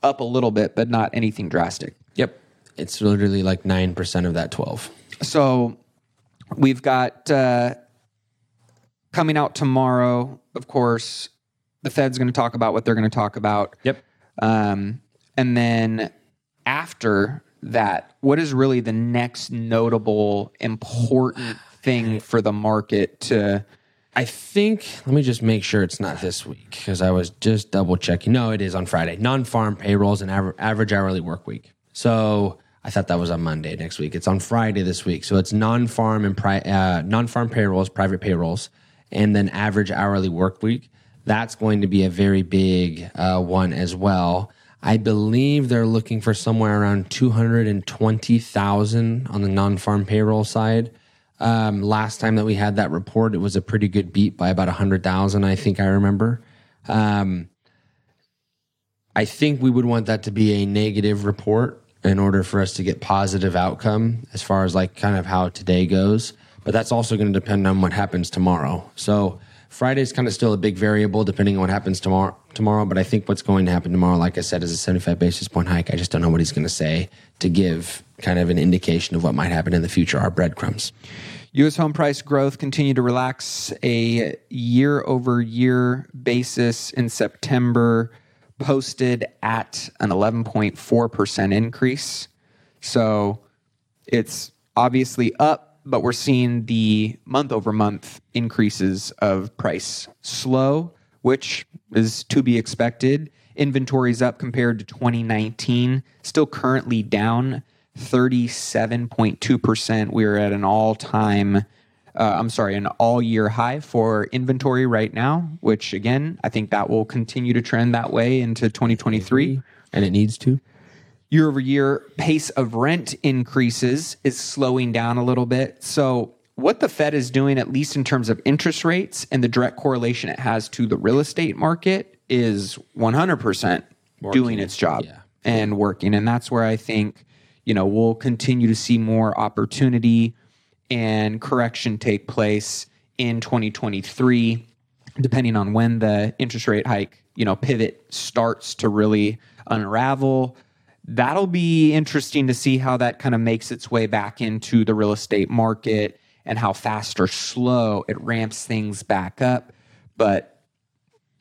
up 0.02 0.20
a 0.20 0.24
little 0.24 0.50
bit, 0.50 0.76
but 0.76 0.88
not 0.88 1.10
anything 1.12 1.48
drastic. 1.48 1.94
Yep, 2.14 2.38
it's 2.76 3.00
literally 3.00 3.42
like 3.42 3.64
nine 3.64 3.94
percent 3.94 4.26
of 4.26 4.34
that 4.34 4.52
twelve. 4.52 4.90
So 5.22 5.76
we've 6.56 6.82
got 6.82 7.30
uh, 7.30 7.74
coming 9.12 9.36
out 9.36 9.54
tomorrow, 9.54 10.40
of 10.54 10.68
course, 10.68 11.28
the 11.82 11.90
Fed's 11.90 12.18
going 12.18 12.28
to 12.28 12.32
talk 12.32 12.54
about 12.54 12.72
what 12.72 12.84
they're 12.84 12.94
going 12.94 13.08
to 13.08 13.14
talk 13.14 13.36
about. 13.36 13.76
Yep. 13.84 14.02
Um, 14.40 15.00
and 15.36 15.56
then 15.56 16.12
after 16.66 17.42
that, 17.62 18.16
what 18.20 18.38
is 18.38 18.52
really 18.52 18.80
the 18.80 18.92
next 18.92 19.50
notable 19.50 20.52
important 20.60 21.56
thing 21.82 22.20
for 22.20 22.42
the 22.42 22.52
market 22.52 23.20
to 23.20 23.64
I 24.18 24.24
think. 24.24 24.84
Let 25.06 25.14
me 25.14 25.22
just 25.22 25.42
make 25.42 25.62
sure 25.62 25.84
it's 25.84 26.00
not 26.00 26.20
this 26.20 26.44
week 26.44 26.70
because 26.70 27.00
I 27.00 27.12
was 27.12 27.30
just 27.30 27.70
double 27.70 27.96
checking. 27.96 28.32
No, 28.32 28.50
it 28.50 28.60
is 28.60 28.74
on 28.74 28.84
Friday. 28.84 29.16
Non-farm 29.16 29.76
payrolls 29.76 30.22
and 30.22 30.28
aver- 30.28 30.56
average 30.58 30.92
hourly 30.92 31.20
work 31.20 31.46
week. 31.46 31.72
So 31.92 32.58
I 32.84 32.90
thought 32.90 33.08
that 33.08 33.18
was 33.18 33.30
on 33.30 33.42
Monday 33.42 33.74
next 33.76 33.98
week. 33.98 34.14
It's 34.14 34.28
on 34.28 34.40
Friday 34.40 34.82
this 34.82 35.04
week. 35.04 35.24
So 35.24 35.36
it's 35.36 35.52
non-farm 35.52 36.24
and 36.24 36.34
pri- 36.36 36.60
uh, 36.60 37.02
non-farm 37.02 37.50
payrolls, 37.50 37.88
private 37.88 38.20
payrolls, 38.20 38.70
and 39.10 39.34
then 39.34 39.48
average 39.50 39.90
hourly 39.90 40.28
work 40.28 40.62
week. 40.62 40.90
That's 41.24 41.54
going 41.54 41.80
to 41.82 41.86
be 41.86 42.04
a 42.04 42.10
very 42.10 42.42
big 42.42 43.10
uh, 43.14 43.40
one 43.42 43.72
as 43.72 43.94
well. 43.94 44.50
I 44.82 44.96
believe 44.96 45.68
they're 45.68 45.86
looking 45.86 46.20
for 46.20 46.34
somewhere 46.34 46.80
around 46.80 47.10
220,000 47.10 49.26
on 49.26 49.42
the 49.42 49.48
non-farm 49.48 50.06
payroll 50.06 50.44
side. 50.44 50.92
Um, 51.40 51.82
last 51.82 52.20
time 52.20 52.36
that 52.36 52.44
we 52.44 52.54
had 52.54 52.76
that 52.76 52.92
report, 52.92 53.34
it 53.34 53.38
was 53.38 53.56
a 53.56 53.62
pretty 53.62 53.88
good 53.88 54.12
beat 54.12 54.36
by 54.36 54.50
about 54.50 54.68
100,000, 54.68 55.44
I 55.44 55.56
think 55.56 55.80
I 55.80 55.86
remember. 55.86 56.42
Um, 56.86 57.48
I 59.14 59.24
think 59.24 59.60
we 59.60 59.70
would 59.70 59.84
want 59.84 60.06
that 60.06 60.22
to 60.24 60.30
be 60.30 60.62
a 60.62 60.66
negative 60.66 61.24
report 61.24 61.82
in 62.04 62.18
order 62.18 62.42
for 62.42 62.60
us 62.60 62.74
to 62.74 62.82
get 62.82 63.00
positive 63.00 63.56
outcome 63.56 64.26
as 64.32 64.42
far 64.42 64.64
as 64.64 64.74
like 64.74 64.96
kind 64.96 65.16
of 65.16 65.26
how 65.26 65.48
today 65.48 65.86
goes. 65.86 66.32
But 66.64 66.72
that's 66.72 66.92
also 66.92 67.16
going 67.16 67.32
to 67.32 67.38
depend 67.38 67.66
on 67.66 67.80
what 67.80 67.92
happens 67.92 68.30
tomorrow. 68.30 68.88
So 68.94 69.40
Friday 69.68 70.02
is 70.02 70.12
kind 70.12 70.26
of 70.28 70.34
still 70.34 70.52
a 70.52 70.56
big 70.56 70.76
variable 70.76 71.24
depending 71.24 71.56
on 71.56 71.60
what 71.60 71.70
happens 71.70 72.00
tomorrow. 72.00 72.36
Tomorrow, 72.54 72.84
but 72.86 72.98
I 72.98 73.02
think 73.02 73.28
what's 73.28 73.42
going 73.42 73.66
to 73.66 73.72
happen 73.72 73.92
tomorrow, 73.92 74.16
like 74.16 74.38
I 74.38 74.40
said, 74.40 74.62
is 74.62 74.72
a 74.72 74.76
75 74.76 75.18
basis 75.18 75.48
point 75.48 75.68
hike. 75.68 75.92
I 75.92 75.96
just 75.96 76.10
don't 76.10 76.20
know 76.20 76.28
what 76.28 76.40
he's 76.40 76.52
going 76.52 76.64
to 76.64 76.68
say 76.68 77.08
to 77.38 77.48
give 77.48 78.02
kind 78.20 78.38
of 78.38 78.50
an 78.50 78.58
indication 78.58 79.16
of 79.16 79.22
what 79.22 79.34
might 79.34 79.52
happen 79.52 79.72
in 79.72 79.82
the 79.82 79.88
future. 79.88 80.18
Our 80.18 80.30
breadcrumbs. 80.30 80.92
U.S. 81.52 81.76
home 81.76 81.92
price 81.92 82.20
growth 82.20 82.58
continued 82.58 82.96
to 82.96 83.02
relax 83.02 83.72
a 83.82 84.36
year 84.50 85.02
over 85.06 85.40
year 85.40 86.06
basis 86.22 86.90
in 86.90 87.08
September, 87.08 88.12
posted 88.58 89.26
at 89.42 89.88
an 90.00 90.10
11.4% 90.10 91.54
increase. 91.54 92.28
So 92.80 93.40
it's 94.06 94.52
obviously 94.76 95.34
up, 95.38 95.80
but 95.84 96.02
we're 96.02 96.12
seeing 96.12 96.66
the 96.66 97.18
month 97.24 97.52
over 97.52 97.72
month 97.72 98.20
increases 98.34 99.10
of 99.18 99.56
price 99.56 100.08
slow, 100.20 100.92
which 101.22 101.66
is 101.94 102.24
to 102.24 102.42
be 102.42 102.58
expected 102.58 103.30
Inventories 103.58 104.22
up 104.22 104.38
compared 104.38 104.78
to 104.78 104.84
2019, 104.84 106.04
still 106.22 106.46
currently 106.46 107.02
down 107.02 107.64
37.2%. 107.98 110.12
We're 110.12 110.38
at 110.38 110.52
an 110.52 110.64
all 110.64 110.94
time, 110.94 111.64
uh, 112.18 112.36
I'm 112.38 112.50
sorry, 112.50 112.74
an 112.74 112.86
all 112.98 113.22
year 113.22 113.48
high 113.48 113.80
for 113.80 114.24
inventory 114.32 114.86
right 114.86 115.12
now, 115.14 115.48
which 115.60 115.92
again, 115.94 116.38
I 116.42 116.48
think 116.48 116.70
that 116.70 116.90
will 116.90 117.04
continue 117.04 117.52
to 117.54 117.62
trend 117.62 117.94
that 117.94 118.12
way 118.12 118.40
into 118.40 118.68
2023. 118.68 119.62
And 119.92 120.04
it 120.04 120.10
needs 120.10 120.36
to. 120.38 120.60
Year 121.30 121.48
over 121.48 121.60
year 121.60 122.02
pace 122.16 122.50
of 122.50 122.74
rent 122.74 123.14
increases 123.22 124.16
is 124.24 124.38
slowing 124.38 124.92
down 124.92 125.16
a 125.16 125.24
little 125.24 125.46
bit. 125.46 125.82
So, 125.84 126.34
what 126.56 126.80
the 126.80 126.88
Fed 126.88 127.14
is 127.14 127.30
doing, 127.30 127.56
at 127.58 127.70
least 127.72 127.94
in 127.94 128.02
terms 128.02 128.28
of 128.28 128.40
interest 128.44 128.84
rates 128.84 129.26
and 129.30 129.44
the 129.44 129.48
direct 129.48 129.76
correlation 129.76 130.28
it 130.28 130.40
has 130.40 130.68
to 130.70 130.86
the 130.86 130.96
real 130.96 131.20
estate 131.20 131.56
market, 131.56 132.18
is 132.28 132.78
100% 132.98 133.84
doing 134.32 134.58
its 134.58 134.76
job 134.76 135.04
Yeah. 135.04 135.18
and 135.44 135.76
working. 135.78 136.14
And 136.14 136.26
that's 136.26 136.50
where 136.50 136.64
I 136.64 136.74
think, 136.76 137.24
you 137.64 137.74
know, 137.74 137.86
we'll 137.86 138.16
continue 138.16 138.66
to 138.66 138.74
see 138.74 138.98
more 138.98 139.38
opportunity 139.38 140.34
and 140.90 141.40
correction 141.40 141.98
take 141.98 142.26
place 142.26 142.86
in 143.18 143.40
2023, 143.40 144.66
depending 145.20 145.56
on 145.56 145.72
when 145.72 145.98
the 145.98 146.34
interest 146.38 146.68
rate 146.68 146.86
hike, 146.86 147.22
you 147.34 147.44
know, 147.44 147.56
pivot 147.56 148.04
starts 148.10 148.74
to 148.76 148.88
really 148.88 149.38
unravel. 149.66 150.56
That'll 151.06 151.46
be 151.46 151.92
interesting 151.92 152.46
to 152.46 152.54
see 152.54 152.78
how 152.78 152.96
that 152.98 153.18
kind 153.18 153.34
of 153.34 153.40
makes 153.40 153.70
its 153.70 153.90
way 153.90 154.06
back 154.06 154.40
into 154.40 154.84
the 154.84 154.94
real 154.94 155.12
estate 155.12 155.50
market 155.50 156.20
and 156.44 156.58
how 156.58 156.72
fast 156.72 157.20
or 157.20 157.26
slow 157.26 158.04
it 158.08 158.20
ramps 158.20 158.64
things 158.66 159.02
back 159.02 159.42
up. 159.42 159.72
But 160.16 160.62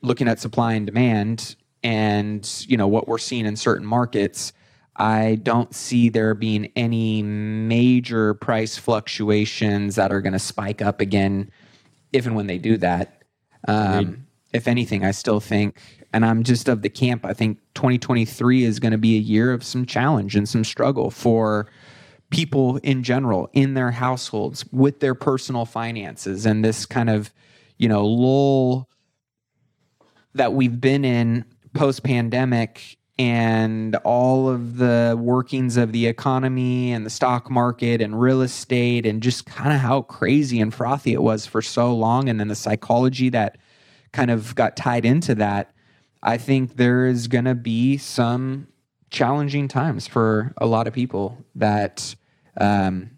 looking 0.01 0.27
at 0.27 0.39
supply 0.39 0.73
and 0.73 0.85
demand 0.85 1.55
and 1.83 2.65
you 2.67 2.77
know 2.77 2.87
what 2.87 3.07
we're 3.07 3.17
seeing 3.17 3.45
in 3.45 3.55
certain 3.55 3.85
markets 3.85 4.53
i 4.97 5.35
don't 5.43 5.73
see 5.73 6.09
there 6.09 6.33
being 6.33 6.71
any 6.75 7.21
major 7.23 8.33
price 8.35 8.77
fluctuations 8.77 9.95
that 9.95 10.11
are 10.11 10.21
going 10.21 10.33
to 10.33 10.39
spike 10.39 10.81
up 10.81 11.01
again 11.01 11.49
if 12.13 12.25
and 12.25 12.35
when 12.35 12.47
they 12.47 12.57
do 12.57 12.77
that. 12.77 13.21
Um, 13.67 14.27
if 14.53 14.67
anything 14.67 15.03
i 15.03 15.11
still 15.11 15.39
think 15.39 15.79
and 16.13 16.25
i'm 16.25 16.43
just 16.43 16.67
of 16.67 16.81
the 16.81 16.89
camp 16.89 17.25
i 17.25 17.33
think 17.33 17.59
2023 17.75 18.63
is 18.63 18.79
going 18.79 18.91
to 18.91 18.97
be 18.97 19.15
a 19.15 19.19
year 19.19 19.51
of 19.51 19.63
some 19.63 19.85
challenge 19.85 20.35
and 20.35 20.47
some 20.47 20.63
struggle 20.63 21.11
for 21.11 21.67
people 22.29 22.77
in 22.77 23.03
general 23.03 23.49
in 23.53 23.73
their 23.73 23.91
households 23.91 24.65
with 24.71 24.99
their 24.99 25.15
personal 25.15 25.65
finances 25.65 26.45
and 26.45 26.63
this 26.63 26.85
kind 26.85 27.09
of 27.09 27.31
you 27.77 27.87
know 27.87 28.05
lull 28.05 28.89
that 30.33 30.53
we've 30.53 30.79
been 30.79 31.05
in 31.05 31.45
post 31.73 32.03
pandemic 32.03 32.96
and 33.19 33.95
all 33.97 34.47
of 34.47 34.77
the 34.77 35.17
workings 35.19 35.75
of 35.75 35.91
the 35.91 36.05
economy 36.05 36.91
and 36.91 37.05
the 37.05 37.09
stock 37.09 37.49
market 37.49 38.01
and 38.01 38.21
real 38.21 38.41
estate 38.41 39.05
and 39.05 39.23
just 39.23 39.45
kind 39.45 39.73
of 39.73 39.79
how 39.79 40.01
crazy 40.03 40.61
and 40.61 40.73
frothy 40.73 41.13
it 41.13 41.21
was 41.21 41.45
for 41.45 41.61
so 41.61 41.93
long. 41.95 42.29
And 42.29 42.39
then 42.39 42.47
the 42.47 42.55
psychology 42.55 43.29
that 43.29 43.57
kind 44.11 44.31
of 44.31 44.55
got 44.55 44.75
tied 44.75 45.05
into 45.05 45.35
that 45.35 45.71
i 46.23 46.37
think 46.37 46.75
there 46.75 47.05
is 47.05 47.27
going 47.27 47.45
to 47.45 47.55
be 47.55 47.97
some 47.97 48.67
challenging 49.09 49.67
times 49.67 50.07
for 50.07 50.53
a 50.57 50.65
lot 50.65 50.87
of 50.87 50.93
people 50.93 51.37
that 51.55 52.15
um, 52.59 53.11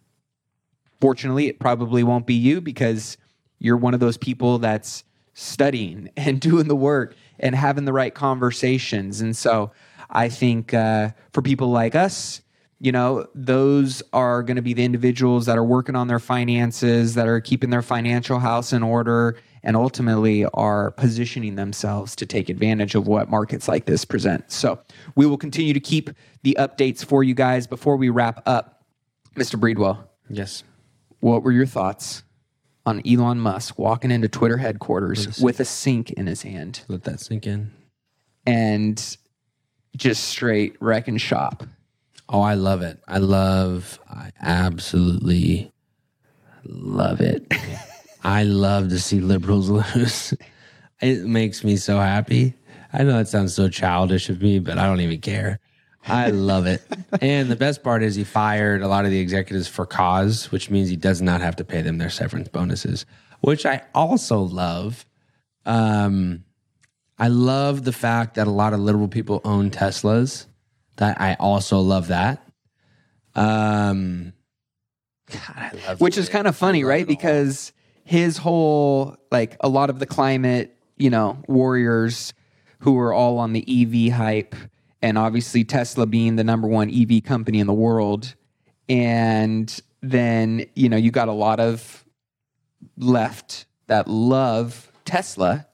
fortunately 0.99 1.47
it 1.47 1.59
probably 1.59 2.03
won't 2.03 2.27
be 2.27 2.35
you 2.35 2.61
because 2.61 3.17
you're 3.57 3.77
one 3.77 3.93
of 3.93 3.99
those 3.99 4.17
people 4.17 4.59
that's 4.59 5.03
studying 5.33 6.09
and 6.17 6.39
doing 6.39 6.67
the 6.67 6.75
work 6.75 7.15
and 7.39 7.55
having 7.55 7.85
the 7.85 7.93
right 7.93 8.13
conversations. 8.13 9.21
And 9.21 9.35
so 9.35 9.71
i 10.09 10.29
think 10.29 10.73
uh, 10.73 11.09
for 11.33 11.41
people 11.41 11.69
like 11.69 11.95
us 11.95 12.41
you 12.79 12.91
know 12.91 13.27
those 13.35 14.01
are 14.13 14.41
going 14.43 14.55
to 14.55 14.61
be 14.61 14.73
the 14.73 14.83
individuals 14.83 15.45
that 15.45 15.57
are 15.57 15.63
working 15.63 15.95
on 15.95 16.07
their 16.07 16.19
finances 16.19 17.15
that 17.15 17.27
are 17.27 17.41
keeping 17.41 17.69
their 17.69 17.81
financial 17.81 18.39
house 18.39 18.71
in 18.73 18.83
order 18.83 19.35
and 19.61 19.75
ultimately 19.75 20.45
are 20.53 20.91
positioning 20.91 21.55
themselves 21.55 22.15
to 22.15 22.25
take 22.25 22.47
advantage 22.47 22.95
of 22.95 23.07
what 23.07 23.29
markets 23.29 23.67
like 23.67 23.83
this 23.83 24.05
present. 24.05 24.49
So 24.49 24.79
we 25.15 25.25
will 25.25 25.37
continue 25.37 25.73
to 25.73 25.81
keep 25.81 26.09
the 26.43 26.55
updates 26.57 27.03
for 27.03 27.25
you 27.25 27.33
guys. 27.33 27.67
Before 27.67 27.97
we 27.97 28.07
wrap 28.07 28.41
up 28.45 28.85
mr 29.35 29.59
breedwell. 29.59 30.07
Yes. 30.29 30.63
what 31.19 31.43
were 31.43 31.51
your 31.51 31.65
thoughts 31.65 32.23
on 32.85 33.01
Elon 33.05 33.39
Musk 33.41 33.77
walking 33.77 34.11
into 34.11 34.29
Twitter 34.29 34.55
headquarters 34.55 35.41
with 35.41 35.59
a 35.59 35.65
sink 35.65 36.11
in 36.11 36.27
his 36.27 36.43
hand? 36.43 36.83
Let 36.87 37.03
that 37.03 37.19
sink 37.19 37.45
in. 37.45 37.71
and 38.45 39.17
just 39.95 40.25
straight 40.25 40.75
wreck 40.79 41.07
and 41.07 41.19
shop? 41.19 41.63
Oh, 42.27 42.41
I 42.41 42.53
love 42.53 42.81
it. 42.81 42.99
I 43.07 43.17
love, 43.17 43.99
I 44.09 44.31
absolutely 44.41 45.71
love 46.63 47.21
it. 47.21 47.51
I 48.23 48.43
love 48.43 48.89
to 48.89 48.99
see 48.99 49.19
liberals 49.19 49.69
lose. 49.95 50.33
It 51.01 51.25
makes 51.25 51.63
me 51.63 51.77
so 51.77 51.97
happy. 51.97 52.53
I 52.91 53.03
know 53.03 53.17
that 53.17 53.27
sounds 53.27 53.53
so 53.53 53.69
childish 53.69 54.29
of 54.29 54.41
me, 54.41 54.59
but 54.59 54.77
I 54.77 54.85
don't 54.85 55.01
even 55.01 55.21
care. 55.21 55.59
I 56.05 56.29
love 56.29 56.65
it. 56.65 56.81
and 57.21 57.49
the 57.49 57.55
best 57.55 57.83
part 57.83 58.03
is 58.03 58.15
he 58.15 58.23
fired 58.23 58.81
a 58.81 58.87
lot 58.87 59.05
of 59.05 59.11
the 59.11 59.19
executives 59.19 59.67
for 59.67 59.85
cause, 59.85 60.51
which 60.51 60.69
means 60.69 60.89
he 60.89 60.95
does 60.95 61.21
not 61.21 61.41
have 61.41 61.55
to 61.57 61.63
pay 61.63 61.81
them 61.81 61.97
their 61.97 62.09
severance 62.09 62.47
bonuses, 62.47 63.05
which 63.41 63.65
I 63.65 63.81
also 63.93 64.39
love. 64.39 65.05
Um, 65.65 66.43
I 67.19 67.27
love 67.27 67.83
the 67.83 67.91
fact 67.91 68.35
that 68.35 68.47
a 68.47 68.51
lot 68.51 68.73
of 68.73 68.79
liberal 68.79 69.07
people 69.07 69.41
own 69.43 69.71
Teslas. 69.71 70.45
That 70.95 71.19
I 71.19 71.35
also 71.39 71.79
love 71.79 72.07
that. 72.07 72.45
Um, 73.35 74.33
God, 75.31 75.55
I 75.55 75.71
love 75.87 76.01
Which 76.01 76.17
is 76.17 76.29
kind 76.29 76.47
of 76.47 76.55
funny, 76.55 76.83
right? 76.83 77.07
Because 77.07 77.71
his 78.03 78.37
whole, 78.37 79.15
like 79.31 79.55
a 79.61 79.69
lot 79.69 79.89
of 79.89 79.99
the 79.99 80.05
climate, 80.05 80.75
you 80.97 81.09
know, 81.09 81.41
warriors 81.47 82.33
who 82.79 82.97
are 82.99 83.13
all 83.13 83.37
on 83.37 83.53
the 83.53 83.63
EV 83.67 84.13
hype, 84.13 84.55
and 85.01 85.17
obviously 85.17 85.63
Tesla 85.63 86.05
being 86.05 86.35
the 86.35 86.43
number 86.43 86.67
one 86.67 86.89
EV 86.89 87.23
company 87.23 87.59
in 87.59 87.67
the 87.67 87.73
world. 87.73 88.35
And 88.87 89.79
then, 90.01 90.65
you 90.75 90.89
know, 90.89 90.97
you 90.97 91.11
got 91.11 91.27
a 91.27 91.33
lot 91.33 91.59
of 91.59 92.03
left 92.97 93.65
that 93.87 94.07
love 94.07 94.91
Tesla. 95.05 95.67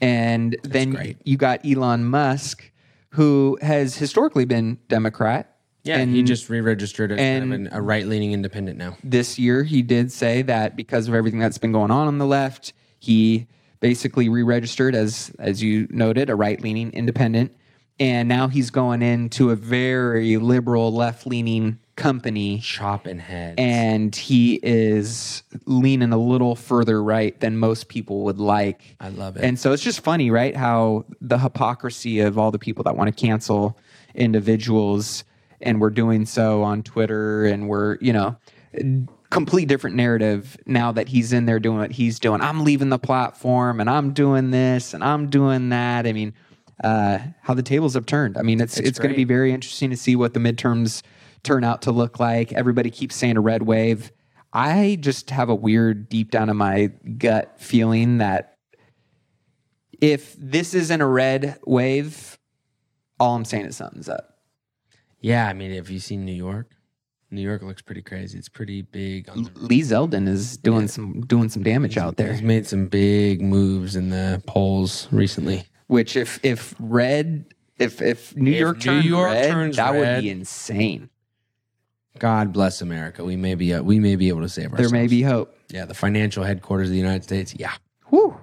And 0.00 0.56
then 0.62 0.90
great. 0.92 1.18
you 1.24 1.36
got 1.36 1.64
Elon 1.66 2.04
Musk, 2.04 2.70
who 3.10 3.58
has 3.60 3.96
historically 3.96 4.44
been 4.44 4.78
Democrat. 4.88 5.56
yeah. 5.82 5.98
and 5.98 6.14
he 6.14 6.22
just 6.22 6.48
re-registered 6.48 7.12
as 7.12 7.18
kind 7.18 7.66
of 7.66 7.72
a 7.72 7.82
right-leaning 7.82 8.32
independent 8.32 8.78
now. 8.78 8.96
this 9.02 9.38
year 9.38 9.64
he 9.64 9.82
did 9.82 10.12
say 10.12 10.42
that 10.42 10.76
because 10.76 11.08
of 11.08 11.14
everything 11.14 11.40
that's 11.40 11.58
been 11.58 11.72
going 11.72 11.90
on 11.90 12.06
on 12.06 12.18
the 12.18 12.26
left, 12.26 12.72
he 12.98 13.46
basically 13.80 14.28
re-registered 14.28 14.94
as 14.94 15.32
as 15.38 15.62
you 15.62 15.86
noted 15.90 16.28
a 16.28 16.34
right-leaning 16.34 16.92
independent 16.92 17.54
and 17.98 18.28
now 18.28 18.48
he's 18.48 18.70
going 18.70 19.02
into 19.02 19.50
a 19.50 19.56
very 19.56 20.36
liberal 20.36 20.92
left-leaning 20.92 21.78
company 22.00 22.58
Chopping 22.58 23.18
heads. 23.18 23.56
and 23.58 24.16
he 24.16 24.58
is 24.62 25.42
leaning 25.66 26.12
a 26.12 26.18
little 26.18 26.56
further 26.56 27.02
right 27.02 27.38
than 27.40 27.58
most 27.58 27.88
people 27.88 28.22
would 28.22 28.38
like. 28.38 28.96
I 28.98 29.10
love 29.10 29.36
it. 29.36 29.44
And 29.44 29.58
so 29.58 29.72
it's 29.72 29.82
just 29.82 30.00
funny, 30.00 30.30
right? 30.30 30.56
How 30.56 31.04
the 31.20 31.38
hypocrisy 31.38 32.20
of 32.20 32.38
all 32.38 32.50
the 32.50 32.58
people 32.58 32.84
that 32.84 32.96
want 32.96 33.14
to 33.14 33.20
cancel 33.26 33.78
individuals 34.14 35.24
and 35.60 35.80
we're 35.80 35.90
doing 35.90 36.24
so 36.24 36.62
on 36.62 36.82
Twitter 36.82 37.44
and 37.44 37.68
we're, 37.68 37.98
you 38.00 38.14
know, 38.14 38.36
complete 39.28 39.68
different 39.68 39.94
narrative 39.94 40.56
now 40.64 40.90
that 40.92 41.08
he's 41.08 41.34
in 41.34 41.44
there 41.44 41.60
doing 41.60 41.78
what 41.78 41.92
he's 41.92 42.18
doing. 42.18 42.40
I'm 42.40 42.64
leaving 42.64 42.88
the 42.88 42.98
platform 42.98 43.78
and 43.78 43.90
I'm 43.90 44.12
doing 44.12 44.50
this 44.50 44.94
and 44.94 45.04
I'm 45.04 45.28
doing 45.28 45.68
that. 45.68 46.06
I 46.06 46.12
mean, 46.14 46.32
uh, 46.82 47.18
how 47.42 47.52
the 47.52 47.62
tables 47.62 47.92
have 47.92 48.06
turned. 48.06 48.38
I 48.38 48.42
mean, 48.42 48.58
it's 48.58 48.78
it's, 48.78 48.98
going 48.98 49.10
to 49.10 49.16
be 49.16 49.24
very 49.24 49.52
interesting 49.52 49.90
to 49.90 49.98
see 49.98 50.16
what 50.16 50.32
the 50.32 50.40
midterms 50.40 51.02
turn 51.42 51.64
out 51.64 51.82
to 51.82 51.92
look 51.92 52.18
like. 52.20 52.52
Everybody 52.52 52.90
keeps 52.90 53.16
saying 53.16 53.36
a 53.36 53.40
red 53.40 53.62
wave. 53.62 54.12
I 54.52 54.98
just 55.00 55.30
have 55.30 55.48
a 55.48 55.54
weird 55.54 56.08
deep 56.08 56.30
down 56.30 56.48
in 56.48 56.56
my 56.56 56.86
gut 57.18 57.54
feeling 57.60 58.18
that 58.18 58.56
if 60.00 60.34
this 60.38 60.74
isn't 60.74 61.00
a 61.00 61.06
red 61.06 61.58
wave, 61.66 62.38
all 63.18 63.36
I'm 63.36 63.44
saying 63.44 63.66
is 63.66 63.76
something's 63.76 64.08
up. 64.08 64.38
yeah, 65.20 65.46
I 65.48 65.52
mean, 65.52 65.72
have 65.72 65.90
you 65.90 66.00
seen 66.00 66.24
New 66.24 66.32
York? 66.32 66.72
New 67.30 67.42
York 67.42 67.62
looks 67.62 67.80
pretty 67.80 68.02
crazy. 68.02 68.36
It's 68.38 68.48
pretty 68.48 68.82
big. 68.82 69.28
On 69.28 69.44
the, 69.44 69.50
Lee 69.54 69.82
Zeldin 69.82 70.26
is 70.26 70.56
doing 70.56 70.88
some 70.88 71.20
doing 71.20 71.48
some 71.48 71.62
damage 71.62 71.96
out 71.96 72.16
there. 72.16 72.32
He's 72.32 72.42
made 72.42 72.66
some 72.66 72.86
big 72.86 73.40
moves 73.40 73.94
in 73.94 74.10
the 74.10 74.42
polls 74.48 75.06
recently. 75.12 75.64
Which 75.86 76.16
if 76.16 76.44
if 76.44 76.74
red 76.80 77.44
if 77.78 78.02
if 78.02 78.34
New 78.36 78.50
If 78.50 78.58
York 78.58 78.84
New 78.84 79.00
York 79.00 79.30
red, 79.32 79.50
turns 79.50 79.76
that 79.76 79.94
would 79.94 80.22
be 80.22 80.30
insane. 80.30 81.08
God 82.18 82.52
bless 82.52 82.82
America. 82.82 83.24
We 83.24 83.36
may 83.36 83.54
be 83.54 83.72
uh, 83.74 83.82
we 83.82 84.00
may 84.00 84.16
be 84.16 84.28
able 84.28 84.42
to 84.42 84.48
save 84.48 84.72
ourselves. 84.72 84.90
There 84.90 85.00
may 85.00 85.06
be 85.06 85.22
hope. 85.22 85.56
Yeah, 85.68 85.84
the 85.84 85.94
financial 85.94 86.42
headquarters 86.44 86.88
of 86.88 86.92
the 86.92 86.98
United 86.98 87.22
States. 87.22 87.54
Yeah. 87.56 87.72
Whew. 88.08 88.36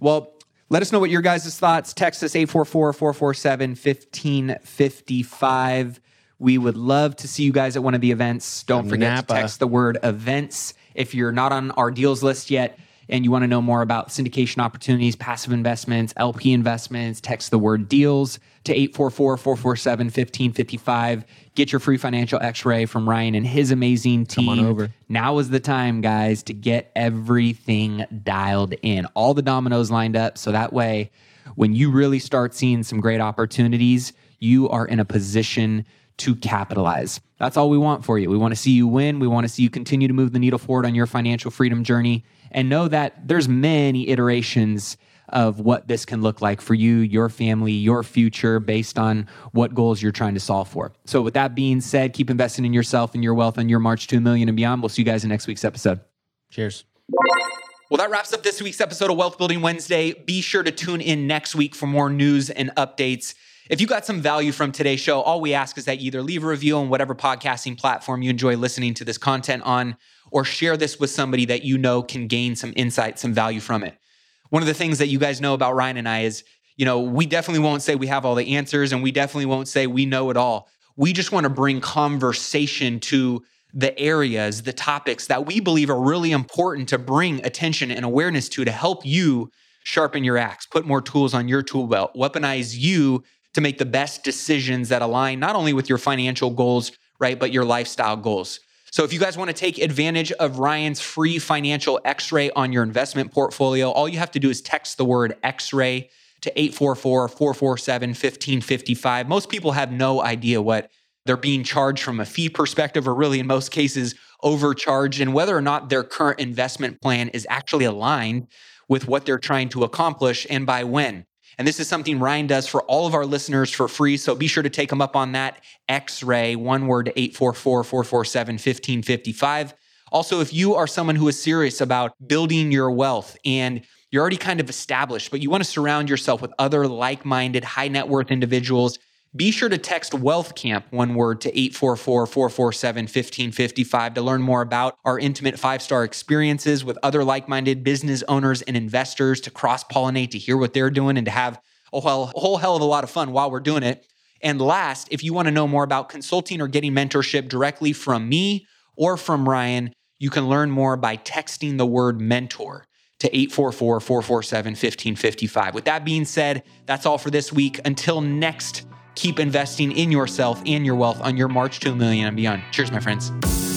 Well, 0.00 0.34
Let 0.68 0.82
us 0.82 0.92
know 0.92 1.00
what 1.00 1.10
your 1.10 1.22
guys' 1.22 1.58
thoughts. 1.58 1.92
Text 1.92 2.22
us 2.22 2.36
844 2.36 2.92
447 2.92 3.70
1555. 3.70 6.00
We 6.38 6.58
would 6.58 6.76
love 6.76 7.16
to 7.16 7.26
see 7.28 7.42
you 7.42 7.52
guys 7.52 7.76
at 7.76 7.82
one 7.82 7.94
of 7.94 8.00
the 8.00 8.12
events. 8.12 8.62
Don't 8.64 8.88
forget 8.88 9.26
to 9.26 9.34
text 9.34 9.58
the 9.58 9.66
word 9.66 9.98
events 10.02 10.74
if 10.94 11.14
you're 11.14 11.32
not 11.32 11.52
on 11.52 11.70
our 11.72 11.90
deals 11.90 12.22
list 12.22 12.50
yet 12.50 12.78
and 13.10 13.24
you 13.24 13.30
want 13.30 13.42
to 13.42 13.48
know 13.48 13.60
more 13.60 13.82
about 13.82 14.08
syndication 14.08 14.58
opportunities, 14.58 15.16
passive 15.16 15.52
investments, 15.52 16.14
LP 16.16 16.52
investments, 16.52 17.20
text 17.20 17.50
the 17.50 17.58
word 17.58 17.88
deals 17.88 18.38
to 18.64 18.72
844 18.72 19.36
447 19.36 20.06
1555. 20.06 21.24
Get 21.54 21.72
your 21.72 21.80
free 21.80 21.96
financial 21.96 22.40
x 22.40 22.64
ray 22.64 22.86
from 22.86 23.08
Ryan 23.08 23.34
and 23.34 23.46
his 23.46 23.70
amazing 23.70 24.26
team. 24.26 24.46
Come 24.46 24.58
on 24.60 24.64
over. 24.64 24.90
Now 25.08 25.38
is 25.38 25.50
the 25.50 25.60
time, 25.60 26.00
guys, 26.00 26.42
to 26.44 26.54
get 26.54 26.90
everything 26.94 28.06
dialed 28.22 28.74
in, 28.82 29.06
all 29.14 29.34
the 29.34 29.42
dominoes 29.42 29.90
lined 29.90 30.16
up. 30.16 30.38
So 30.38 30.52
that 30.52 30.72
way, 30.72 31.10
when 31.56 31.74
you 31.74 31.90
really 31.90 32.18
start 32.18 32.54
seeing 32.54 32.82
some 32.82 33.00
great 33.00 33.20
opportunities, 33.20 34.12
you 34.38 34.68
are 34.68 34.86
in 34.86 35.00
a 35.00 35.04
position 35.04 35.84
to 36.20 36.36
capitalize. 36.36 37.20
That's 37.38 37.56
all 37.56 37.70
we 37.70 37.78
want 37.78 38.04
for 38.04 38.18
you. 38.18 38.30
We 38.30 38.36
want 38.36 38.52
to 38.52 38.60
see 38.60 38.72
you 38.72 38.86
win. 38.86 39.18
We 39.18 39.26
want 39.26 39.44
to 39.44 39.48
see 39.48 39.62
you 39.62 39.70
continue 39.70 40.08
to 40.08 40.14
move 40.14 40.32
the 40.32 40.38
needle 40.38 40.58
forward 40.58 40.86
on 40.86 40.94
your 40.94 41.06
financial 41.06 41.50
freedom 41.50 41.84
journey 41.84 42.24
and 42.50 42.68
know 42.68 42.88
that 42.88 43.26
there's 43.26 43.48
many 43.48 44.08
iterations 44.08 44.96
of 45.30 45.60
what 45.60 45.86
this 45.88 46.04
can 46.04 46.22
look 46.22 46.40
like 46.40 46.60
for 46.60 46.74
you, 46.74 46.96
your 46.98 47.28
family, 47.28 47.72
your 47.72 48.02
future 48.02 48.58
based 48.60 48.98
on 48.98 49.28
what 49.52 49.74
goals 49.74 50.02
you're 50.02 50.12
trying 50.12 50.34
to 50.34 50.40
solve 50.40 50.68
for. 50.68 50.92
So 51.04 51.22
with 51.22 51.34
that 51.34 51.54
being 51.54 51.80
said, 51.80 52.12
keep 52.12 52.30
investing 52.30 52.64
in 52.64 52.72
yourself 52.72 53.14
and 53.14 53.22
your 53.22 53.34
wealth 53.34 53.58
on 53.58 53.68
your 53.68 53.78
march 53.78 54.08
to 54.08 54.16
a 54.16 54.20
million 54.20 54.48
and 54.48 54.56
beyond. 54.56 54.82
We'll 54.82 54.88
see 54.88 55.02
you 55.02 55.06
guys 55.06 55.22
in 55.22 55.30
next 55.30 55.46
week's 55.46 55.64
episode. 55.64 56.00
Cheers. 56.50 56.84
Well, 57.90 57.98
that 57.98 58.10
wraps 58.10 58.32
up 58.32 58.42
this 58.42 58.60
week's 58.62 58.80
episode 58.80 59.10
of 59.10 59.16
Wealth 59.16 59.38
Building 59.38 59.62
Wednesday. 59.62 60.12
Be 60.12 60.40
sure 60.42 60.62
to 60.62 60.70
tune 60.70 61.00
in 61.00 61.26
next 61.26 61.54
week 61.54 61.74
for 61.74 61.86
more 61.86 62.10
news 62.10 62.50
and 62.50 62.70
updates. 62.76 63.34
If 63.70 63.80
you 63.80 63.86
got 63.86 64.04
some 64.04 64.20
value 64.20 64.50
from 64.50 64.72
today's 64.72 64.98
show, 64.98 65.20
all 65.20 65.40
we 65.40 65.54
ask 65.54 65.78
is 65.78 65.84
that 65.84 66.00
you 66.00 66.08
either 66.08 66.22
leave 66.22 66.42
a 66.42 66.48
review 66.48 66.76
on 66.76 66.88
whatever 66.88 67.14
podcasting 67.14 67.78
platform 67.78 68.20
you 68.20 68.28
enjoy 68.28 68.56
listening 68.56 68.94
to 68.94 69.04
this 69.04 69.16
content 69.16 69.62
on, 69.62 69.96
or 70.32 70.44
share 70.44 70.76
this 70.76 70.98
with 70.98 71.08
somebody 71.10 71.44
that 71.44 71.62
you 71.62 71.78
know 71.78 72.02
can 72.02 72.26
gain 72.26 72.56
some 72.56 72.72
insight, 72.74 73.20
some 73.20 73.32
value 73.32 73.60
from 73.60 73.84
it. 73.84 73.96
One 74.48 74.60
of 74.60 74.66
the 74.66 74.74
things 74.74 74.98
that 74.98 75.06
you 75.06 75.20
guys 75.20 75.40
know 75.40 75.54
about 75.54 75.76
Ryan 75.76 75.98
and 75.98 76.08
I 76.08 76.22
is, 76.22 76.42
you 76.78 76.84
know, 76.84 76.98
we 76.98 77.26
definitely 77.26 77.62
won't 77.62 77.80
say 77.80 77.94
we 77.94 78.08
have 78.08 78.24
all 78.24 78.34
the 78.34 78.56
answers 78.56 78.92
and 78.92 79.04
we 79.04 79.12
definitely 79.12 79.46
won't 79.46 79.68
say 79.68 79.86
we 79.86 80.04
know 80.04 80.30
it 80.30 80.36
all. 80.36 80.68
We 80.96 81.12
just 81.12 81.30
want 81.30 81.44
to 81.44 81.50
bring 81.50 81.80
conversation 81.80 82.98
to 83.00 83.40
the 83.72 83.96
areas, 83.96 84.62
the 84.62 84.72
topics 84.72 85.28
that 85.28 85.46
we 85.46 85.60
believe 85.60 85.90
are 85.90 86.00
really 86.00 86.32
important 86.32 86.88
to 86.88 86.98
bring 86.98 87.46
attention 87.46 87.92
and 87.92 88.04
awareness 88.04 88.48
to 88.48 88.64
to 88.64 88.72
help 88.72 89.06
you 89.06 89.48
sharpen 89.84 90.24
your 90.24 90.38
axe, 90.38 90.66
put 90.66 90.84
more 90.84 91.00
tools 91.00 91.34
on 91.34 91.46
your 91.46 91.62
tool 91.62 91.86
belt, 91.86 92.12
weaponize 92.16 92.76
you 92.76 93.22
to 93.54 93.60
make 93.60 93.78
the 93.78 93.84
best 93.84 94.24
decisions 94.24 94.88
that 94.88 95.02
align 95.02 95.38
not 95.40 95.56
only 95.56 95.72
with 95.72 95.88
your 95.88 95.98
financial 95.98 96.50
goals, 96.50 96.92
right, 97.18 97.38
but 97.38 97.52
your 97.52 97.64
lifestyle 97.64 98.16
goals. 98.16 98.60
So 98.92 99.04
if 99.04 99.12
you 99.12 99.20
guys 99.20 99.38
want 99.38 99.48
to 99.48 99.54
take 99.54 99.78
advantage 99.78 100.32
of 100.32 100.58
Ryan's 100.58 101.00
free 101.00 101.38
financial 101.38 102.00
x-ray 102.04 102.50
on 102.50 102.72
your 102.72 102.82
investment 102.82 103.32
portfolio, 103.32 103.88
all 103.90 104.08
you 104.08 104.18
have 104.18 104.32
to 104.32 104.40
do 104.40 104.50
is 104.50 104.60
text 104.60 104.96
the 104.96 105.04
word 105.04 105.36
x-ray 105.44 106.10
to 106.40 106.52
844-447-1555. 106.52 109.28
Most 109.28 109.48
people 109.48 109.70
have 109.72 109.92
no 109.92 110.22
idea 110.22 110.60
what 110.60 110.90
they're 111.26 111.36
being 111.36 111.62
charged 111.62 112.02
from 112.02 112.18
a 112.18 112.24
fee 112.24 112.48
perspective 112.48 113.06
or 113.06 113.14
really 113.14 113.38
in 113.38 113.46
most 113.46 113.70
cases 113.70 114.16
overcharged 114.42 115.20
and 115.20 115.34
whether 115.34 115.56
or 115.56 115.60
not 115.60 115.90
their 115.90 116.02
current 116.02 116.40
investment 116.40 117.00
plan 117.00 117.28
is 117.28 117.46
actually 117.50 117.84
aligned 117.84 118.48
with 118.88 119.06
what 119.06 119.26
they're 119.26 119.38
trying 119.38 119.68
to 119.68 119.84
accomplish 119.84 120.46
and 120.50 120.66
by 120.66 120.82
when. 120.82 121.24
And 121.60 121.68
this 121.68 121.78
is 121.78 121.88
something 121.88 122.18
Ryan 122.18 122.46
does 122.46 122.66
for 122.66 122.80
all 122.84 123.06
of 123.06 123.14
our 123.14 123.26
listeners 123.26 123.70
for 123.70 123.86
free. 123.86 124.16
So 124.16 124.34
be 124.34 124.46
sure 124.46 124.62
to 124.62 124.70
take 124.70 124.90
him 124.90 125.02
up 125.02 125.14
on 125.14 125.32
that 125.32 125.62
X 125.90 126.22
ray, 126.22 126.56
one 126.56 126.86
word 126.86 127.04
to 127.04 127.20
844 127.20 127.84
447 127.84 128.54
1555. 128.54 129.74
Also, 130.10 130.40
if 130.40 130.54
you 130.54 130.74
are 130.74 130.86
someone 130.86 131.16
who 131.16 131.28
is 131.28 131.40
serious 131.40 131.82
about 131.82 132.14
building 132.26 132.72
your 132.72 132.90
wealth 132.90 133.36
and 133.44 133.82
you're 134.10 134.22
already 134.22 134.38
kind 134.38 134.58
of 134.58 134.70
established, 134.70 135.30
but 135.30 135.42
you 135.42 135.50
want 135.50 135.62
to 135.62 135.68
surround 135.68 136.08
yourself 136.08 136.40
with 136.40 136.50
other 136.58 136.88
like 136.88 137.26
minded, 137.26 137.62
high 137.62 137.88
net 137.88 138.08
worth 138.08 138.30
individuals, 138.30 138.98
be 139.36 139.52
sure 139.52 139.68
to 139.68 139.78
text 139.78 140.12
Wealth 140.12 140.56
Camp, 140.56 140.86
one 140.90 141.14
word, 141.14 141.40
to 141.42 141.50
844 141.50 142.26
447 142.26 143.02
1555 143.04 144.14
to 144.14 144.22
learn 144.22 144.42
more 144.42 144.60
about 144.60 144.98
our 145.04 145.20
intimate 145.20 145.56
five 145.56 145.82
star 145.82 146.02
experiences 146.02 146.84
with 146.84 146.98
other 147.04 147.22
like 147.22 147.48
minded 147.48 147.84
business 147.84 148.24
owners 148.26 148.62
and 148.62 148.76
investors 148.76 149.40
to 149.42 149.50
cross 149.50 149.84
pollinate, 149.84 150.32
to 150.32 150.38
hear 150.38 150.56
what 150.56 150.74
they're 150.74 150.90
doing, 150.90 151.16
and 151.16 151.26
to 151.26 151.30
have 151.30 151.60
a 151.92 152.00
whole, 152.00 152.24
a 152.34 152.40
whole 152.40 152.56
hell 152.56 152.74
of 152.74 152.82
a 152.82 152.86
lot 152.86 153.04
of 153.04 153.10
fun 153.10 153.30
while 153.30 153.50
we're 153.50 153.60
doing 153.60 153.84
it. 153.84 154.04
And 154.42 154.60
last, 154.60 155.06
if 155.12 155.22
you 155.22 155.32
want 155.32 155.46
to 155.46 155.52
know 155.52 155.68
more 155.68 155.84
about 155.84 156.08
consulting 156.08 156.60
or 156.60 156.66
getting 156.66 156.92
mentorship 156.92 157.48
directly 157.48 157.92
from 157.92 158.28
me 158.28 158.66
or 158.96 159.16
from 159.16 159.48
Ryan, 159.48 159.92
you 160.18 160.30
can 160.30 160.48
learn 160.48 160.70
more 160.70 160.96
by 160.96 161.16
texting 161.16 161.78
the 161.78 161.86
word 161.86 162.20
mentor 162.20 162.86
to 163.20 163.28
844 163.28 164.00
447 164.00 164.70
1555. 164.72 165.74
With 165.74 165.84
that 165.84 166.04
being 166.04 166.24
said, 166.24 166.64
that's 166.86 167.06
all 167.06 167.18
for 167.18 167.30
this 167.30 167.52
week. 167.52 167.80
Until 167.84 168.20
next, 168.20 168.86
keep 169.20 169.38
investing 169.38 169.92
in 169.92 170.10
yourself 170.10 170.62
and 170.64 170.86
your 170.86 170.94
wealth 170.94 171.20
on 171.20 171.36
your 171.36 171.48
march 171.48 171.80
to 171.80 171.92
a 171.92 171.94
million 171.94 172.26
and 172.26 172.36
beyond. 172.36 172.62
Cheers, 172.72 172.90
my 172.90 173.00
friends. 173.00 173.69